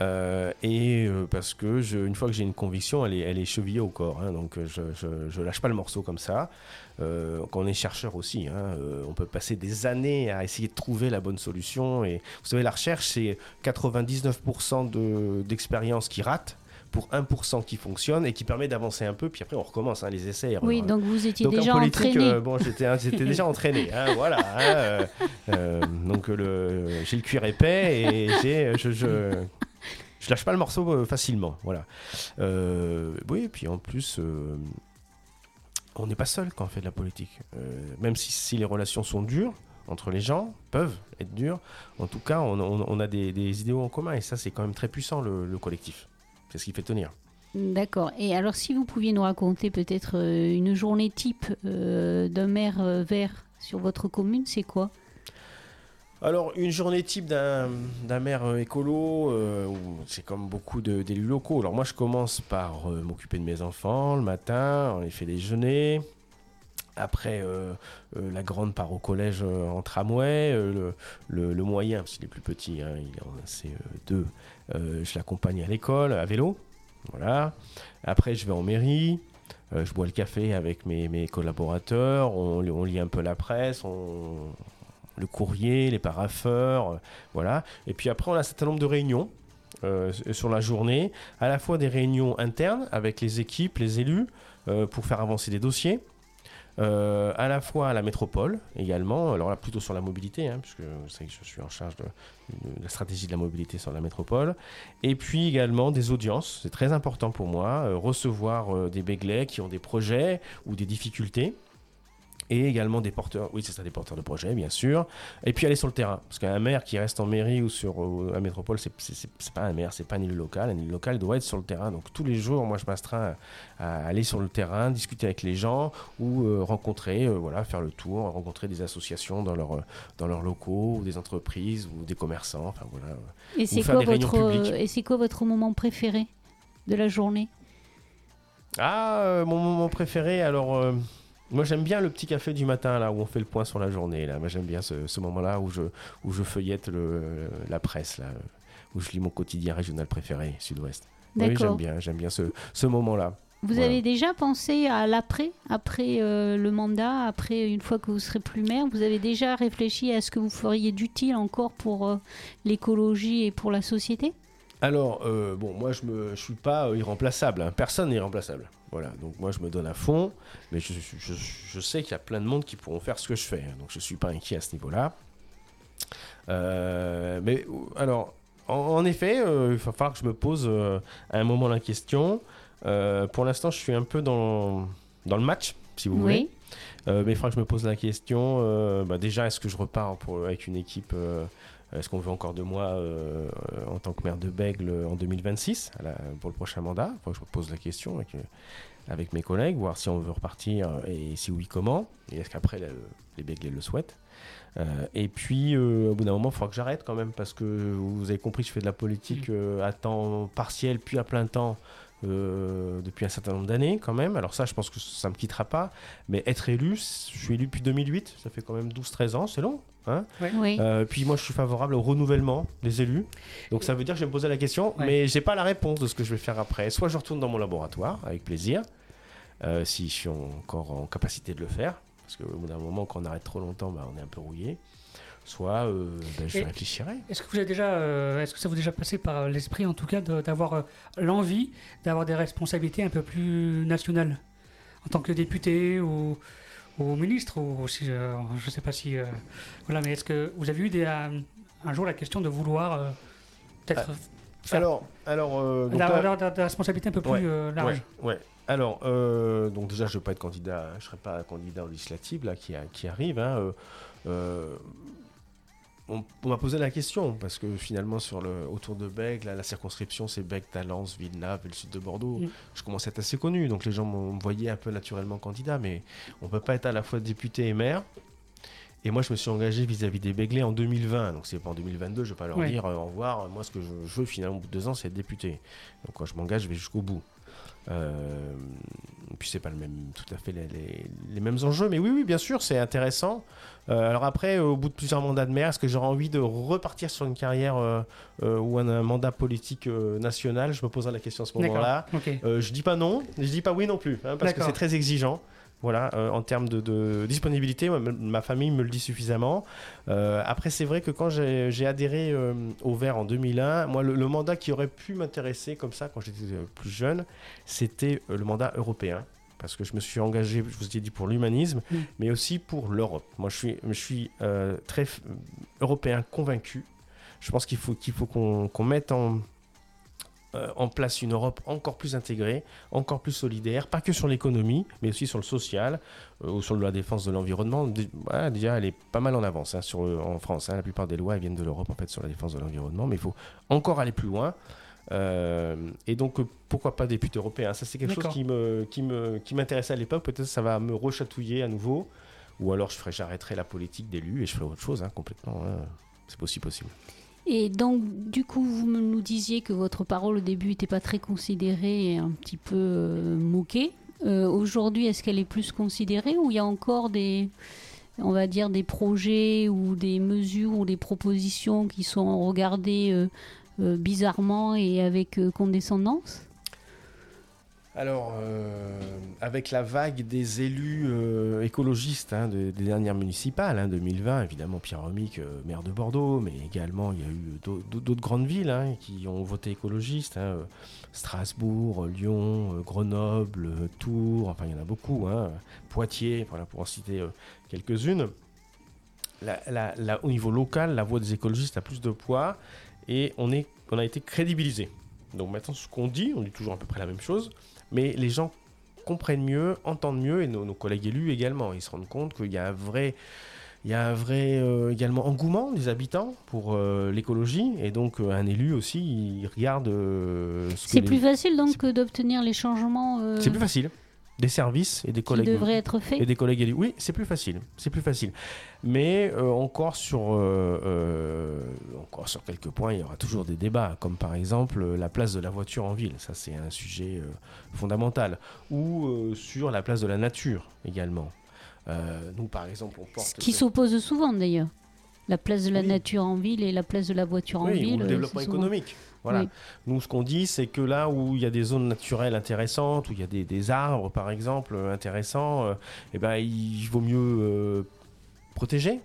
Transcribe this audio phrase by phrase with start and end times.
[0.03, 3.89] Euh, et euh, parce que une fois que j'ai une conviction, elle est, chevillée au
[3.89, 4.21] corps.
[4.21, 6.51] hein, donc je, je, je lâche pas le morceau comme ça.
[6.99, 8.77] Quand on est chercheur aussi, hein,
[9.09, 12.03] on peut passer des années à essayer de trouver la bonne solution.
[12.03, 16.57] Vous savez, la recherche, c'est 99% de- d'expériences qui ratent
[16.95, 19.29] pour 1% qui fonctionne et qui permet d'avancer un peu.
[19.29, 20.57] Puis après, on recommence hein, les essais.
[20.63, 22.31] Oui, donc vous étiez Donc déjà en politique, entraîné.
[22.31, 24.39] euh, bon, j'étais, j'étais déjà entraîné, hein, voilà.
[24.39, 25.07] hein, euh,
[25.49, 29.33] euh, donc le, j'ai le cuir épais et j'ai, je, je,
[30.21, 31.85] je lâche pas le morceau facilement, voilà.
[32.39, 34.21] Oui, et puis en plus,
[35.97, 37.41] on n'est pas seul quand on fait de la politique.
[37.57, 37.61] Euh,
[38.01, 39.53] même si, si les relations sont dures
[39.87, 41.59] entre les gens, peuvent être dures.
[41.99, 44.51] En tout cas, on, on- on a des, des idéaux en commun et ça, c'est
[44.51, 46.09] quand même très puissant le, le collectif.
[46.55, 47.11] C'est ce qui fait tenir.
[47.57, 48.13] D'accord.
[48.17, 52.81] Et alors, si vous pouviez nous raconter peut-être euh, une journée type euh, d'un maire
[52.81, 54.91] euh, vert sur votre commune, c'est quoi?
[56.23, 57.69] Alors, une journée type d'un
[58.05, 59.67] d'un maire écolo, euh,
[60.07, 61.59] c'est comme beaucoup de- d'élus locaux.
[61.61, 65.27] Alors, moi, je commence par euh, m'occuper de mes enfants le matin, on les fait
[65.27, 66.01] déjeuner.
[66.97, 67.73] Après, euh,
[68.17, 70.53] euh, la grande part au collège euh, en tramway.
[70.53, 70.95] euh, le,
[71.29, 74.27] le- le moyen, parce qu'il est plus petit, hein, il en a c'est euh, deux,
[74.73, 76.57] je l'accompagne à l'école, à vélo.
[77.13, 77.53] Voilà.
[78.05, 79.19] Après, je vais en mairie.
[79.75, 82.37] euh, je bois le café avec mes, mes collaborateurs.
[82.37, 83.83] On, lit un peu la presse.
[85.17, 86.97] Le courrier, les paraffeurs, euh,
[87.35, 87.65] voilà.
[87.87, 89.29] Et puis après, on a un certain nombre de réunions
[89.85, 94.27] euh, sur la journée, à la fois des réunions internes avec les équipes, les élus,
[94.67, 96.01] euh, pour faire avancer des dossiers.
[96.81, 100.59] Euh, à la fois à la métropole également, alors là plutôt sur la mobilité, hein,
[100.61, 102.05] puisque vous savez que je suis en charge de,
[102.83, 104.57] la stratégie de la mobilité sur la métropole,
[105.05, 109.47] et puis également des audiences, c'est très important pour moi, euh, recevoir euh, des béglés
[109.47, 111.55] qui ont des projets ou des difficultés,
[112.51, 115.07] et également des porteurs, oui c'est ça, des porteurs de projets bien sûr,
[115.45, 118.03] et puis aller sur le terrain, parce qu'un maire qui reste en mairie ou sur
[118.03, 121.19] euh, la métropole, c'est pas un maire, c'est pas un élu local, un élu local
[121.19, 123.37] doit être sur le terrain, donc tous les jours, moi je m'astreins
[123.79, 127.65] à, à aller sur le terrain, discuter avec les gens ou euh, rencontrer, euh, voilà,
[127.65, 129.83] faire le tour, rencontrer des associations dans leurs
[130.19, 133.17] dans leurs locaux, ou des entreprises ou des commerçants, enfin voilà.
[133.59, 133.95] Et c'est quoi
[135.05, 136.27] quoi votre moment préféré
[136.87, 137.49] de la journée?
[138.79, 140.93] Ah, mon moment préféré, alors
[141.51, 143.79] moi j'aime bien le petit café du matin là où on fait le point sur
[143.79, 144.39] la journée là.
[144.39, 145.83] Moi j'aime bien ce, ce moment-là où je
[146.25, 148.27] où je feuillette le, la presse là,
[148.95, 151.09] où je lis mon quotidien régional préféré Sud-Ouest.
[151.37, 153.37] Oui, j'aime bien, j'aime bien ce, ce moment-là.
[153.63, 153.87] Vous Voilà.
[153.87, 158.39] avez déjà pensé à l'après, après euh, le mandat, après une fois que vous serez
[158.39, 162.17] plus maire, vous avez déjà réfléchi à ce que vous feriez d'utile encore pour euh,
[162.65, 164.33] l'écologie et pour la société?
[164.81, 167.63] Alors, euh, bon, moi, je ne suis pas irremplaçable.
[167.63, 167.73] hein.
[167.75, 168.69] Personne n'est irremplaçable.
[168.95, 170.31] Voilà, donc moi, je me donne à fond,
[170.71, 173.27] mais je, je- je sais qu'il y a plein de monde qui pourront faire ce
[173.27, 173.57] que je fais.
[173.67, 173.75] hein.
[173.81, 175.13] Donc, je ne suis pas inquiet à ce niveau-là.
[176.49, 178.35] Euh, mais, alors,
[178.69, 181.67] en, en effet, euh, il va falloir que je me pose euh, à un moment
[181.69, 182.41] la question.
[183.33, 184.87] Pour l'instant, je suis un peu dans,
[185.27, 186.49] dans le match, si vous voulez.
[186.49, 186.51] Oui.
[187.09, 189.05] Euh, mais il faudra que je me pose la question.
[189.05, 191.15] bah, déjà, est-ce que je repars pour, avec une équipe
[191.95, 194.91] euh, Est-ce qu'on veut encore de moi euh, euh, en tant que maire de Bègle
[195.09, 197.77] en 2026 à la- pour le prochain mandat Il faudra que je me pose la
[197.77, 198.39] question avec, euh,
[199.09, 202.09] avec mes collègues, voir si on veut repartir euh, et si oui, comment.
[202.33, 202.89] Et est-ce qu'après le-
[203.37, 204.17] les Bèglés le souhaitent
[204.77, 207.53] Euh, et puis, euh, au bout d'un moment, il faudra que j'arrête quand même parce
[207.53, 207.63] que
[207.97, 211.47] vous avez compris, je fais de la politique euh, à temps partiel puis à plein
[211.47, 211.77] temps
[212.25, 214.37] euh, depuis un certain nombre d'années quand même.
[214.37, 215.91] Alors ça, je pense que ça me quittera pas.
[216.29, 217.01] Mais être élu, je
[217.39, 219.81] suis élu depuis 2008, ça fait quand même 12-13 ans, c'est long.
[220.07, 220.77] Hein Oui.
[220.81, 223.25] Euh, puis moi, je suis favorable au renouvellement des élus.
[223.71, 225.07] Donc ça veut dire que je vais me poser la question, Ouais.
[225.07, 226.91] mais j'ai pas la réponse de ce que je vais faire après.
[226.91, 228.83] Soit je retourne dans mon laboratoire avec plaisir,
[229.63, 231.95] euh, si je suis encore en capacité de le faire,
[232.27, 234.41] parce qu'au bout d'un moment, quand on arrête trop longtemps, bah, on est un peu
[234.41, 234.77] rouillé.
[235.45, 236.07] Soit euh,
[236.39, 237.17] ben, je Et- réfléchirai.
[237.29, 239.85] Est-ce que vous avez déjà, euh, est-ce que ça vous est déjà passé par l'esprit,
[239.85, 240.83] en tout cas, d'avoir euh,
[241.19, 241.71] l'envie
[242.03, 244.39] d'avoir des responsabilités un peu plus nationales,
[245.05, 246.39] en tant que député ou,
[246.99, 248.13] ou ministre, ou si, je
[248.67, 249.17] ne sais pas si,
[249.87, 253.13] voilà, mais est-ce que vous avez eu des, un jour la question de vouloir
[253.85, 254.11] peut-être
[254.63, 258.41] faire Alors, alors des responsabilités un peu plus Ouais, larges Ouais, ouais.
[258.67, 261.89] Alors, euh, donc déjà, je ne vais pas être candidat, je serai pas candidat aux
[261.89, 263.39] législatives là, qui, a- qui arrive.
[263.39, 263.73] hein, euh,
[264.27, 264.77] euh,
[266.09, 269.55] on, on m'a posé la question parce que finalement, sur le, autour de Bègle, là,
[269.55, 272.39] la circonscription, c'est Bègle, Talence, Villeneuve et le sud de Bordeaux.
[272.39, 272.49] Mm.
[272.75, 275.39] Je commence à être assez connu, donc les gens m'ont- me voyaient un peu naturellement
[275.39, 276.03] candidat, mais
[276.43, 278.03] on ne peut pas être à la fois député et maire.
[279.07, 281.33] Et moi, je me suis engagé vis-à-vis des Béglés en 2020.
[281.35, 282.71] Donc, c'est pas en 2022, je ne vais pas leur Ouais.
[282.71, 283.49] dire euh, au revoir.
[283.51, 285.61] Moi, ce que je, je veux finalement, au bout de deux ans, c'est être député.
[286.07, 287.21] Donc, quand je m'engage, je vais jusqu'au bout.
[287.91, 288.53] Euh,
[289.39, 292.11] puis c'est pas le même, tout à fait les, les- les mêmes enjeux, mais oui,
[292.15, 293.45] oui, bien sûr, c'est intéressant.
[293.91, 296.39] Euh, alors après, au bout de plusieurs mandats de maire, est-ce que j'aurais envie de
[296.39, 298.03] repartir sur une carrière euh,
[298.43, 300.73] euh, ou un, un mandat politique euh, national?
[300.73, 302.07] Je me poserai la question à ce moment-là.
[302.15, 302.31] Ok.
[302.45, 304.73] Euh, je dis pas non, je dis pas oui non plus, hein, parce que c'est
[304.73, 305.41] très exigeant.
[305.85, 309.67] Voilà, euh, en termes de, de disponibilité, ma, ma famille me le dit suffisamment.
[310.09, 314.15] Euh, après, c'est vrai que quand j'ai adhéré euh, au Vert en 2001, moi, le,
[314.15, 317.27] le mandat qui aurait pu m'intéresser comme ça quand j'étais plus jeune,
[317.67, 319.27] c'était le mandat européen.
[319.59, 321.97] Parce que je me suis engagé, je vous ai dit, pour l'humanisme, Mm.
[322.19, 323.25] mais aussi pour l'Europe.
[323.37, 325.05] Moi, je suis, je suis euh, très
[325.83, 326.83] européen convaincu.
[327.41, 329.41] Je pense qu'il faut qu'il faut qu'on mette en,
[330.77, 335.09] en place une Europe encore plus intégrée, encore plus solidaire, pas que sur l'économie, mais
[335.09, 336.01] aussi sur le social
[336.45, 337.89] euh, ou sur la défense de l'environnement.
[338.25, 340.69] Voilà, déjà, elle est pas mal en avance hein, sur, euh, en France.
[340.71, 340.77] hein.
[340.77, 343.07] La plupart des lois elles viennent de l'Europe en fait sur la défense de l'environnement,
[343.07, 343.35] mais il faut
[343.69, 344.55] encore aller plus loin.
[345.13, 345.77] Euh,
[346.07, 349.39] et donc, euh, pourquoi pas député européen Ça, c'est quelque chose qui me, qui me,
[349.39, 350.23] qui m'intéressait à l'époque.
[350.23, 352.09] Peut-être ça va me rechatouiller à nouveau,
[352.61, 355.63] ou alors je ferai, j'arrêterai la politique d'élu et je ferai autre chose hein, complètement.
[355.67, 355.85] hein.
[356.27, 356.89] C'est aussi possible.
[357.47, 361.19] Et donc, du coup, vous nous disiez que votre parole au début n'était pas très
[361.19, 363.93] considérée et un petit peu euh, moquée.
[364.25, 367.51] Euh, Aujourd'hui, est-ce qu'elle est plus considérée ou il y a encore des,
[368.19, 373.29] on va dire, des projets ou des mesures ou des propositions qui sont regardées
[373.79, 376.47] euh, bizarrement et avec condescendance?
[377.97, 378.99] Alors, euh,
[379.41, 384.81] avec la vague des élus euh, écologistes hein, de- des dernières municipales, hein, 2020, évidemment
[384.81, 388.21] Pierre Romic, euh, maire de Bordeaux, mais également il y a eu d'au- d'au- d'autres
[388.21, 390.57] grandes villes hein, qui ont voté écologiste, hein,
[391.13, 393.71] Strasbourg, Lyon, Grenoble,
[394.01, 395.53] Tours, enfin il y en a beaucoup, hein,
[395.89, 397.25] Poitiers, pour en citer
[397.69, 398.27] quelques-unes.
[400.25, 402.57] Au niveau local, la voix des écologistes a plus de poids
[403.07, 403.49] et on,
[403.93, 404.89] on a été crédibilisé.
[405.33, 407.51] Donc maintenant, ce qu'on dit, on dit toujours à peu près la même chose,
[407.93, 408.53] mais les gens
[409.05, 411.73] comprennent mieux, entendent mieux, et nos, nos collègues élus également.
[411.73, 413.15] Ils se rendent compte qu'il y a un vrai,
[413.85, 418.19] il y a un vrai euh, également engouement des habitants pour euh, l'écologie, et donc
[418.21, 419.01] euh, un élu aussi,
[419.43, 423.91] il regarde ce C'est les- plus facile donc d'obtenir les changements C'est plus facile.
[424.39, 426.73] Des services et des qui collègues devraient être et faits des collègues élus.
[426.73, 427.61] Oui, c'est plus facile.
[427.77, 428.33] C'est plus facile.
[428.83, 431.61] Mais euh, encore sur euh, euh,
[432.01, 435.35] encore sur quelques points, il y aura toujours des débats, comme par exemple la place
[435.35, 436.15] de la voiture en ville.
[436.19, 437.23] Ça, c'est un sujet
[437.75, 438.39] fondamental.
[438.71, 441.31] Ou sur la place de la nature également.
[442.37, 444.69] Nous, par exemple, on porte Ce qui s'oppose souvent d'ailleurs.
[445.29, 445.87] La place de la Oui.
[445.87, 447.95] nature en ville et la place de la voiture en ville.
[447.95, 448.95] ou le euh, développement économique.
[449.23, 449.41] Voilà.
[449.41, 449.49] Oui.
[449.87, 453.09] Nous, ce qu'on dit, c'est que là où il y a des zones naturelles intéressantes,
[453.09, 455.75] où il y a des, des arbres, par exemple, euh, intéressants, euh,
[456.13, 457.83] eh ben, il vaut mieux euh,
[458.55, 459.01] protéger,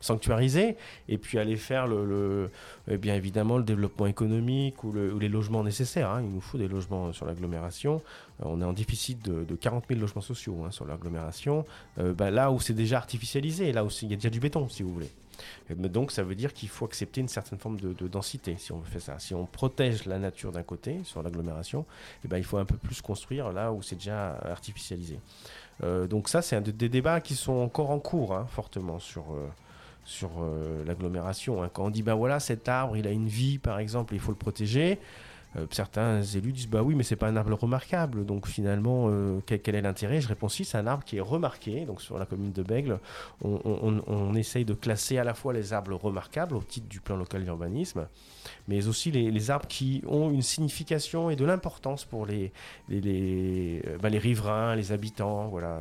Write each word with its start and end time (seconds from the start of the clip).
sanctuariser, 0.00 0.76
et 1.08 1.18
puis 1.18 1.38
aller 1.38 1.56
faire 1.56 1.86
le, 1.86 2.06
le- 2.06 2.50
eh 2.90 2.96
bien 2.96 3.14
évidemment 3.14 3.58
le 3.58 3.64
développement 3.64 4.06
économique 4.06 4.84
ou, 4.84 4.92
le- 4.92 5.12
ou 5.12 5.18
les 5.18 5.28
logements 5.28 5.64
nécessaires. 5.64 6.10
hein. 6.10 6.22
Il 6.22 6.30
nous 6.30 6.40
faut 6.40 6.56
des 6.56 6.68
logements 6.68 7.12
sur 7.12 7.26
l'agglomération. 7.26 8.00
Euh, 8.40 8.44
on 8.46 8.60
est 8.62 8.64
en 8.64 8.72
déficit 8.72 9.22
de, 9.24 9.44
de 9.44 9.54
40 9.54 9.84
000 9.88 10.00
logements 10.00 10.22
sociaux 10.22 10.56
hein, 10.64 10.70
sur 10.70 10.86
l'agglomération. 10.86 11.64
Euh, 11.98 12.14
bah, 12.14 12.30
là 12.30 12.50
où 12.52 12.58
c'est 12.60 12.72
déjà 12.74 12.96
artificialisé, 12.96 13.72
là 13.72 13.84
où 13.84 13.88
il 14.02 14.08
y 14.08 14.12
a 14.14 14.16
déjà 14.16 14.30
du 14.30 14.40
béton, 14.40 14.68
si 14.68 14.82
vous 14.82 14.94
voulez. 14.94 15.10
Donc 15.70 16.12
ça 16.12 16.22
veut 16.22 16.34
dire 16.34 16.52
qu'il 16.52 16.68
faut 16.68 16.84
accepter 16.84 17.20
une 17.20 17.28
certaine 17.28 17.58
forme 17.58 17.78
de, 17.78 17.92
de 17.92 18.08
densité 18.08 18.56
si 18.58 18.72
on 18.72 18.82
fait 18.82 19.00
ça. 19.00 19.18
Si 19.18 19.34
on 19.34 19.46
protège 19.46 20.06
la 20.06 20.18
nature 20.18 20.52
d'un 20.52 20.62
côté 20.62 21.00
sur 21.04 21.22
l'agglomération, 21.22 21.84
eh 22.24 22.28
ben, 22.28 22.38
il 22.38 22.44
faut 22.44 22.58
un 22.58 22.64
peu 22.64 22.76
plus 22.76 23.00
construire 23.00 23.52
là 23.52 23.72
où 23.72 23.82
c'est 23.82 23.96
déjà 23.96 24.36
artificialisé. 24.44 25.18
Euh, 25.84 26.06
donc 26.06 26.28
ça 26.28 26.42
c'est 26.42 26.56
un 26.56 26.60
de- 26.60 26.70
des 26.72 26.88
débats 26.88 27.20
qui 27.20 27.34
sont 27.34 27.52
encore 27.52 27.90
en 27.90 28.00
cours 28.00 28.34
hein, 28.34 28.46
fortement 28.50 28.98
sur, 28.98 29.22
euh, 29.32 29.46
sur 30.04 30.30
euh, 30.40 30.84
l'agglomération. 30.84 31.62
hein. 31.62 31.70
Quand 31.72 31.84
on 31.84 31.90
dit 31.90 32.02
ben 32.02 32.14
voilà 32.14 32.40
cet 32.40 32.68
arbre 32.68 32.96
il 32.96 33.06
a 33.06 33.10
une 33.10 33.28
vie 33.28 33.58
par 33.58 33.78
exemple 33.78 34.14
il 34.14 34.20
faut 34.20 34.32
le 34.32 34.36
protéger, 34.38 34.98
euh, 35.56 35.66
certains 35.70 36.22
élus 36.22 36.52
disent 36.52 36.68
bah 36.68 36.82
oui 36.82 36.94
mais 36.94 37.02
c'est 37.02 37.16
pas 37.16 37.28
un 37.28 37.36
arbre 37.36 37.54
remarquable. 37.54 38.26
Donc 38.26 38.46
finalement 38.46 39.06
euh, 39.08 39.40
quel, 39.46 39.74
est 39.74 39.80
l'intérêt? 39.82 40.20
Je 40.20 40.28
réponds 40.28 40.48
si 40.48 40.64
c'est 40.64 40.78
un 40.78 40.86
arbre 40.86 41.04
qui 41.04 41.16
est 41.16 41.20
remarqué. 41.22 41.84
Donc 41.86 42.02
sur 42.02 42.18
la 42.18 42.26
commune 42.26 42.52
de 42.52 42.62
Bègle 42.62 42.98
on- 43.44 44.02
on 44.06 44.34
essaye 44.34 44.64
de 44.64 44.74
classer 44.74 45.18
à 45.18 45.24
la 45.24 45.34
fois 45.34 45.52
les 45.52 45.72
arbres 45.72 45.94
remarquables 45.94 46.54
au 46.54 46.62
titre 46.62 46.88
du 46.88 47.00
plan 47.00 47.16
local 47.16 47.44
d'urbanisme 47.44 48.06
mais 48.66 48.86
aussi 48.86 49.10
les, 49.10 49.30
les 49.30 49.50
arbres 49.50 49.66
qui 49.68 50.02
ont 50.06 50.30
une 50.30 50.42
signification 50.42 51.30
et 51.30 51.36
de 51.36 51.44
l'importance 51.44 52.04
pour 52.04 52.26
les, 52.26 52.52
les, 52.88 53.00
les, 53.00 53.82
euh, 53.86 53.98
bah, 53.98 54.08
les 54.08 54.18
riverains, 54.18 54.74
les 54.76 54.92
habitants, 54.92 55.48
voilà, 55.48 55.80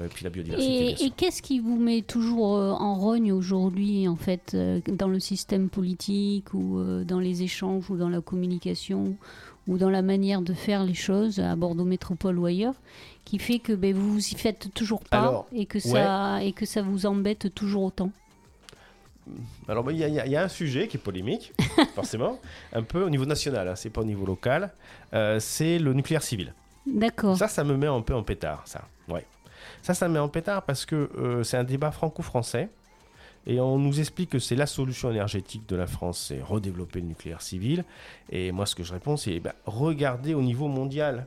euh, 0.00 0.08
puis 0.12 0.24
la 0.24 0.30
biodiversité. 0.30 1.04
Et, 1.04 1.10
qu'est-ce 1.10 1.40
qui 1.40 1.60
vous 1.60 1.78
met 1.78 2.02
toujours 2.02 2.56
euh, 2.56 2.72
en 2.72 2.96
rogne 2.96 3.32
aujourd'hui, 3.32 4.08
en 4.08 4.16
fait, 4.16 4.52
euh, 4.54 4.80
dans 4.88 5.06
le 5.06 5.20
système 5.20 5.68
politique 5.68 6.52
ou 6.52 6.82
dans 7.04 7.20
les 7.20 7.42
échanges 7.42 7.88
ou 7.90 7.96
dans 7.96 8.08
la 8.08 8.20
communication 8.20 9.16
ou 9.66 9.78
dans 9.78 9.90
la 9.90 10.02
manière 10.02 10.42
de 10.42 10.52
faire 10.52 10.84
les 10.84 10.94
choses 10.94 11.38
à 11.38 11.56
Bordeaux 11.56 11.84
Métropole 11.84 12.38
ou 12.38 12.44
ailleurs, 12.44 12.74
qui 13.24 13.38
fait 13.38 13.60
que 13.60 13.72
ben, 13.72 13.94
vous 13.94 14.12
vous 14.12 14.28
y 14.28 14.34
faites 14.34 14.74
toujours 14.74 15.02
pas 15.04 15.20
Alors, 15.20 15.46
et, 15.52 15.64
que 15.64 15.78
ça, 15.78 16.42
et 16.42 16.52
que 16.52 16.66
ça 16.66 16.82
vous 16.82 17.06
embête 17.06 17.54
toujours 17.54 17.84
autant? 17.84 18.10
Alors, 19.68 19.84
bah, 19.84 19.92
il 19.92 19.98
y, 19.98 20.04
a- 20.04 20.08
y 20.26 20.30
y 20.30 20.36
un 20.36 20.48
sujet 20.48 20.86
qui 20.88 20.96
est 20.96 21.00
polémique, 21.00 21.52
forcément, 21.94 22.38
un 22.72 22.82
peu 22.82 23.02
au 23.04 23.10
niveau 23.10 23.24
national, 23.24 23.68
hein, 23.68 23.76
c'est 23.76 23.90
pas 23.90 24.02
au 24.02 24.04
niveau 24.04 24.26
local, 24.26 24.72
euh, 25.14 25.40
c'est 25.40 25.78
le 25.78 25.92
nucléaire 25.94 26.22
civil. 26.22 26.52
D'accord. 26.86 27.36
Ça, 27.38 27.48
ça 27.48 27.64
me 27.64 27.76
met 27.76 27.86
un 27.86 28.02
peu 28.02 28.14
en 28.14 28.22
pétard, 28.22 28.62
ça. 28.66 28.82
Ouais. 29.08 29.24
Ça, 29.82 29.94
ça 29.94 30.08
me 30.08 30.14
met 30.14 30.18
en 30.20 30.28
pétard 30.28 30.62
parce 30.64 30.84
que 30.84 31.10
euh, 31.16 31.42
c'est 31.42 31.56
un 31.56 31.64
débat 31.64 31.90
franco-français. 31.90 32.68
Et 33.46 33.60
on 33.60 33.78
nous 33.78 34.00
explique 34.00 34.30
que 34.30 34.38
c'est 34.38 34.56
la 34.56 34.64
solution 34.66 35.10
énergétique 35.10 35.68
de 35.68 35.76
la 35.76 35.86
France, 35.86 36.26
c'est 36.28 36.40
redévelopper 36.40 37.00
le 37.00 37.06
nucléaire 37.08 37.42
civil. 37.42 37.84
Et 38.30 38.52
moi, 38.52 38.64
ce 38.64 38.74
que 38.74 38.82
je 38.82 38.92
réponds, 38.94 39.18
c'est 39.18 39.38
bah, 39.40 39.54
regardez 39.66 40.32
au 40.32 40.40
niveau 40.40 40.66
mondial. 40.66 41.26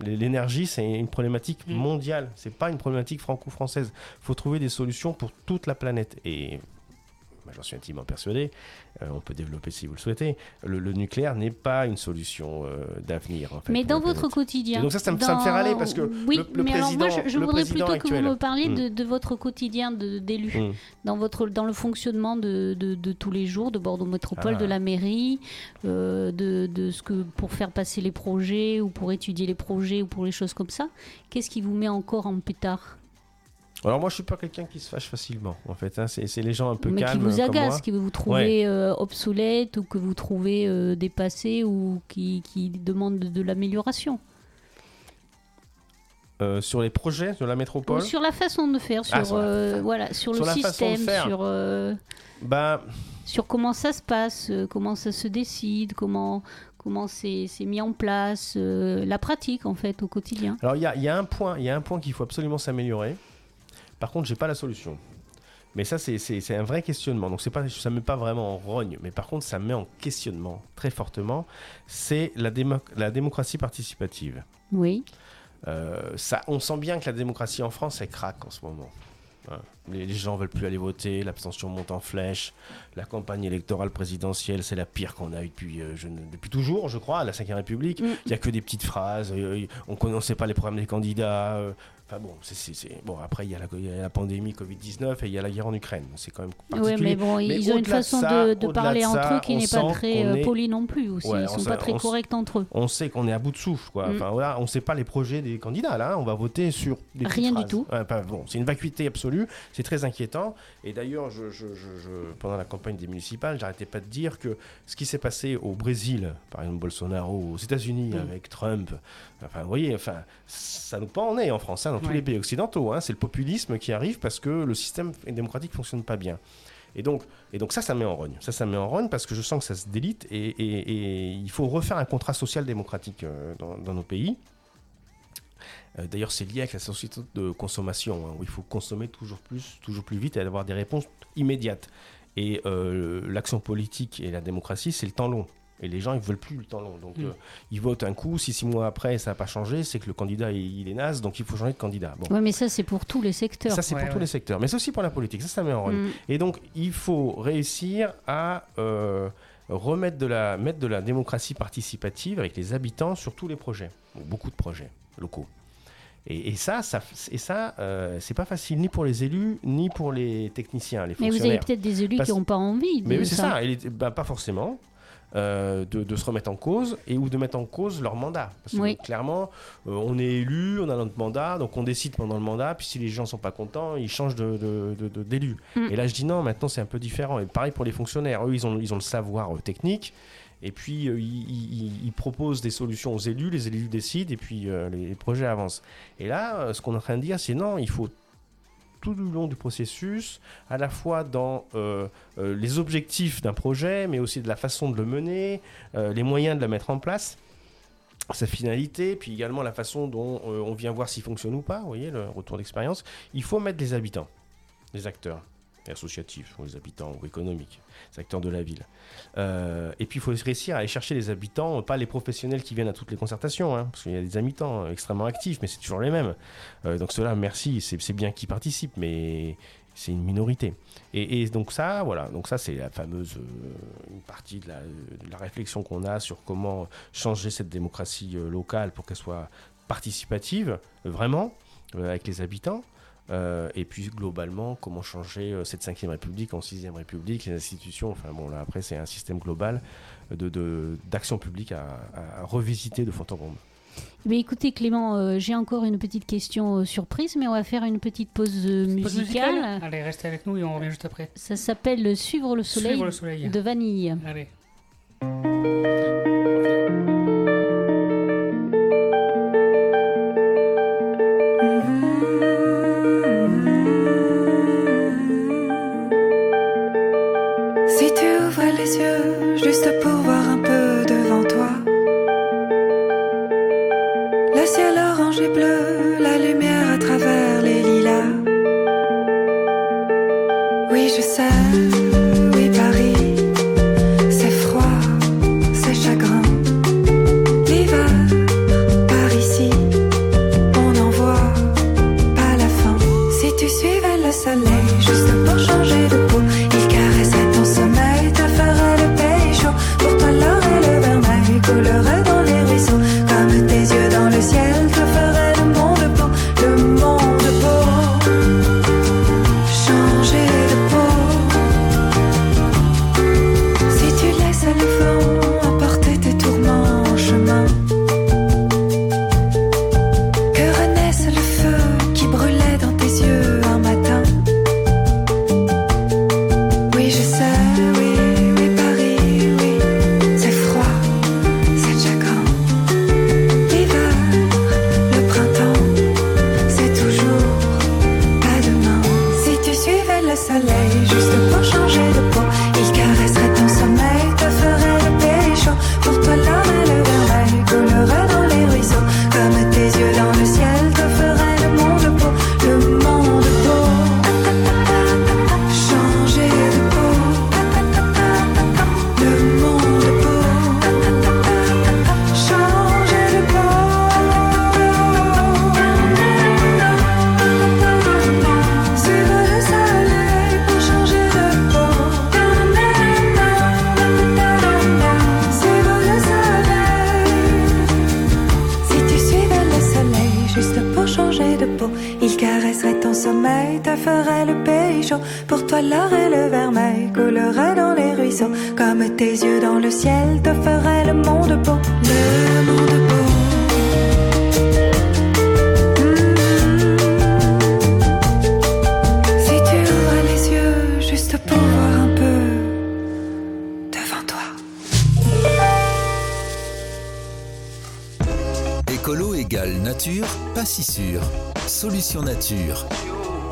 L'énergie, 0.00 0.66
c'est 0.66 0.84
une 0.88 1.08
problématique 1.08 1.66
Mm. 1.66 1.74
mondiale. 1.74 2.30
C'est 2.36 2.54
pas 2.54 2.70
une 2.70 2.78
problématique 2.78 3.20
franco-française. 3.20 3.92
Il 3.94 4.24
faut 4.24 4.34
trouver 4.34 4.58
des 4.60 4.68
solutions 4.68 5.12
pour 5.12 5.32
toute 5.44 5.66
la 5.66 5.74
planète. 5.74 6.16
Et 6.24 6.60
j'en 7.54 7.62
suis 7.62 7.76
intimement 7.76 8.04
persuadé, 8.04 8.50
euh, 9.02 9.06
on 9.14 9.20
peut 9.20 9.34
développer 9.34 9.70
si 9.70 9.86
vous 9.86 9.94
le 9.94 9.98
souhaitez, 9.98 10.36
le, 10.64 10.78
le 10.78 10.92
nucléaire 10.92 11.34
n'est 11.34 11.50
pas 11.50 11.86
une 11.86 11.96
solution 11.96 12.64
euh, 12.64 12.84
d'avenir. 13.06 13.52
En 13.54 13.60
fait, 13.60 13.72
mais 13.72 13.84
dans 13.84 14.00
votre 14.00 14.28
quotidien. 14.28 14.78
Et 14.78 14.82
donc 14.82 14.92
ça, 14.92 14.98
ça 14.98 15.12
me- 15.12 15.18
ça 15.18 15.34
me 15.36 15.40
fait 15.40 15.50
râler 15.50 15.74
parce 15.78 15.94
que 15.94 16.02
Oui, 16.26 16.36
le- 16.38 16.46
le 16.54 16.62
mais 16.62 16.72
alors 16.72 16.92
moi, 16.96 17.08
je, 17.08 17.38
voudrais 17.38 17.64
plutôt 17.64 17.96
que 17.98 18.08
vous 18.08 18.20
me 18.22 18.34
parliez 18.36 18.68
de, 18.68 18.88
de 18.88 19.04
votre 19.04 19.36
quotidien 19.36 19.90
d'élu. 19.92 20.52
Mm. 20.58 20.72
Dans, 21.04 21.16
votre, 21.16 21.46
dans 21.48 21.64
le 21.64 21.72
fonctionnement 21.72 22.36
de, 22.36 22.74
de- 22.74 22.94
de 22.94 23.12
tous 23.12 23.30
les 23.30 23.46
jours 23.46 23.70
de 23.70 23.78
Bordeaux 23.78 24.04
Métropole, 24.06 24.54
Ah. 24.56 24.60
de 24.60 24.64
la 24.64 24.78
mairie, 24.78 25.40
euh, 25.84 26.32
de, 26.32 26.66
de 26.66 26.90
ce 26.90 27.02
que 27.02 27.22
pour 27.36 27.52
faire 27.52 27.70
passer 27.70 28.00
les 28.00 28.12
projets 28.12 28.80
ou 28.80 28.88
pour 28.88 29.12
étudier 29.12 29.46
les 29.46 29.54
projets 29.54 30.02
ou 30.02 30.06
pour 30.06 30.24
les 30.24 30.32
choses 30.32 30.54
comme 30.54 30.70
ça. 30.70 30.88
Qu'est-ce 31.30 31.50
qui 31.50 31.60
vous 31.60 31.74
met 31.74 31.88
encore 31.88 32.26
en 32.26 32.38
pétard? 32.40 32.96
Alors 33.86 34.00
moi 34.00 34.10
je 34.10 34.14
suis 34.16 34.24
pas 34.24 34.36
quelqu'un 34.36 34.64
qui 34.64 34.80
se 34.80 34.88
fâche 34.88 35.08
facilement 35.08 35.56
en 35.68 35.74
fait, 35.74 35.98
hein. 35.98 36.06
c'est 36.08 36.42
les 36.42 36.52
gens 36.52 36.70
un 36.70 36.76
peu 36.76 36.90
Mais 36.90 37.02
calmes 37.02 37.12
qui 37.20 37.24
vous 37.24 37.36
comme 37.36 37.50
agace, 37.50 37.68
moi. 37.68 37.80
qui 37.80 37.90
vous 37.92 38.10
trouvez 38.10 38.66
euh, 38.66 38.92
obsolète 38.96 39.76
ou 39.76 39.84
que 39.84 39.96
vous 39.96 40.12
trouvez 40.12 40.66
euh, 40.66 40.96
dépassé 40.96 41.62
ou 41.62 42.00
qui, 42.08 42.42
qui 42.52 42.68
demande 42.70 43.18
de, 43.20 43.28
de 43.28 43.42
l'amélioration? 43.42 44.18
Euh, 46.42 46.60
sur 46.60 46.82
les 46.82 46.90
projets 46.90 47.34
de 47.40 47.46
la 47.46 47.54
Ou 47.54 47.56
métropole, 47.56 48.02
sur 48.02 48.20
la 48.20 48.32
façon 48.32 48.68
de 48.68 48.78
faire, 48.78 49.04
sur, 49.06 49.16
Ah, 49.16 49.24
sur 49.24 49.36
la- 49.38 49.44
euh, 49.44 49.80
voilà, 49.82 50.12
sur, 50.12 50.34
sur 50.34 50.44
le 50.44 50.50
système, 50.52 50.98
sur, 50.98 51.96
bah 52.42 52.82
sur 53.24 53.46
comment 53.46 53.72
ça 53.72 53.92
se 53.92 54.02
passe, 54.02 54.52
comment 54.68 54.94
ça 54.96 55.12
se 55.12 55.28
décide, 55.28 55.94
comment 55.94 56.42
comment 56.76 57.06
c'est 57.08 57.48
mis 57.60 57.80
en 57.80 57.92
place, 57.92 58.54
euh, 58.56 59.04
la 59.04 59.18
pratique 59.18 59.64
en 59.66 59.74
fait 59.74 60.02
au 60.02 60.08
quotidien. 60.08 60.56
Alors 60.62 60.76
il 60.76 60.80
y 60.80 61.00
y 61.00 61.08
a 61.08 61.16
un 61.16 61.24
point, 61.24 61.58
il 61.58 61.64
y 61.64 61.70
a 61.70 61.74
un 61.76 61.80
point 61.80 61.98
qu'il 62.00 62.12
faut 62.12 62.22
absolument 62.24 62.58
s'améliorer. 62.58 63.16
Par 63.98 64.10
contre, 64.10 64.26
j'ai 64.28 64.36
pas 64.36 64.46
la 64.46 64.54
solution. 64.54 64.98
Mais 65.74 65.84
ça, 65.84 65.98
c'est- 65.98 66.54
un 66.56 66.62
vrai 66.62 66.80
questionnement. 66.82 67.28
Donc 67.28 67.42
c'est 67.42 67.50
pas, 67.50 67.68
ça 67.68 67.90
me 67.90 67.96
met 67.96 68.00
pas 68.00 68.16
vraiment 68.16 68.54
en 68.54 68.56
rogne, 68.56 68.96
mais 69.02 69.10
par 69.10 69.26
contre, 69.26 69.44
ça 69.44 69.58
me 69.58 69.66
met 69.66 69.74
en 69.74 69.86
questionnement 70.00 70.62
très 70.74 70.90
fortement. 70.90 71.46
C'est 71.86 72.32
la, 72.34 72.50
démo- 72.50 72.80
la 72.96 73.10
démocratie 73.10 73.58
participative. 73.58 74.42
Oui. 74.72 75.04
Euh, 75.68 76.12
ça, 76.16 76.40
on 76.48 76.60
sent 76.60 76.78
bien 76.78 76.98
que 76.98 77.06
la 77.06 77.12
démocratie 77.12 77.62
en 77.62 77.70
France, 77.70 78.00
elle 78.00 78.08
craque 78.08 78.44
en 78.46 78.50
ce 78.50 78.64
moment. 78.64 78.88
Hein. 79.50 79.58
Les, 79.92 80.06
les 80.06 80.14
gens 80.14 80.36
veulent 80.36 80.48
plus 80.48 80.66
aller 80.66 80.76
voter, 80.78 81.22
l'abstention 81.22 81.68
monte 81.68 81.90
en 81.90 82.00
flèche, 82.00 82.52
la 82.96 83.04
campagne 83.04 83.44
électorale 83.44 83.90
présidentielle, 83.90 84.64
c'est 84.64 84.74
la 84.76 84.86
pire 84.86 85.14
qu'on 85.14 85.32
a 85.32 85.42
eue 85.44 85.48
depuis, 85.48 85.80
euh, 85.82 85.94
je 85.94 86.08
ne- 86.08 86.18
depuis 86.32 86.50
toujours, 86.50 86.88
je 86.88 86.98
crois, 86.98 87.20
à 87.20 87.24
la 87.24 87.32
Ve 87.32 87.54
République. 87.54 88.00
Mm. 88.00 88.06
Il 88.24 88.28
n'y 88.28 88.34
a 88.34 88.38
que 88.38 88.50
des 88.50 88.60
petites 88.62 88.82
phrases, 88.82 89.32
euh, 89.32 89.66
on 89.88 89.96
ne 90.08 90.20
sait 90.20 90.34
pas 90.34 90.46
les 90.46 90.54
programmes 90.54 90.76
des 90.76 90.86
candidats. 90.86 91.60
Enfin 92.08 92.20
bon, 92.20 92.34
c'est- 92.40 93.04
bon, 93.04 93.16
après, 93.18 93.46
il 93.46 93.50
y, 93.50 93.56
a 93.56 93.58
la- 93.58 93.66
il 93.72 93.84
y 93.84 93.90
a 93.90 94.02
la 94.02 94.10
pandémie 94.10 94.52
Covid-19 94.52 95.24
et 95.24 95.26
il 95.26 95.32
y 95.32 95.38
a 95.40 95.42
la 95.42 95.50
guerre 95.50 95.66
en 95.66 95.74
Ukraine. 95.74 96.04
C'est 96.14 96.30
quand 96.30 96.42
même 96.42 96.52
Oui, 96.72 96.78
particulier. 96.78 97.04
mais 97.04 97.16
bon, 97.16 97.36
Mais 97.38 97.46
ils 97.58 97.72
ont 97.72 97.78
une 97.78 97.84
façon 97.84 98.20
ça- 98.20 98.54
de, 98.54 98.66
parler 98.68 99.00
de 99.00 99.06
entre 99.06 99.34
eux 99.34 99.40
qui 99.40 99.56
n'est 99.56 99.66
pas 99.66 99.90
très 99.92 100.24
euh, 100.24 100.34
est- 100.36 100.42
poli 100.42 100.68
non 100.68 100.86
plus 100.86 101.08
aussi. 101.10 101.26
Ouais, 101.26 101.42
Ils 101.42 101.48
on 101.50 101.58
sont 101.58 101.64
pas 101.68 101.76
très 101.76 101.94
corrects 101.94 102.32
entre 102.32 102.60
eux. 102.60 102.66
On 102.70 102.86
sait 102.86 103.08
qu'on 103.10 103.26
est 103.26 103.32
à 103.32 103.40
bout 103.40 103.50
de 103.50 103.56
souffle, 103.56 103.90
quoi. 103.90 104.06
Mm. 104.06 104.14
Enfin 104.14 104.30
voilà, 104.30 104.60
on 104.60 104.68
sait 104.68 104.80
pas 104.80 104.94
les 104.94 105.02
projets 105.02 105.42
des 105.42 105.58
candidats 105.58 105.98
là. 105.98 106.16
On 106.16 106.22
va 106.22 106.34
voter 106.34 106.70
sur 106.70 106.96
des 107.16 107.26
Rien 107.26 107.50
du 107.50 107.64
tout. 107.64 107.84
Ouais, 107.90 107.98
enfin, 107.98 108.22
bon, 108.22 108.44
c'est 108.46 108.58
une 108.58 108.64
vacuité 108.64 109.08
absolue. 109.08 109.48
C'est 109.72 109.82
très 109.82 110.04
inquiétant. 110.04 110.54
Et 110.84 110.92
d'ailleurs, 110.92 111.30
je, 111.30 111.50
je- 111.50 111.74
je- 111.74 111.98
je- 111.98 112.32
pendant 112.38 112.56
la 112.56 112.64
campagne 112.64 112.94
des 112.96 113.08
municipales, 113.08 113.58
j'arrêtais 113.58 113.84
pas 113.84 113.98
de 113.98 114.06
dire 114.06 114.38
que 114.38 114.56
ce 114.86 114.94
qui 114.94 115.06
s'est 115.06 115.18
passé 115.18 115.56
au 115.56 115.72
Brésil, 115.72 116.34
par 116.50 116.60
exemple 116.62 116.78
Bolsonaro, 116.78 117.54
aux 117.54 117.56
États-Unis 117.56 118.10
Mm. 118.14 118.18
avec 118.18 118.48
Trump, 118.48 118.90
enfin, 119.44 119.62
vous 119.62 119.68
voyez, 119.68 119.92
enfin, 119.92 120.18
ça 120.46 121.00
nous 121.00 121.06
pend 121.06 121.30
en 121.30 121.34
nez 121.34 121.50
en 121.50 121.58
France, 121.58 121.84
hein, 121.86 121.95
dans 121.96 122.00
tous 122.02 122.08
Ouais. 122.08 122.14
les 122.14 122.22
pays 122.22 122.38
occidentaux. 122.38 122.92
hein. 122.92 123.00
c'est 123.00 123.12
le 123.12 123.18
populisme 123.18 123.78
qui 123.78 123.92
arrive 123.92 124.18
parce 124.18 124.40
que 124.40 124.50
le 124.64 124.74
système 124.74 125.12
démocratique 125.26 125.72
fonctionne 125.72 126.02
pas 126.02 126.16
bien. 126.16 126.38
Et 126.94 127.02
donc, 127.02 127.22
et 127.52 127.58
donc 127.58 127.72
ça, 127.72 127.82
ça 127.82 127.94
met 127.94 128.06
en 128.06 128.16
rogne. 128.16 128.36
Ça, 128.40 128.52
ça 128.52 128.64
met 128.64 128.76
en 128.78 128.88
rogne 128.88 129.08
parce 129.10 129.26
que 129.26 129.34
je 129.34 129.42
sens 129.42 129.58
que 129.60 129.66
ça 129.66 129.74
se 129.74 129.88
délite 129.88 130.26
et, 130.30 130.48
et- 130.48 130.90
et 130.92 131.30
il 131.32 131.50
faut 131.50 131.66
refaire 131.66 131.98
un 131.98 132.04
contrat 132.06 132.32
social 132.32 132.64
démocratique 132.64 133.22
euh, 133.24 133.54
dans, 133.58 133.76
dans 133.78 133.92
nos 133.94 134.02
pays. 134.02 134.36
Euh, 135.98 136.06
D'ailleurs, 136.06 136.32
c'est 136.32 136.44
lié 136.44 136.60
avec 136.60 136.72
la 136.72 136.78
société 136.78 137.20
de 137.34 137.50
consommation, 137.50 138.26
hein, 138.26 138.34
où 138.38 138.42
il 138.42 138.48
faut 138.48 138.62
consommer 138.62 139.08
toujours 139.08 139.38
plus, 139.38 139.78
toujours 139.82 140.04
plus 140.04 140.18
vite 140.18 140.36
et 140.36 140.40
avoir 140.40 140.64
des 140.64 140.72
réponses 140.74 141.04
immédiates. 141.36 141.88
Et 142.36 142.60
euh, 142.66 143.22
l'action 143.30 143.60
politique 143.60 144.20
et 144.20 144.30
la 144.30 144.40
démocratie, 144.40 144.92
c'est 144.92 145.06
le 145.06 145.12
temps 145.12 145.28
long. 145.28 145.46
Et 145.82 145.88
les 145.88 146.00
gens, 146.00 146.14
ils 146.14 146.20
veulent 146.20 146.38
plus 146.38 146.56
le 146.56 146.64
temps 146.64 146.80
long. 146.80 146.96
Donc, 146.96 147.18
Mm. 147.18 147.24
euh, 147.26 147.30
ils 147.70 147.80
votent 147.80 148.02
un 148.04 148.14
coup. 148.14 148.38
Si 148.38 148.52
six 148.54 148.64
mois 148.64 148.86
après, 148.86 149.18
ça 149.18 149.30
n'a 149.32 149.34
pas 149.34 149.44
changé, 149.46 149.84
c'est 149.84 149.98
que 149.98 150.06
le 150.06 150.14
candidat, 150.14 150.50
il, 150.50 150.80
il 150.80 150.88
est 150.88 150.94
naze. 150.94 151.20
Donc, 151.20 151.38
il 151.38 151.44
faut 151.44 151.56
changer 151.56 151.72
de 151.72 151.78
candidat. 151.78 152.14
Bon. 152.18 152.26
Oui, 152.34 152.40
mais 152.40 152.52
ça, 152.52 152.68
c'est 152.70 152.82
pour 152.82 153.04
tous 153.04 153.20
les 153.20 153.32
secteurs. 153.32 153.72
Ça, 153.72 153.82
c'est 153.82 153.94
Ouais, 153.94 154.02
pour 154.04 154.14
tous 154.14 154.18
les 154.18 154.26
secteurs. 154.26 154.58
Mais 154.58 154.68
c'est 154.68 154.76
aussi 154.76 154.90
pour 154.92 155.02
la 155.02 155.10
politique. 155.10 155.42
Ça, 155.42 155.48
ça 155.48 155.62
met 155.62 155.72
en 155.74 155.82
rogne. 155.84 155.96
Mm. 155.96 156.10
Et 156.30 156.38
donc, 156.38 156.58
il 156.74 156.92
faut 156.92 157.32
réussir 157.32 158.14
à 158.26 158.64
euh, 158.78 159.28
remettre 159.68 160.16
de 160.16 160.26
la, 160.26 160.56
mettre 160.56 160.78
de 160.78 160.86
la 160.86 161.02
démocratie 161.02 161.52
participative 161.54 162.38
avec 162.38 162.56
les 162.56 162.72
habitants 162.72 163.14
sur 163.14 163.34
tous 163.34 163.46
les 163.48 163.56
projets, 163.56 163.90
ou 164.18 164.20
beaucoup 164.24 164.48
de 164.50 164.56
projets 164.56 164.90
locaux. 165.18 165.46
Et, 166.28 166.48
et 166.48 166.56
ça, 166.56 166.82
ça, 166.82 167.02
et 167.30 167.38
ça 167.38 167.74
euh, 167.78 168.18
c'est 168.20 168.34
pas 168.34 168.44
facile 168.46 168.78
ni 168.78 168.88
pour 168.88 169.04
les 169.04 169.22
élus, 169.24 169.58
ni 169.62 169.90
pour 169.90 170.10
les 170.10 170.50
techniciens, 170.54 171.02
les 171.02 171.10
Mais 171.10 171.14
fonctionnaires. 171.14 171.40
vous 171.42 171.46
avez 171.48 171.58
peut-être 171.58 171.80
des 171.80 172.02
élus 172.02 172.16
Parce- 172.16 172.28
qui 172.30 172.34
n'ont 172.34 172.42
pas 172.44 172.56
envie 172.56 173.02
de 173.02 173.08
Mais 173.08 173.18
oui, 173.18 173.26
c'est 173.26 173.36
ça. 173.36 173.50
ça. 173.50 173.62
Et 173.62 173.68
les- 173.76 173.90
bah, 173.90 174.10
pas 174.10 174.24
forcément. 174.24 174.78
Euh, 175.34 175.84
de, 175.90 176.02
de 176.04 176.16
se 176.16 176.24
remettre 176.24 176.48
en 176.50 176.56
cause 176.56 176.96
et 177.06 177.18
ou 177.18 177.28
de 177.28 177.36
mettre 177.36 177.58
en 177.58 177.64
cause 177.64 178.00
leur 178.00 178.14
mandat. 178.14 178.52
Parce 178.62 178.76
que 178.76 178.80
Oui. 178.80 178.96
clairement, 178.96 179.50
euh, 179.86 179.90
on 179.92 180.18
est 180.18 180.24
élu, 180.24 180.78
on 180.80 180.88
a 180.88 180.96
notre 180.96 181.18
mandat, 181.18 181.58
donc 181.58 181.76
on 181.76 181.82
décide 181.82 182.14
pendant 182.16 182.36
le 182.36 182.40
mandat, 182.40 182.74
puis 182.74 182.86
si 182.86 182.98
les 182.98 183.08
gens 183.08 183.26
sont 183.26 183.36
pas 183.38 183.50
contents, 183.50 183.96
ils 183.96 184.08
changent 184.08 184.36
de, 184.36 184.56
de- 184.56 184.94
de- 184.98 185.08
de- 185.08 185.22
d'élu. 185.22 185.56
Mm. 185.74 185.88
Et 185.90 185.96
là, 185.96 186.06
je 186.06 186.14
dis 186.14 186.24
non, 186.24 186.42
maintenant 186.42 186.68
c'est 186.68 186.80
un 186.80 186.86
peu 186.86 186.98
différent. 186.98 187.38
Et 187.40 187.46
pareil 187.46 187.72
pour 187.72 187.84
les 187.84 187.92
fonctionnaires, 187.92 188.46
eux, 188.46 188.54
ils 188.54 188.66
ont, 188.66 188.78
ils 188.80 188.92
ont 188.92 188.96
le 188.96 189.02
savoir 189.02 189.54
euh, 189.54 189.58
technique. 189.58 190.14
Et 190.62 190.72
puis, 190.72 191.08
euh, 191.08 191.20
ils, 191.20 192.12
proposent 192.16 192.62
des 192.62 192.70
solutions 192.70 193.14
aux 193.14 193.18
élus, 193.18 193.50
les 193.50 193.68
élus 193.68 193.88
décident, 193.88 194.32
et 194.32 194.36
puis 194.38 194.70
euh, 194.70 194.88
les, 194.88 195.06
les 195.08 195.14
projets 195.14 195.44
avancent. 195.44 195.82
Et 196.18 196.28
là, 196.28 196.56
euh, 196.60 196.72
ce 196.72 196.80
qu'on 196.80 196.94
est 196.94 196.96
en 196.96 197.00
train 197.00 197.18
de 197.18 197.22
dire, 197.22 197.38
c'est 197.38 197.52
non, 197.54 197.76
il 197.76 197.90
faut 197.90 198.08
tout 199.06 199.14
du 199.14 199.30
long 199.30 199.46
du 199.46 199.54
processus, 199.54 200.40
à 200.68 200.78
la 200.78 200.88
fois 200.88 201.22
dans 201.22 201.64
euh, 201.76 202.08
euh, 202.38 202.56
les 202.56 202.80
objectifs 202.80 203.40
d'un 203.40 203.52
projet, 203.52 204.08
mais 204.08 204.18
aussi 204.18 204.40
de 204.40 204.48
la 204.48 204.56
façon 204.56 204.90
de 204.90 204.96
le 204.96 205.06
mener, 205.06 205.62
euh, 205.94 206.12
les 206.12 206.24
moyens 206.24 206.56
de 206.56 206.62
le 206.62 206.66
mettre 206.66 206.90
en 206.90 206.98
place, 206.98 207.38
sa 208.32 208.48
finalité, 208.48 209.14
puis 209.14 209.32
également 209.32 209.62
la 209.62 209.70
façon 209.70 210.08
dont 210.08 210.42
on 210.44 210.74
vient 210.74 210.90
voir 210.90 211.08
s'il 211.08 211.22
fonctionne 211.22 211.54
ou 211.54 211.62
pas, 211.62 211.78
vous 211.82 211.86
voyez, 211.86 212.10
le 212.10 212.28
retour 212.28 212.56
d'expérience. 212.56 213.04
Il 213.32 213.44
faut 213.44 213.60
mettre 213.60 213.78
les 213.78 213.94
habitants, 213.94 214.26
les 214.92 215.06
acteurs 215.06 215.40
associatifs, 215.92 216.54
les 216.64 216.76
habitants 216.76 217.16
ou 217.20 217.26
économiques, 217.26 217.80
les 218.12 218.20
acteurs 218.20 218.40
de 218.40 218.48
la 218.48 218.62
ville. 218.62 218.84
Euh, 219.38 219.92
et 219.98 220.06
puis 220.06 220.18
il 220.18 220.22
faut 220.22 220.32
réussir 220.32 220.76
à 220.76 220.78
aller 220.80 220.88
chercher 220.88 221.14
les 221.14 221.30
habitants, 221.30 221.82
pas 221.82 221.96
les 221.96 222.06
professionnels 222.06 222.62
qui 222.62 222.74
viennent 222.74 222.88
à 222.88 222.92
toutes 222.92 223.10
les 223.10 223.16
concertations, 223.16 223.76
hein, 223.76 223.88
parce 223.90 224.02
qu'il 224.02 224.12
y 224.12 224.16
a 224.16 224.22
des 224.22 224.36
habitants 224.36 224.84
euh, 224.84 224.90
extrêmement 224.90 225.26
actifs, 225.26 225.58
mais 225.62 225.68
c'est 225.68 225.78
toujours 225.78 226.00
les 226.00 226.10
mêmes. 226.10 226.34
Euh, 226.84 226.98
donc 226.98 227.12
ceux-là, 227.12 227.34
merci, 227.34 227.80
c'est 227.80 228.12
bien 228.12 228.32
qu'ils 228.32 228.48
participent, 228.48 228.96
mais 228.96 229.56
c'est 229.94 230.12
une 230.12 230.22
minorité. 230.22 230.74
Et, 231.14 231.48
donc 231.48 231.72
ça, 231.72 232.02
voilà, 232.02 232.28
donc 232.28 232.48
ça 232.48 232.58
c'est 232.58 232.74
la 232.74 232.90
fameuse 232.90 233.36
euh, 233.36 234.18
partie 234.26 234.60
de 234.60 234.68
la, 234.68 235.38
réflexion 235.38 235.82
qu'on 235.82 236.04
a 236.04 236.20
sur 236.20 236.44
comment 236.44 236.86
changer 237.12 237.50
cette 237.50 237.68
démocratie 237.68 238.36
locale 238.50 238.92
pour 238.92 239.06
qu'elle 239.06 239.16
soit 239.16 239.48
participative, 239.88 240.78
vraiment, 241.04 241.54
avec 241.94 242.26
les 242.26 242.40
habitants. 242.40 242.82
Euh, 243.30 243.68
et 243.74 243.84
puis 243.84 244.04
globalement, 244.06 244.76
comment 244.80 245.02
changer 245.02 245.52
euh, 245.52 245.64
cette 245.64 245.82
5 245.82 245.98
République 246.08 246.54
en 246.54 246.60
6 246.60 246.88
République, 246.94 247.44
les 247.46 247.54
institutions, 247.54 248.10
enfin 248.12 248.28
bon 248.32 248.48
là 248.48 248.60
après 248.60 248.82
c'est 248.82 248.96
un 248.96 249.06
système 249.06 249.38
global 249.38 249.82
de- 250.30 250.48
de- 250.48 250.96
d'action 251.10 251.36
publique 251.36 251.72
à, 251.72 251.98
à 252.14 252.44
revisiter 252.44 253.04
de 253.04 253.10
fond 253.10 253.26
en 253.30 253.36
comble. 253.36 253.56
Mais 254.26 254.38
écoutez 254.38 254.70
Clément, 254.70 255.16
euh, 255.16 255.38
j'ai 255.40 255.56
encore 255.56 255.84
une 255.84 255.98
petite 255.98 256.24
question 256.26 256.76
euh, 256.78 256.84
surprise, 256.84 257.34
mais 257.34 257.48
on 257.48 257.52
va 257.52 257.64
faire 257.64 257.82
une 257.82 257.98
petite 257.98 258.30
pause 258.30 258.64
euh, 258.66 258.84
Pause 259.02 259.18
musicale? 259.18 259.80
Allez, 259.82 260.02
restez 260.04 260.28
avec 260.28 260.46
nous 260.46 260.56
et 260.58 260.62
on 260.62 260.76
revient 260.76 260.90
juste 260.90 261.04
après. 261.04 261.30
Ça 261.34 261.56
s'appelle 261.56 262.16
Suivre 262.16 262.54
le 262.54 262.62
soleil, 262.62 262.90
Suivre 262.92 263.06
le 263.06 263.10
soleil. 263.10 263.48
de 263.48 263.60
Vanille. 263.60 264.16
Allez. 264.24 264.46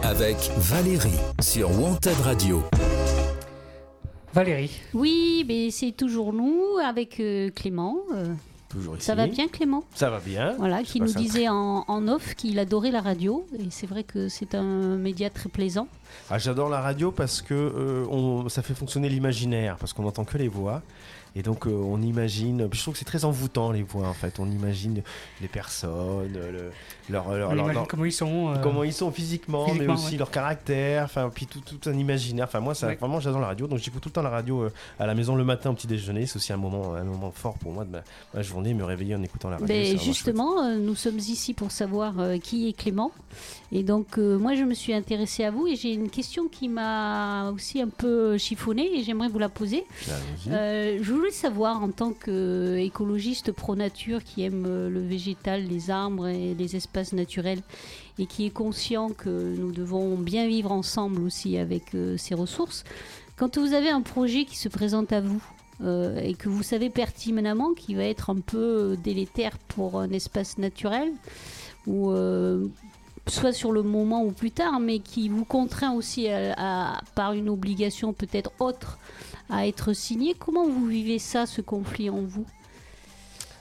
Avec 0.04 0.36
Valérie 0.56 1.18
sur 1.40 1.68
Wanted 1.80 2.14
Radio. 2.22 2.62
Valérie, 4.32 4.70
Oui, 4.92 5.44
mais 5.48 5.72
c'est 5.72 5.90
toujours 5.90 6.32
nous 6.32 6.62
avec 6.84 7.18
euh, 7.18 7.50
Clément. 7.50 7.96
euh, 8.14 8.26
Toujours 8.68 8.94
ici. 8.96 9.04
ça 9.06 9.16
va 9.16 9.26
bien 9.26 9.48
Clément? 9.48 9.82
Ça 9.96 10.10
va 10.10 10.20
bien. 10.20 10.54
Voilà, 10.58 10.84
qui 10.84 11.00
passe 11.00 11.08
nous 11.10 11.18
un 11.18 11.22
disait 11.22 11.48
en, 11.48 11.84
en 11.88 12.06
off 12.06 12.36
qu'il 12.36 12.56
adorait 12.60 12.92
la 12.92 13.00
radio. 13.00 13.44
Et 13.58 13.64
c'est 13.70 13.88
vrai 13.88 14.04
que 14.04 14.28
c'est 14.28 14.54
un 14.54 14.96
média 14.96 15.28
très 15.28 15.48
plaisant. 15.48 15.88
Ah, 16.30 16.38
J'adore 16.38 16.68
la 16.68 16.80
radio 16.80 17.10
parce 17.10 17.42
que 17.42 17.52
euh, 17.54 18.06
on- 18.12 18.48
ça 18.48 18.62
fait 18.62 18.74
fonctionner 18.74 19.08
l'imaginaire, 19.08 19.76
parce 19.76 19.92
qu'on 19.92 20.04
n'entend 20.04 20.24
que 20.24 20.38
les 20.38 20.46
voix. 20.48 20.82
Et 21.36 21.42
donc 21.42 21.66
euh, 21.66 21.70
on 21.72 22.00
imagine, 22.00 22.68
je 22.72 22.80
trouve 22.80 22.94
que 22.94 22.98
c'est 22.98 23.04
très 23.04 23.24
envoûtant 23.24 23.72
les 23.72 23.82
voix 23.82 24.06
en 24.08 24.12
fait. 24.14 24.38
On 24.38 24.48
imagine 24.50 25.02
les 25.42 25.48
personnes, 25.48 26.32
le- 26.32 26.70
leur, 27.10 27.28
leur- 27.34 27.50
on 27.50 27.54
leur- 27.54 27.64
imagine 27.64 27.72
leur- 27.74 27.88
comment 27.88 28.04
ils 28.04 28.12
sont. 28.12 28.52
euh, 28.54 28.56
comment 28.62 28.84
ils 28.84 28.92
sont 28.92 29.10
physiquement, 29.10 29.66
mais 29.74 29.88
aussi 29.88 30.12
ouais. 30.12 30.18
leur 30.18 30.30
caractère, 30.30 31.04
enfin 31.04 31.30
puis 31.34 31.46
tout, 31.46 31.60
tout 31.60 31.90
un 31.90 31.94
imaginaire. 31.98 32.44
Enfin 32.46 32.60
moi 32.60 32.74
ça 32.74 32.86
Ouais. 32.86 32.94
vraiment 32.96 33.18
j'adore 33.18 33.40
la 33.40 33.48
radio, 33.48 33.66
donc 33.66 33.78
j'écoute 33.80 34.02
tout 34.02 34.10
le 34.10 34.12
temps 34.12 34.22
la 34.22 34.30
radio 34.30 34.62
euh, 34.62 34.72
à 35.00 35.06
la 35.06 35.14
maison 35.14 35.34
le 35.34 35.44
matin 35.44 35.70
au 35.70 35.74
petit 35.74 35.86
déjeuner. 35.88 36.26
C'est 36.26 36.36
aussi 36.36 36.52
un 36.52 36.56
moment 36.56 36.94
un 36.94 37.04
moment 37.04 37.32
fort 37.32 37.54
pour 37.58 37.72
moi 37.72 37.84
de 37.84 37.90
ma, 37.90 38.02
ma 38.32 38.42
journée, 38.42 38.72
me 38.74 38.84
réveiller 38.84 39.16
en 39.16 39.22
écoutant 39.22 39.50
la 39.50 39.56
radio. 39.56 39.66
Ben, 39.74 39.98
justement, 39.98 40.62
euh, 40.64 40.76
nous 40.76 40.94
sommes 40.94 41.18
ici 41.18 41.52
pour 41.52 41.72
savoir 41.72 42.20
euh, 42.20 42.38
qui 42.38 42.68
est 42.68 42.72
Clément. 42.74 43.10
Et 43.72 43.82
donc, 43.82 44.18
euh, 44.18 44.38
moi, 44.38 44.54
je 44.54 44.62
me 44.62 44.74
suis 44.74 44.94
intéressée 44.94 45.42
à 45.42 45.50
vous 45.50 45.66
et 45.66 45.74
j'ai 45.74 45.92
une 45.92 46.08
question 46.10 46.46
qui 46.46 46.68
m'a 46.68 47.50
aussi 47.50 47.80
un 47.80 47.88
peu 47.88 48.38
chiffonnée 48.38 48.88
et 48.98 49.02
j'aimerais 49.02 49.28
vous 49.28 49.40
la 49.40 49.48
poser. 49.48 49.84
Euh, 50.48 50.98
je 51.02 51.12
voulais 51.24 51.32
savoir, 51.32 51.82
en 51.82 51.88
tant 51.88 52.12
qu'écologiste 52.12 53.50
pro-nature 53.50 54.22
qui 54.22 54.42
aime 54.42 54.66
euh, 54.66 54.90
le 54.90 55.00
végétal, 55.00 55.64
les 55.66 55.90
arbres 55.90 56.26
et 56.28 56.52
les 56.54 56.76
espaces 56.76 57.14
naturels, 57.14 57.62
et 58.18 58.26
qui 58.26 58.44
est 58.44 58.50
conscient 58.50 59.08
que 59.08 59.54
nous 59.56 59.72
devons 59.72 60.16
bien 60.18 60.46
vivre 60.46 60.70
ensemble 60.70 61.22
aussi 61.22 61.56
avec 61.56 61.94
euh, 61.94 62.18
ces 62.18 62.34
ressources, 62.34 62.84
quand 63.36 63.56
vous 63.56 63.72
avez 63.72 63.88
un 63.88 64.02
projet 64.02 64.44
qui 64.44 64.58
se 64.58 64.68
présente 64.68 65.14
à 65.14 65.22
vous, 65.22 65.42
euh, 65.82 66.20
et 66.20 66.34
que 66.34 66.50
vous 66.50 66.62
savez 66.62 66.90
pertinemment 66.90 67.72
qu'il 67.72 67.96
va 67.96 68.04
être 68.04 68.28
un 68.28 68.40
peu 68.40 68.98
délétère 69.02 69.56
pour 69.68 69.98
un 69.98 70.10
espace 70.10 70.58
naturel, 70.58 71.10
ou 71.86 72.12
soit 73.26 73.52
sur 73.52 73.72
le 73.72 73.82
moment 73.82 74.22
ou 74.24 74.30
plus 74.30 74.50
tard, 74.50 74.78
mais 74.78 74.98
qui 74.98 75.28
vous 75.30 75.44
contraint 75.46 75.92
aussi 75.94 76.28
à- 76.28 77.00
par 77.14 77.32
une 77.32 77.48
obligation 77.48 78.12
peut-être 78.12 78.50
autre 78.58 78.98
à 79.50 79.66
être 79.66 79.92
signé. 79.92 80.34
Comment 80.38 80.66
vous 80.68 80.86
vivez 80.86 81.18
ça, 81.18 81.46
ce 81.46 81.60
conflit 81.60 82.10
en 82.10 82.22
vous? 82.22 82.46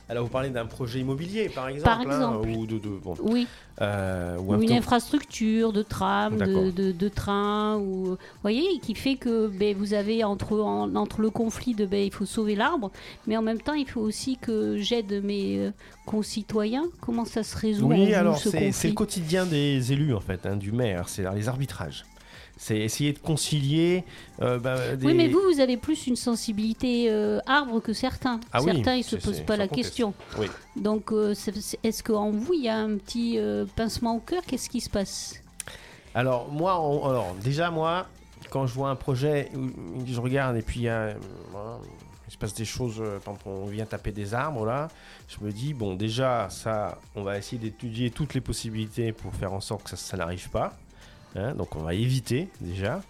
Alors 0.10 0.26
vous 0.26 0.30
parlez 0.30 0.50
d'un 0.50 0.66
projet 0.66 1.00
immobilier 1.00 1.48
par 1.48 1.70
exemple, 1.70 1.86
Par 1.86 2.00
hein, 2.02 2.04
exemple. 2.42 2.50
ou 2.50 2.66
de, 2.68 2.78
de- 2.78 3.00
bon, 3.02 3.16
Oui, 3.22 3.48
euh, 3.82 4.38
ou 4.38 4.50
ou 4.52 4.54
un 4.54 4.60
une 4.60 4.74
infrastructure 4.74 5.72
de 5.72 5.82
tram, 5.82 6.38
de, 6.38 6.72
de, 6.72 6.92
de 6.92 7.08
train, 7.08 7.78
ou 7.78 8.18
voyez, 8.42 8.80
qui 8.82 8.96
fait 8.96 9.16
que 9.16 9.48
ben, 9.48 9.74
vous 9.76 9.94
avez 9.94 10.26
entre, 10.26 10.60
en- 10.60 10.94
entre 10.96 11.22
le 11.22 11.30
conflit 11.30 11.74
de 11.74 11.86
ben, 11.86 12.04
il 12.06 12.12
faut 12.12 12.26
sauver 12.26 12.54
l'arbre, 12.56 12.92
mais 13.28 13.38
en 13.38 13.42
même 13.42 13.62
temps 13.62 13.74
il 13.74 13.88
faut 13.88 14.02
aussi 14.02 14.38
que 14.38 14.76
j'aide 14.78 15.24
mes 15.24 15.58
euh, 15.60 15.72
concitoyens. 16.06 16.84
Comment 17.00 17.24
ça 17.26 17.42
se 17.42 17.58
résout 17.58 17.88
Oui, 17.88 18.14
alors 18.14 18.38
ce 18.38 18.50
c'est 18.50 18.90
le 18.90 18.94
quotidien 18.94 19.46
des 19.46 19.94
élus 19.94 20.14
en 20.14 20.20
fait, 20.20 20.46
hein, 20.46 20.58
du 20.58 20.74
maire, 20.74 21.08
c'est 21.08 21.24
les 21.34 21.48
arbitrages. 21.48 22.04
C'est 22.56 22.78
essayer 22.78 23.12
de 23.14 23.20
concilier. 23.20 24.04
euh, 24.42 24.60
bah, 24.60 24.96
des- 24.96 25.06
Oui, 25.08 25.14
mais 25.16 25.28
vous, 25.28 25.42
vous 25.52 25.60
avez 25.60 25.76
plus 25.76 26.08
une 26.08 26.16
sensibilité 26.16 27.08
euh, 27.10 27.40
arbre 27.46 27.80
que 27.82 27.94
certains. 27.94 28.40
Ah 28.54 28.62
oui, 28.62 28.72
certains, 28.76 28.96
ils 28.96 29.04
se 29.04 29.16
posent 29.16 29.42
pas 29.42 29.58
la 29.58 29.68
question. 29.68 30.14
Oui. 30.40 30.48
Donc, 30.76 31.12
euh, 31.12 31.34
est-ce 31.84 32.04
qu'en 32.04 32.32
vous, 32.32 32.54
il 32.54 32.62
y 32.64 32.70
a 32.70 32.78
un 32.78 32.98
petit 32.98 33.40
pincement 33.76 34.16
au 34.16 34.20
cœur? 34.20 34.44
Qu'est-ce 34.46 34.70
qui 34.70 34.82
se 34.82 34.90
passe? 34.90 35.36
Alors 36.16 36.50
moi, 36.52 36.80
on- 36.80 37.10
alors 37.10 37.34
déjà 37.44 37.72
moi, 37.72 38.08
quand 38.52 38.68
je 38.68 38.74
vois 38.76 38.90
un 38.92 38.96
projet, 38.96 39.50
je 40.06 40.22
regarde 40.22 40.56
et 40.56 40.62
puis 40.62 40.82
il 40.82 40.84
y 40.84 40.90
a, 40.90 41.16
voilà, 41.52 41.80
il 42.28 42.32
se 42.32 42.38
passe 42.38 42.54
des 42.54 42.66
choses. 42.66 43.02
Quand 43.26 43.38
on 43.48 43.66
vient 43.66 43.86
taper 43.88 44.12
des 44.12 44.36
arbres 44.36 44.64
là, 44.66 44.90
je 45.28 45.44
me 45.44 45.52
dis 45.52 45.74
bon 45.74 45.96
déjà 45.96 46.50
ça, 46.52 47.00
on 47.16 47.24
va 47.24 47.40
essayer 47.40 47.58
d'étudier 47.58 48.12
toutes 48.12 48.36
les 48.36 48.42
possibilités 48.42 49.12
pour 49.12 49.34
faire 49.34 49.54
en 49.54 49.60
sorte 49.60 49.84
que 49.86 49.90
ça, 49.90 49.96
ça 49.98 50.16
n'arrive 50.18 50.50
pas. 50.52 50.78
Hein. 51.36 51.54
donc 51.56 51.76
on 51.76 51.84
va 51.84 51.94
éviter 51.94 52.48
déjà. 52.62 53.02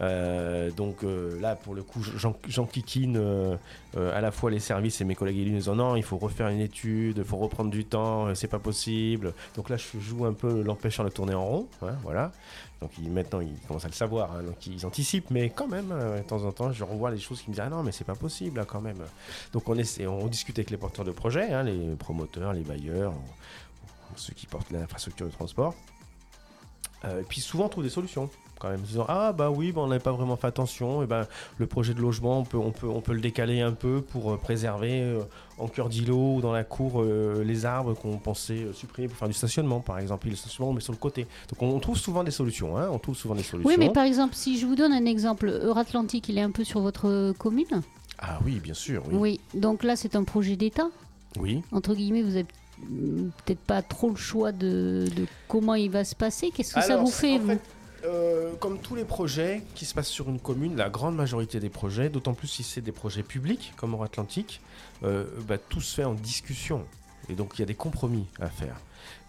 Euh, 0.00 0.70
donc 0.70 1.02
euh, 1.02 1.40
là, 1.40 1.56
pour 1.56 1.74
le 1.74 1.82
coup, 1.82 2.00
j'en 2.02 2.66
kikine 2.66 3.16
euh, 3.16 3.56
à 3.94 4.20
la 4.20 4.30
fois 4.30 4.50
les 4.50 4.60
services 4.60 5.00
et 5.00 5.04
mes 5.04 5.14
collègues 5.14 5.38
élus 5.38 5.54
en 5.54 5.58
disant 5.58 5.74
non, 5.74 5.96
il 5.96 6.02
faut 6.02 6.18
refaire 6.18 6.48
une 6.48 6.60
étude, 6.60 7.18
il 7.18 7.24
faut 7.24 7.36
reprendre 7.36 7.70
du 7.70 7.84
temps, 7.84 8.34
c'est 8.34 8.48
pas 8.48 8.58
possible. 8.58 9.32
Donc 9.56 9.70
là, 9.70 9.76
je 9.76 9.98
joue 9.98 10.24
un 10.24 10.32
peu 10.32 10.62
l'empêchant 10.62 11.04
de 11.04 11.08
tourner 11.08 11.34
en 11.34 11.44
rond, 11.44 11.68
hein, 11.82 11.96
voilà. 12.02 12.32
Donc 12.80 12.92
maintenant, 12.98 13.40
ils 13.40 13.58
commencent 13.66 13.86
à 13.86 13.88
le 13.88 13.94
savoir, 13.94 14.32
hein, 14.32 14.44
donc 14.44 14.64
ils 14.68 14.86
anticipent, 14.86 15.30
mais 15.30 15.50
quand 15.50 15.66
même, 15.66 15.88
de 15.88 16.22
temps 16.22 16.44
en 16.44 16.52
temps, 16.52 16.70
je 16.70 16.84
revois 16.84 17.10
les 17.10 17.18
choses 17.18 17.42
qui 17.42 17.50
me 17.50 17.54
disent 17.54 17.64
ah 17.66 17.70
non, 17.70 17.82
mais 17.82 17.90
c'est 17.90 18.04
pas 18.04 18.14
possible 18.14 18.64
quand 18.68 18.80
même. 18.80 18.98
Donc 19.52 19.68
on 19.68 19.74
essaie, 19.76 20.06
on 20.06 20.26
discute 20.28 20.58
avec 20.58 20.70
les 20.70 20.76
porteurs 20.76 21.04
de 21.04 21.10
projets, 21.10 21.64
les 21.64 21.96
promoteurs, 21.96 22.52
les 22.52 22.62
bailleurs, 22.62 23.14
ceux 24.14 24.32
qui 24.32 24.46
portent 24.46 24.70
l'infrastructure 24.70 25.26
de 25.26 25.32
transport. 25.32 25.74
Euh, 27.04 27.20
et 27.20 27.24
puis 27.24 27.40
souvent 27.40 27.66
on 27.66 27.68
trouve 27.68 27.84
des 27.84 27.90
solutions 27.90 28.28
quand 28.58 28.70
même, 28.70 28.80
disant 28.80 29.06
ah 29.08 29.32
bah 29.32 29.50
oui, 29.50 29.70
bah, 29.70 29.82
on 29.82 29.86
n'avait 29.86 30.02
pas 30.02 30.10
vraiment 30.10 30.36
fait 30.36 30.48
attention, 30.48 31.02
et 31.04 31.06
ben 31.06 31.28
le 31.58 31.66
projet 31.68 31.94
de 31.94 32.00
logement 32.00 32.40
on 32.40 32.44
peut, 32.44 32.58
on 32.58 32.72
peut, 32.72 32.88
on 32.88 33.00
peut 33.00 33.12
le 33.12 33.20
décaler 33.20 33.60
un 33.60 33.70
peu 33.70 34.02
pour 34.02 34.32
euh, 34.32 34.36
préserver 34.36 35.00
euh, 35.00 35.20
en 35.58 35.68
cœur 35.68 35.88
d'îlot 35.88 36.34
ou 36.34 36.40
dans 36.40 36.52
la 36.52 36.64
cour 36.64 37.00
euh, 37.00 37.44
les 37.44 37.66
arbres 37.66 37.94
qu'on 37.94 38.18
pensait 38.18 38.66
supprimer 38.74 39.06
pour 39.06 39.16
faire 39.16 39.28
du 39.28 39.34
stationnement 39.34 39.78
par 39.78 40.00
exemple, 40.00 40.26
et 40.26 40.30
le 40.30 40.36
stationnement 40.36 40.72
on 40.72 40.74
met 40.74 40.80
sur 40.80 40.92
le 40.92 40.98
côté. 40.98 41.28
Donc 41.48 41.62
on, 41.62 41.68
on 41.68 41.78
trouve 41.78 41.96
souvent 41.96 42.24
des 42.24 42.32
solutions, 42.32 42.76
hein, 42.76 42.88
on 42.90 42.98
trouve 42.98 43.16
souvent 43.16 43.36
des 43.36 43.44
solutions. 43.44 43.68
Oui, 43.68 43.76
mais 43.78 43.90
par 43.90 44.04
exemple, 44.04 44.34
si 44.34 44.58
je 44.58 44.66
vous 44.66 44.74
donne 44.74 44.92
un 44.92 45.06
exemple, 45.06 45.48
Euratlantique, 45.48 46.28
il 46.28 46.36
est 46.38 46.42
un 46.42 46.50
peu 46.50 46.64
sur 46.64 46.80
votre 46.80 47.32
commune. 47.38 47.82
Ah 48.18 48.40
oui, 48.44 48.58
bien 48.58 48.74
sûr, 48.74 49.04
oui. 49.08 49.14
Oui. 49.14 49.40
Donc 49.54 49.84
là, 49.84 49.94
c'est 49.94 50.16
un 50.16 50.24
projet 50.24 50.56
d'État. 50.56 50.88
Oui. 51.38 51.62
Entre 51.70 51.94
guillemets, 51.94 52.22
vous 52.22 52.34
avez 52.34 52.46
peut-être 53.44 53.60
pas 53.60 53.82
trop 53.82 54.10
le 54.10 54.16
choix 54.16 54.52
de, 54.52 55.06
de 55.14 55.26
comment 55.48 55.74
il 55.74 55.90
va 55.90 56.04
se 56.04 56.14
passer. 56.14 56.50
Qu'est-ce 56.50 56.74
que 56.74 56.82
ça 56.82 56.96
vous 56.96 57.10
fait, 57.10 57.38
vous 57.38 57.48
fait, 57.48 57.60
euh, 58.04 58.52
comme 58.60 58.78
tous 58.78 58.94
les 58.94 59.04
projets 59.04 59.62
qui 59.74 59.84
se 59.84 59.94
passent 59.94 60.08
sur 60.08 60.28
une 60.28 60.40
commune, 60.40 60.76
la 60.76 60.88
grande 60.88 61.16
majorité 61.16 61.60
des 61.60 61.68
projets, 61.70 62.08
d'autant 62.08 62.34
plus 62.34 62.48
si 62.48 62.62
c'est 62.62 62.80
des 62.80 62.92
projets 62.92 63.22
publics 63.22 63.72
comme 63.76 64.00
Atlantique, 64.02 64.60
euh, 65.02 65.24
bah, 65.46 65.58
tout 65.58 65.80
se 65.80 65.94
fait 65.94 66.04
en 66.04 66.14
discussion. 66.14 66.84
Et 67.28 67.34
donc 67.34 67.52
il 67.56 67.60
y 67.60 67.62
a 67.62 67.66
des 67.66 67.74
compromis 67.74 68.26
à 68.40 68.48
faire. 68.48 68.76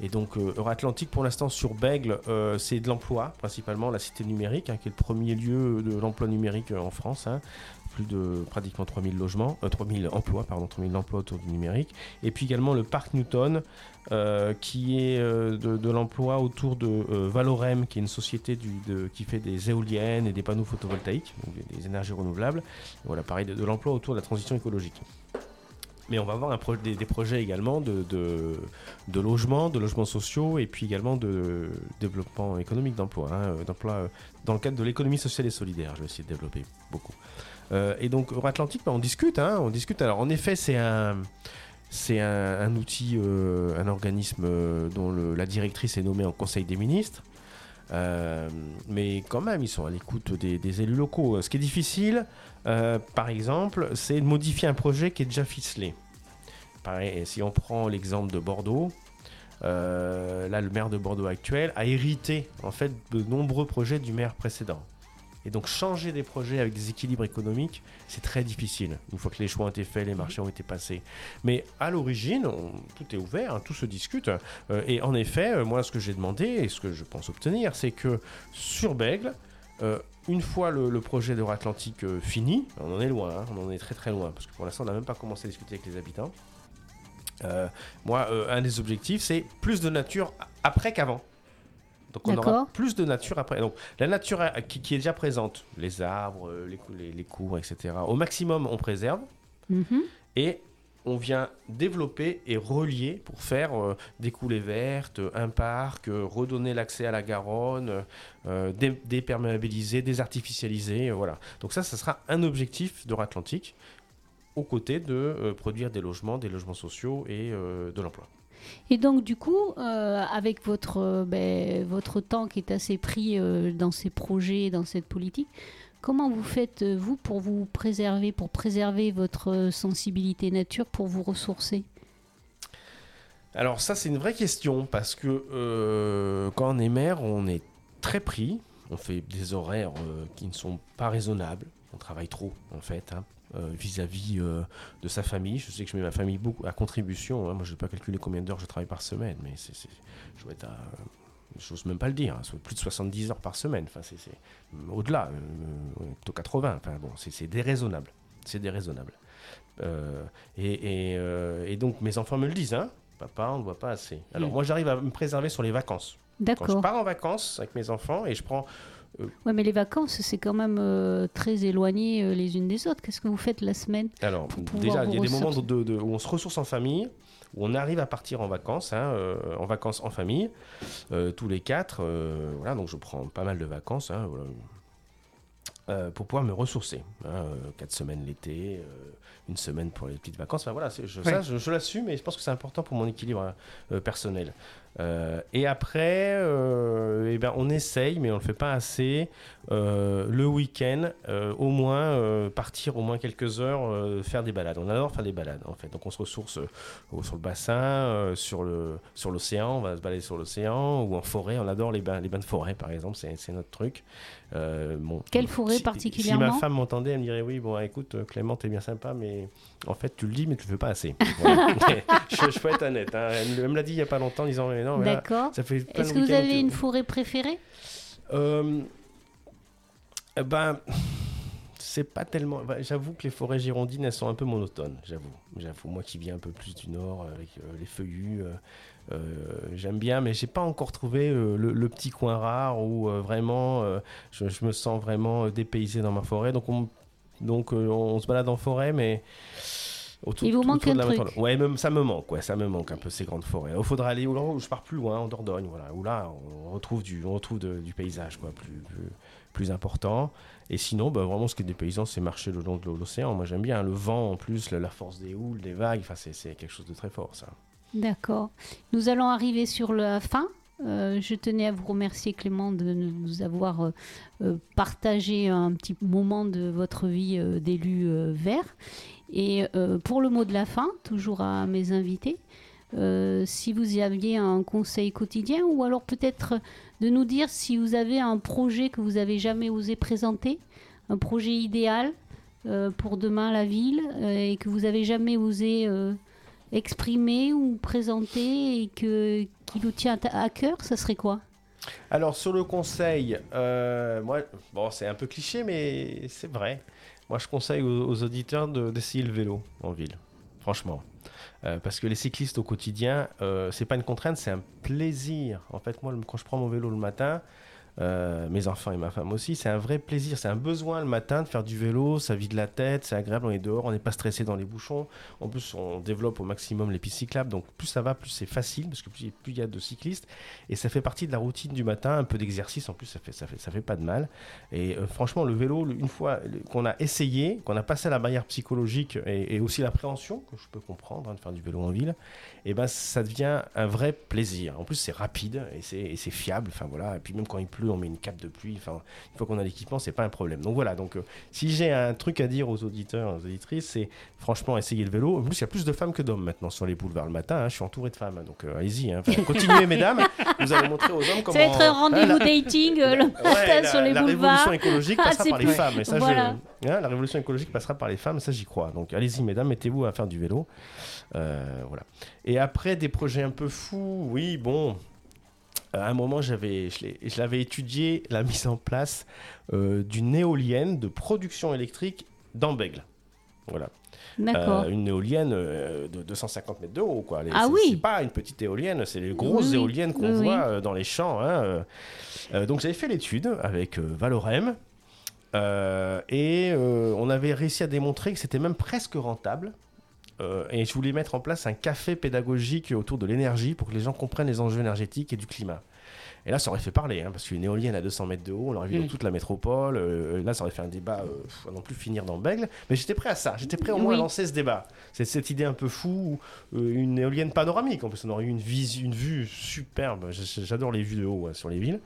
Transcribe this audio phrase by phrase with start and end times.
[0.01, 4.23] Et donc euh, Atlantique pour l'instant sur Bègle, euh, c'est de l'emploi, principalement la cité
[4.23, 7.27] numérique, hein, qui est le premier lieu de l'emploi numérique en France.
[7.27, 7.41] hein.
[7.99, 11.93] Plus de pratiquement 3000 logements, euh, 3000 emplois, pardon, 3000 emplois autour du numérique.
[12.23, 13.61] Et puis également le parc Newton,
[14.11, 18.57] euh, qui est euh, de, l'emploi autour de euh, Valorem, qui est une société
[19.13, 22.63] qui fait des éoliennes et des panneaux photovoltaïques, donc des, énergies renouvelables.
[23.05, 24.99] Voilà, pareil, de, l'emploi autour de la transition écologique.
[26.09, 28.55] Mais on va avoir des, projets également de, de,
[29.09, 31.69] de logement, de logements sociaux et puis également de
[31.99, 33.29] développement économique d'emploi.
[33.31, 34.09] hein, d'emploi,
[34.43, 37.13] dans le cadre de l'économie sociale et solidaire, je vais essayer de développer beaucoup.
[37.71, 40.01] Euh, et donc, Euro-Atlantique, bah, on discute, hein, on discute.
[40.01, 41.17] Alors, en effet, c'est un,
[41.89, 46.75] c'est un, outil, euh, un organisme euh, dont la directrice est nommée en Conseil des
[46.75, 47.23] ministres.
[48.87, 51.41] Mais quand même, ils sont à l'écoute des, des élus locaux.
[51.41, 52.25] Ce qui est difficile,
[52.63, 55.95] par exemple, c'est de modifier un projet qui est déjà ficelé.
[56.83, 58.91] Pareil, si on prend l'exemple de Bordeaux,
[59.63, 64.35] là, le maire de Bordeaux actuel a hérité en fait de nombreux projets du maire
[64.35, 64.83] précédent.
[65.49, 68.99] Et donc changer des projets avec des équilibres économiques, c'est très difficile.
[69.11, 71.01] Une fois que les choix ont été faits, les marchés ont été passés.
[71.43, 72.43] Mais à l'origine,
[72.95, 74.29] tout est ouvert, hein, tout se discute.
[74.69, 77.29] Euh, et en effet, euh, moi, ce que j'ai demandé et ce que je pense
[77.29, 78.19] obtenir, c'est que
[78.53, 79.33] sur Bègle,
[79.81, 79.97] euh,
[80.27, 83.79] une fois le, projet d'Euro-Atlantique euh, fini, on en est loin, hein, on en est
[83.79, 85.87] très très loin, parce que pour l'instant, on n'a même pas commencé à discuter avec
[85.87, 86.31] les habitants.
[88.05, 90.31] Moi, un des objectifs, c'est plus de nature
[90.63, 91.23] après qu'avant.
[92.13, 93.59] Donc on aura plus de nature après.
[93.59, 97.23] Donc la nature euh, qui, qui est déjà présente, les arbres, euh, les, les, les
[97.23, 97.93] cours, etc.
[98.07, 99.21] Au maximum, on préserve
[99.69, 100.01] Mhm.
[100.35, 100.61] et
[101.05, 106.73] on vient développer et relier pour faire euh, des coulées vertes, un parc, euh, redonner
[106.73, 108.03] l'accès à la Garonne,
[108.47, 111.39] euh, dé- déperméabiliser, désartificialiser, voilà.
[111.61, 113.75] Donc ça, ça sera un objectif d'Euro-Atlantique
[114.55, 118.27] aux côtés de produire des logements, des logements sociaux et de l'emploi.
[118.89, 123.39] Et donc, du coup, euh, avec votre, euh, ben, votre temps qui est assez pris
[123.39, 125.47] euh, dans ces projets, dans cette politique,
[126.01, 131.83] comment vous faites, vous, pour vous préserver, pour préserver votre sensibilité nature, pour vous ressourcer?
[133.55, 137.63] Alors ça, c'est une vraie question parce que quand on est maire, on est
[137.99, 138.59] très pris.
[138.91, 139.91] On fait des horaires
[140.35, 141.65] qui ne sont pas raisonnables.
[141.93, 143.23] On travaille trop, en fait, hein,
[143.55, 144.61] vis-à-vis euh,
[145.01, 145.57] de sa famille.
[145.59, 147.49] Je sais que je mets ma famille beaucoup à contribution.
[147.49, 147.53] hein.
[147.53, 149.73] Moi, je n'ai pas calculé combien d'heures je travaille par semaine, mais c'est,
[150.37, 150.71] je dois être à...
[150.71, 151.03] euh,
[151.57, 153.85] J'ose même pas le dire, hein, plus de 70 heures par semaine.
[153.87, 154.15] Enfin, c'est,
[154.91, 156.75] au-delà, euh, euh, plutôt 80.
[156.79, 158.11] Enfin, bon, c'est, déraisonnable.
[158.45, 159.13] C'est déraisonnable.
[159.81, 160.23] Euh,
[160.57, 162.91] et, et, euh, et donc, mes enfants me le disent, hein.
[163.17, 164.21] Papa, on ne voit pas assez.
[164.33, 164.53] Alors, Mm.
[164.53, 166.17] moi, j'arrive à me préserver sur les vacances.
[166.37, 166.81] Quand je D'accord.
[166.81, 168.65] pars en vacances avec mes enfants et je prends
[169.45, 173.01] Ouais, mais les vacances, c'est quand même euh, très éloigné euh, les unes des autres.
[173.01, 175.61] Qu'est-ce que vous faites la semaine Alors, déjà, il y a des moments ressourcer.
[175.67, 177.09] de- de- où on se ressource en famille,
[177.55, 180.49] où on arrive à partir en vacances, hein, euh, en vacances en famille,
[181.11, 181.97] euh, tous les quatre.
[182.01, 184.45] euh, voilà, donc je prends pas mal de vacances hein, voilà,
[185.89, 187.01] euh, pour pouvoir me ressourcer.
[187.25, 188.83] hein, euh, quatre semaines l'été, euh,
[189.49, 190.61] une semaine pour les petites vacances.
[190.61, 193.07] Enfin voilà, je, ça, je, je l'assume et je pense que c'est important pour mon
[193.07, 193.53] équilibre
[193.91, 194.53] euh, personnel.
[194.99, 199.29] Euh, et après, euh, eh ben, on essaye, mais on ne le fait pas assez.
[199.71, 204.51] euh, le week-end, euh, au moins euh, partir au moins quelques heures, euh, faire des
[204.51, 204.77] balades.
[204.77, 205.89] On adore faire des balades en fait.
[205.89, 209.77] Donc on se ressource euh, sur le bassin, euh, sur le sur l'océan.
[209.77, 211.59] On va se balader sur l'océan ou en forêt.
[211.59, 213.15] On adore les bains, les bains de forêt par exemple.
[213.15, 214.03] C'est c'est notre truc.
[214.55, 217.77] Euh, bon, Quelle forêt si- particulièrement Si ma femme m'entendait, elle me dirait oui, bon,
[217.79, 219.47] écoute, euh, Clément, t'es bien sympa, mais
[219.85, 221.15] en fait, tu le dis, mais tu le fais pas assez.
[221.39, 221.67] Voilà.
[222.29, 223.13] je, je peux être honnête.
[223.13, 223.29] hein.
[223.31, 225.51] Elle, me- l'a dit il y a pas longtemps, en disant mais non, mais D'accord.
[225.55, 227.59] Est-ce que vous avez que- une forêt préférée?
[228.33, 228.81] Euh,
[230.45, 230.79] ben,
[231.77, 232.61] c'est pas tellement.
[232.63, 234.95] bah, j'avoue que les forêts girondines, elles sont un peu monotones.
[235.03, 235.29] J'avoue.
[235.57, 235.89] J'avoue.
[235.89, 238.53] Moi qui viens un peu plus du nord, avec euh, les feuillus, euh,
[239.73, 243.21] j'aime bien, mais j'ai pas encore trouvé euh, le, le petit coin rare où euh,
[243.21, 243.99] vraiment euh,
[244.31, 246.51] je, je me sens vraiment euh, dépaysé dans ma forêt.
[246.51, 246.89] Donc on,
[247.41, 249.23] donc euh, on se balade en forêt, mais.
[250.25, 251.37] Autour, Il vous manque un truc.
[251.37, 253.71] Ouais, même, ça me manque, ouais, ça me manque un peu ces grandes forêts.
[253.77, 256.29] Il faudra aller où, je pars plus loin, en Dordogne, voilà, où là
[256.67, 259.07] on retrouve du, on retrouve de- du paysage, quoi, plus, plus,
[259.53, 260.33] plus important.
[260.69, 263.33] Et sinon, bah, vraiment, ce qui est des paysans, c'est marcher le long de l'océan.
[263.33, 266.01] Moi, j'aime bien le vent en plus, la, la force des houles, des vagues.
[266.01, 267.47] Enfin, c'est quelque chose de très fort, ça.
[267.93, 268.51] D'accord.
[268.93, 270.47] Nous allons arriver sur la fin.
[270.85, 273.91] Euh, je tenais à vous remercier Clément de nous avoir euh,
[274.41, 278.75] euh, partagé un petit moment de votre vie d'élu vert.
[279.31, 279.65] Et
[280.05, 282.39] pour le mot de la fin, toujours à mes invités,
[283.45, 286.55] si vous y aviez un conseil quotidien ou alors peut-être
[286.99, 290.57] de nous dire si vous avez un projet que vous avez jamais osé présenter,
[291.09, 292.11] un projet idéal
[292.97, 295.87] pour demain la ville et que vous avez jamais osé
[296.71, 301.39] exprimer ou présenter et que, qui vous tient à cœur, ça serait quoi?
[302.11, 304.41] Alors, sur le conseil, euh, moi,
[304.73, 306.83] bon, c'est un peu cliché, mais c'est vrai.
[307.29, 310.17] Moi, je conseille aux, aux auditeurs de- d'essayer le vélo en ville,
[310.59, 311.01] franchement.
[311.63, 315.61] Euh, parce que les cyclistes au quotidien, euh, c'est pas une contrainte, c'est un plaisir.
[315.71, 317.41] En fait, moi, quand je prends mon vélo le matin,
[317.99, 321.05] euh, mes enfants et ma femme aussi, c'est un vrai plaisir, c'est un besoin le
[321.05, 323.91] matin de faire du vélo, ça vide la tête, c'est agréable, on est dehors, on
[323.91, 325.07] n'est pas stressé dans les bouchons.
[325.41, 328.45] En plus, on développe au maximum les pistes cyclables, donc plus ça va, plus c'est
[328.45, 330.27] facile, parce que plus il y a de cyclistes,
[330.69, 333.19] et ça fait partie de la routine du matin, un peu d'exercice, en plus ça
[333.19, 334.29] fait, ça fait, ça fait pas de mal.
[334.71, 336.39] Et euh, franchement, le vélo, une fois
[336.71, 340.67] qu'on a essayé, qu'on a passé la barrière psychologique et, et aussi l'appréhension, que je
[340.71, 342.15] peux comprendre, hein, de faire du vélo en ville,
[342.65, 344.79] et ben ça devient un vrai plaisir.
[344.79, 347.89] En plus, c'est rapide et c'est fiable, enfin voilà, et puis même quand il pleut,
[347.89, 348.75] on met une cape de pluie.
[348.77, 349.01] Enfin,
[349.33, 350.61] une fois qu'on a l'équipement, c'est pas un problème.
[350.61, 350.95] Donc voilà.
[350.95, 355.03] Donc euh, si j'ai un truc à dire aux auditeurs, aux auditrices, c'est franchement essayer
[355.03, 355.37] le vélo.
[355.37, 357.31] En plus, il y a plus de femmes que d'hommes maintenant sur les boulevards le
[357.31, 357.57] matin.
[357.57, 357.69] hein.
[357.69, 359.11] Je suis entouré de femmes, donc euh, allez-y.
[359.11, 359.21] hein.
[359.27, 360.21] Enfin, continuez, mesdames.
[360.59, 361.57] Vous allez montrer aux hommes comment.
[361.59, 364.21] Ça va être un rendez-vous la- dating euh, le Ouais, matin la, sur les la
[364.21, 364.57] boulevards.
[364.65, 365.99] révolution écologique Ah, passera par les femmes.
[365.99, 366.68] Et ça, je-.
[366.87, 368.91] Hein, la révolution écologique passera par les femmes, ça j'y crois.
[368.91, 370.67] Donc allez-y, mesdames, mettez-vous à faire du vélo.
[371.35, 372.03] Euh, voilà.
[372.45, 374.95] Et après, des projets un peu fous, oui, bon.
[375.91, 379.25] À un moment, j'avais, je l'avais étudié, la mise en place
[379.73, 383.03] euh, d'une éolienne de production électrique dans Bègle.
[383.67, 383.89] Voilà.
[384.37, 384.83] D'accord.
[384.83, 387.21] Euh, une éolienne euh, de 250 mètres de haut.
[387.23, 387.41] Quoi.
[387.43, 387.79] Les- Ah oui.
[387.89, 390.93] C'est pas une petite éolienne, c'est les grosses Oui, éoliennes qu'on Oui, voit euh, dans
[390.93, 391.39] les champs.
[391.41, 391.83] hein,
[392.67, 394.75] donc j'avais fait l'étude avec Valorem.
[395.55, 399.73] Euh, et euh, on avait réussi à démontrer que c'était même presque rentable.
[400.41, 403.93] Euh, et je voulais mettre en place un café pédagogique autour de l'énergie pour que
[403.93, 405.81] les gens comprennent les enjeux énergétiques et du climat.
[406.45, 408.67] Et là, ça aurait fait parler, hein, parce qu'une éolienne à 200 mètres de haut,
[408.69, 409.01] on l'aurait vu Mm.
[409.01, 409.97] dans toute la métropole.
[409.97, 412.69] euh, là, ça aurait fait un débat, euh, à non plus finir dans Bègle.
[412.89, 413.55] Mais j'étais prêt à ça.
[413.57, 414.15] J'étais prêt au moins Oui.
[414.15, 414.87] à lancer ce débat.
[415.11, 416.39] C'est cette idée un peu fou,
[416.73, 418.05] euh, une éolienne panoramique.
[418.05, 420.27] En plus, on aurait eu une, vue superbe.
[420.31, 421.99] J'adore les vues de haut hein, sur les villes.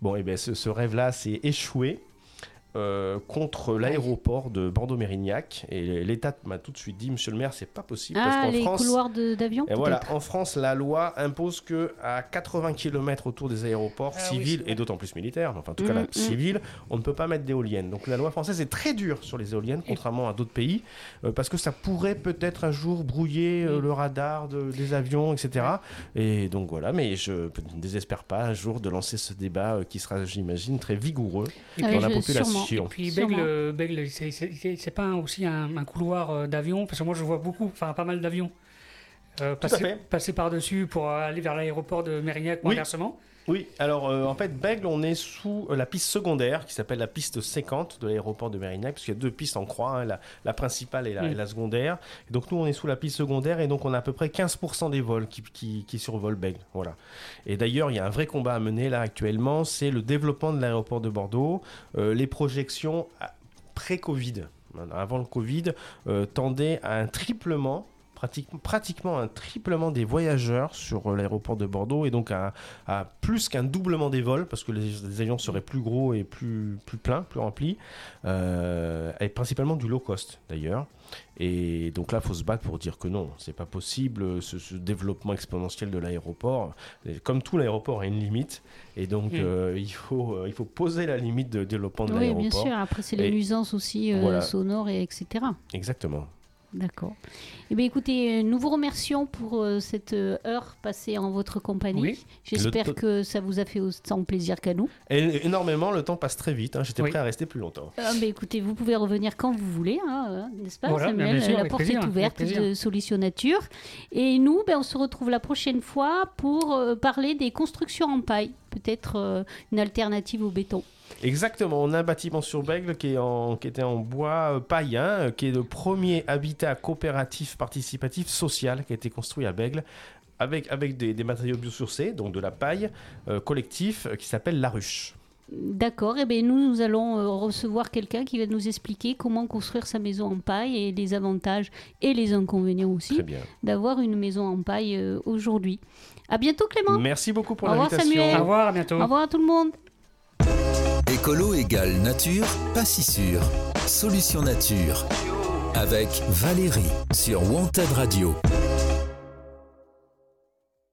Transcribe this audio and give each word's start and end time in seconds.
Bon, 0.00 0.14
et 0.14 0.22
ben 0.22 0.36
ce, 0.36 0.54
ce 0.54 0.68
rêve-là 0.68 1.10
s'est 1.10 1.40
échoué. 1.42 2.00
Euh, 2.76 3.18
contre 3.28 3.76
l'aéroport 3.78 4.50
de 4.50 4.68
Bordeaux-Mérignac 4.70 5.66
et 5.70 6.04
l'État 6.04 6.36
m'a 6.44 6.58
tout 6.58 6.70
de 6.70 6.78
suite 6.78 6.96
dit 6.96 7.10
Monsieur 7.10 7.32
le 7.32 7.38
maire 7.38 7.52
c'est 7.52 7.66
pas 7.66 7.82
possible 7.82 8.18
parce 8.22 8.36
Ah, 8.38 8.46
qu'en 8.46 8.52
les 8.52 8.62
France 8.62 8.80
couloirs 8.82 9.10
d'avion 9.10 9.66
et 9.68 9.74
voilà, 9.74 9.98
peut-être 9.98 10.12
en 10.14 10.20
France, 10.20 10.56
la 10.56 10.74
loi 10.74 11.12
impose 11.20 11.60
que 11.60 11.92
à 12.02 12.22
80 12.22 12.74
km 12.74 13.26
autour 13.26 13.48
des 13.48 13.64
aéroports 13.64 14.12
Ah 14.16 14.20
civils 14.20 14.62
et 14.66 14.74
d'autant 14.74 14.96
plus 14.96 15.14
militaires, 15.14 15.54
enfin 15.56 15.72
en 15.72 15.74
tout 15.74 15.84
cas 15.84 15.92
Mm, 15.92 15.96
la 15.96 16.02
mm. 16.02 16.12
civile, 16.12 16.60
on 16.90 16.96
ne 16.96 17.02
peut 17.02 17.14
pas 17.14 17.26
mettre 17.26 17.44
d'éoliennes. 17.44 17.90
Donc 17.90 18.06
la 18.06 18.16
loi 18.16 18.30
française 18.30 18.60
est 18.60 18.70
très 18.70 18.94
dure 18.94 19.18
sur 19.22 19.36
les 19.38 19.52
éoliennes, 19.54 19.82
contrairement 19.86 20.28
à 20.28 20.32
d'autres 20.32 20.52
pays, 20.52 20.82
euh, 21.24 21.32
parce 21.32 21.48
que 21.48 21.56
ça 21.56 21.72
pourrait 21.72 22.14
peut-être 22.14 22.64
un 22.64 22.70
jour 22.72 23.02
brouiller 23.04 23.64
euh, 23.64 23.78
Mm. 23.78 23.82
le 23.82 23.92
radar 23.92 24.48
de- 24.48 24.70
des 24.70 24.94
avions, 24.94 25.32
etc. 25.32 25.64
Et 26.14 26.48
donc 26.48 26.70
voilà, 26.70 26.92
mais 26.92 27.16
je 27.16 27.32
ne 27.32 27.80
désespère 27.80 28.24
pas 28.24 28.44
un 28.44 28.54
jour 28.54 28.80
de 28.80 28.88
lancer 28.88 29.16
ce 29.16 29.32
débat 29.34 29.74
euh, 29.76 29.84
qui 29.84 29.98
sera, 29.98 30.24
j'imagine, 30.24 30.78
très 30.78 30.94
vigoureux 30.94 31.48
Ah 31.82 31.90
dans 31.92 32.00
la 32.00 32.08
je- 32.08 32.14
population. 32.14 32.59
Sûrement. 32.64 32.86
Et 32.88 32.90
puis. 32.90 33.10
Bègle, 33.10 33.34
euh, 33.38 33.72
Bègle, 33.72 34.08
c'est- 34.08 34.30
pas 34.94 35.02
un- 35.04 35.14
aussi 35.16 35.44
un, 35.46 35.76
un 35.76 35.84
couloir 35.84 36.30
euh, 36.30 36.46
d'avion 36.46 36.86
Parce 36.86 36.98
que 36.98 37.04
moi 37.04 37.14
je 37.14 37.22
vois 37.24 37.38
beaucoup, 37.38 37.66
enfin 37.72 37.92
pas 37.92 38.04
mal 38.04 38.20
d'avions 38.20 38.50
euh, 39.40 39.54
passer, 39.54 39.76
passer 40.10 40.32
par-dessus 40.32 40.86
pour 40.86 41.08
aller 41.08 41.40
vers 41.40 41.54
l'aéroport 41.54 42.02
de 42.02 42.20
Mérignac 42.20 42.60
ou 42.64 42.68
inversement. 42.72 43.16
Oui, 43.18 43.26
alors 43.78 44.08
euh, 44.08 44.24
en 44.24 44.34
fait, 44.34 44.48
Bègle, 44.58 44.86
on 44.86 45.02
est 45.02 45.14
sous 45.14 45.66
euh, 45.70 45.76
la 45.76 45.86
piste 45.86 46.06
secondaire 46.06 46.66
qui 46.66 46.74
s'appelle 46.74 46.98
la 46.98 47.06
piste 47.06 47.40
séquente 47.40 47.98
de 48.00 48.08
l'aéroport 48.08 48.50
de 48.50 48.58
Mérignac, 48.58 48.94
parce 48.94 49.04
qu'il 49.04 49.14
y 49.14 49.16
a 49.16 49.20
deux 49.20 49.30
pistes 49.30 49.56
en 49.56 49.64
croix, 49.64 49.90
hein, 50.00 50.04
la, 50.04 50.20
la 50.44 50.52
principale 50.52 51.06
et 51.06 51.14
la, 51.14 51.22
et 51.32 51.34
la 51.34 51.46
secondaire. 51.46 51.98
Et 52.28 52.32
donc 52.32 52.50
nous, 52.50 52.58
on 52.58 52.66
est 52.66 52.72
sous 52.72 52.86
la 52.86 52.96
piste 52.96 53.16
secondaire 53.16 53.60
et 53.60 53.66
donc 53.68 53.84
on 53.84 53.92
a 53.94 53.98
à 53.98 54.02
peu 54.02 54.12
près 54.12 54.28
15% 54.28 54.90
des 54.90 55.00
vols 55.00 55.26
qui, 55.26 55.42
qui, 55.42 55.84
qui 55.86 55.98
survolent 55.98 56.34
Bègle. 56.36 56.60
Voilà. 56.74 56.96
Et 57.46 57.56
d'ailleurs, 57.56 57.90
il 57.90 57.96
y 57.96 57.98
a 57.98 58.06
un 58.06 58.10
vrai 58.10 58.26
combat 58.26 58.54
à 58.54 58.60
mener 58.60 58.88
là 58.88 59.00
actuellement, 59.00 59.64
c'est 59.64 59.90
le 59.90 60.02
développement 60.02 60.52
de 60.52 60.60
l'aéroport 60.60 61.00
de 61.00 61.08
Bordeaux, 61.08 61.62
euh, 61.98 62.14
les 62.14 62.26
projections 62.26 63.06
à- 63.20 63.32
pré-Covid, 63.74 64.44
avant 64.92 65.18
le 65.18 65.24
Covid, 65.24 65.64
euh, 66.06 66.26
tendaient 66.26 66.80
à 66.82 66.96
un 66.96 67.06
triplement. 67.06 67.86
Pratique- 68.20 68.48
pratiquement 68.62 69.18
un 69.18 69.28
triplement 69.28 69.90
des 69.90 70.04
voyageurs 70.04 70.74
sur 70.74 71.10
euh, 71.10 71.16
l'aéroport 71.16 71.56
de 71.56 71.66
Bordeaux 71.66 72.04
et 72.06 72.10
donc 72.10 72.30
à, 72.30 72.52
à 72.86 73.06
plus 73.20 73.48
qu'un 73.48 73.64
doublement 73.64 74.10
des 74.10 74.20
vols 74.22 74.46
parce 74.46 74.62
que 74.64 74.72
les, 74.72 74.80
les 75.08 75.20
avions 75.22 75.38
seraient 75.38 75.60
plus 75.62 75.80
gros 75.80 76.12
et 76.14 76.24
plus, 76.24 76.78
plus 76.86 76.98
pleins, 76.98 77.22
plus 77.22 77.40
remplis, 77.40 77.78
euh, 78.24 79.12
et 79.20 79.28
principalement 79.28 79.76
du 79.76 79.88
low 79.88 80.00
cost 80.00 80.40
d'ailleurs. 80.48 80.86
Et 81.38 81.90
donc 81.92 82.12
là, 82.12 82.20
il 82.22 82.26
faut 82.28 82.34
se 82.34 82.44
battre 82.44 82.62
pour 82.62 82.78
dire 82.78 82.96
que 82.98 83.08
non, 83.08 83.30
c'est 83.38 83.54
pas 83.54 83.66
possible, 83.66 84.40
ce, 84.42 84.58
ce 84.58 84.74
développement 84.74 85.32
exponentiel 85.32 85.90
de 85.90 85.98
l'aéroport. 85.98 86.74
Comme 87.24 87.42
tout 87.42 87.56
l'aéroport 87.58 88.02
a 88.02 88.06
une 88.06 88.20
limite, 88.20 88.62
et 88.96 89.06
donc 89.06 89.32
Mm. 89.32 89.36
euh, 89.36 89.74
il, 89.78 89.90
faut, 89.92 90.34
euh, 90.34 90.44
il 90.46 90.52
faut 90.52 90.64
poser 90.64 91.06
la 91.06 91.16
limite 91.16 91.50
de 91.50 91.64
développement 91.64 92.04
de 92.06 92.12
Oui, 92.12 92.20
l'aéroport. 92.20 92.40
bien 92.42 92.50
sûr. 92.50 92.72
Après, 92.78 93.02
c'est 93.02 93.16
les 93.16 93.26
Et- 93.26 93.30
nuisances 93.30 93.74
aussi 93.74 94.12
euh, 94.12 94.20
Voilà. 94.20 94.40
sonores 94.40 94.88
et 94.88 95.02
etc. 95.02 95.26
Exactement. 95.72 96.26
D'accord. 96.72 97.14
Eh 97.70 97.74
bien, 97.74 97.84
écoutez, 97.84 98.38
euh, 98.38 98.42
nous 98.44 98.58
vous 98.58 98.68
remercions 98.68 99.26
pour 99.26 99.60
euh, 99.62 99.80
cette 99.80 100.12
euh, 100.12 100.38
heure 100.46 100.76
passée 100.82 101.18
en 101.18 101.30
votre 101.32 101.58
compagnie. 101.58 102.00
Oui. 102.00 102.24
J'espère 102.44 102.94
que 102.94 103.24
ça 103.24 103.40
vous 103.40 103.58
a 103.58 103.64
fait 103.64 103.80
autant 103.80 104.22
plaisir 104.22 104.60
qu'à 104.60 104.72
nous. 104.72 104.88
Et 105.08 105.44
énormément, 105.44 105.90
le 105.90 106.04
temps 106.04 106.16
passe 106.16 106.36
très 106.36 106.54
vite. 106.54 106.76
hein, 106.76 106.84
J'étais 106.84 107.02
Oui. 107.02 107.10
prêt 107.10 107.18
à 107.18 107.24
rester 107.24 107.44
plus 107.44 107.58
longtemps. 107.58 107.90
Ah, 107.98 108.12
mais 108.20 108.28
écoutez, 108.28 108.60
vous 108.60 108.76
pouvez 108.76 108.94
revenir 108.94 109.36
quand 109.36 109.50
vous 109.50 109.70
voulez, 109.72 109.98
hein, 110.06 110.26
euh, 110.30 110.42
n'est-ce 110.62 110.78
pas, 110.78 110.88
Voilà, 110.90 111.06
Samuel 111.08 111.38
bien 111.38 111.44
sûr, 111.44 111.56
La 111.58 111.64
porte 111.64 111.82
plaisir, 111.82 112.02
est 112.02 112.06
ouverte 112.06 112.42
de 112.42 112.74
Solution 112.74 113.18
Nature. 113.18 113.60
Et 114.12 114.38
nous, 114.38 114.62
ben, 114.64 114.76
on 114.78 114.82
se 114.84 114.96
retrouve 114.96 115.28
la 115.30 115.40
prochaine 115.40 115.80
fois 115.80 116.26
pour 116.36 116.72
euh, 116.74 116.94
parler 116.94 117.34
des 117.34 117.50
constructions 117.50 118.06
en 118.06 118.20
paille. 118.20 118.52
Peut-être 118.70 119.16
euh, 119.16 119.42
une 119.72 119.80
alternative 119.80 120.44
au 120.44 120.50
béton. 120.50 120.84
Exactement, 121.22 121.82
on 121.82 121.92
a 121.92 121.98
un 121.98 122.02
bâtiment 122.02 122.40
sur 122.40 122.62
Bègle 122.62 122.96
qui, 122.96 123.14
est 123.14 123.18
en, 123.18 123.56
qui 123.56 123.68
était 123.68 123.82
en 123.82 123.96
bois 123.96 124.56
euh, 124.56 124.60
païen, 124.60 125.04
euh, 125.04 125.30
qui 125.30 125.48
est 125.48 125.52
le 125.52 125.64
premier 125.64 126.24
habitat 126.26 126.74
coopératif 126.74 127.56
participatif 127.56 128.28
social 128.28 128.84
qui 128.84 128.92
a 128.92 128.96
été 128.96 129.10
construit 129.10 129.46
à 129.46 129.52
Bègle. 129.52 129.84
Avec, 130.42 130.72
avec 130.72 130.96
des, 130.96 131.12
des 131.12 131.22
matériaux 131.22 131.58
biosourcés, 131.58 132.12
donc 132.12 132.32
de 132.32 132.40
la 132.40 132.50
paille, 132.50 132.88
euh, 133.28 133.40
collectif, 133.40 134.06
euh, 134.06 134.16
qui 134.16 134.26
s'appelle 134.26 134.58
La 134.58 134.70
Ruche. 134.70 135.14
D'accord, 135.52 136.16
et 136.16 136.24
bien 136.24 136.40
nous, 136.40 136.66
nous 136.70 136.80
allons 136.80 137.18
euh, 137.18 137.28
recevoir 137.28 137.90
quelqu'un 137.90 138.24
qui 138.24 138.38
va 138.38 138.46
nous 138.46 138.66
expliquer 138.66 139.16
comment 139.16 139.46
construire 139.46 139.86
sa 139.86 139.98
maison 139.98 140.32
en 140.32 140.38
paille 140.38 140.78
et 140.78 140.92
les 140.92 141.12
avantages 141.12 141.70
et 142.00 142.14
les 142.14 142.32
inconvénients 142.32 142.88
aussi 142.90 143.20
d'avoir 143.62 144.00
une 144.00 144.16
maison 144.16 144.46
en 144.46 144.62
paille 144.62 144.98
aujourd'hui. 145.26 145.78
À 146.30 146.38
bientôt 146.38 146.66
Clément. 146.68 146.98
Merci 146.98 147.34
beaucoup 147.34 147.54
pour 147.54 147.68
Au 147.68 147.72
revoir, 147.72 147.90
l'invitation. 147.90 148.14
Samuel. 148.14 148.36
Au 148.36 148.40
revoir, 148.40 148.68
à 148.68 148.72
bientôt. 148.72 148.94
Au 148.94 149.02
revoir 149.02 149.22
à 149.24 149.26
tout 149.28 149.38
le 149.38 149.44
monde. 149.46 149.72
Écolo 151.12 151.54
égale 151.54 151.92
nature, 152.02 152.46
pas 152.74 152.84
si 152.84 153.02
sûr. 153.02 153.40
Solution 153.86 154.42
nature. 154.42 155.06
Avec 155.74 156.08
Valérie 156.28 156.90
sur 157.12 157.42
Wanted 157.52 157.92
Radio. 157.94 158.34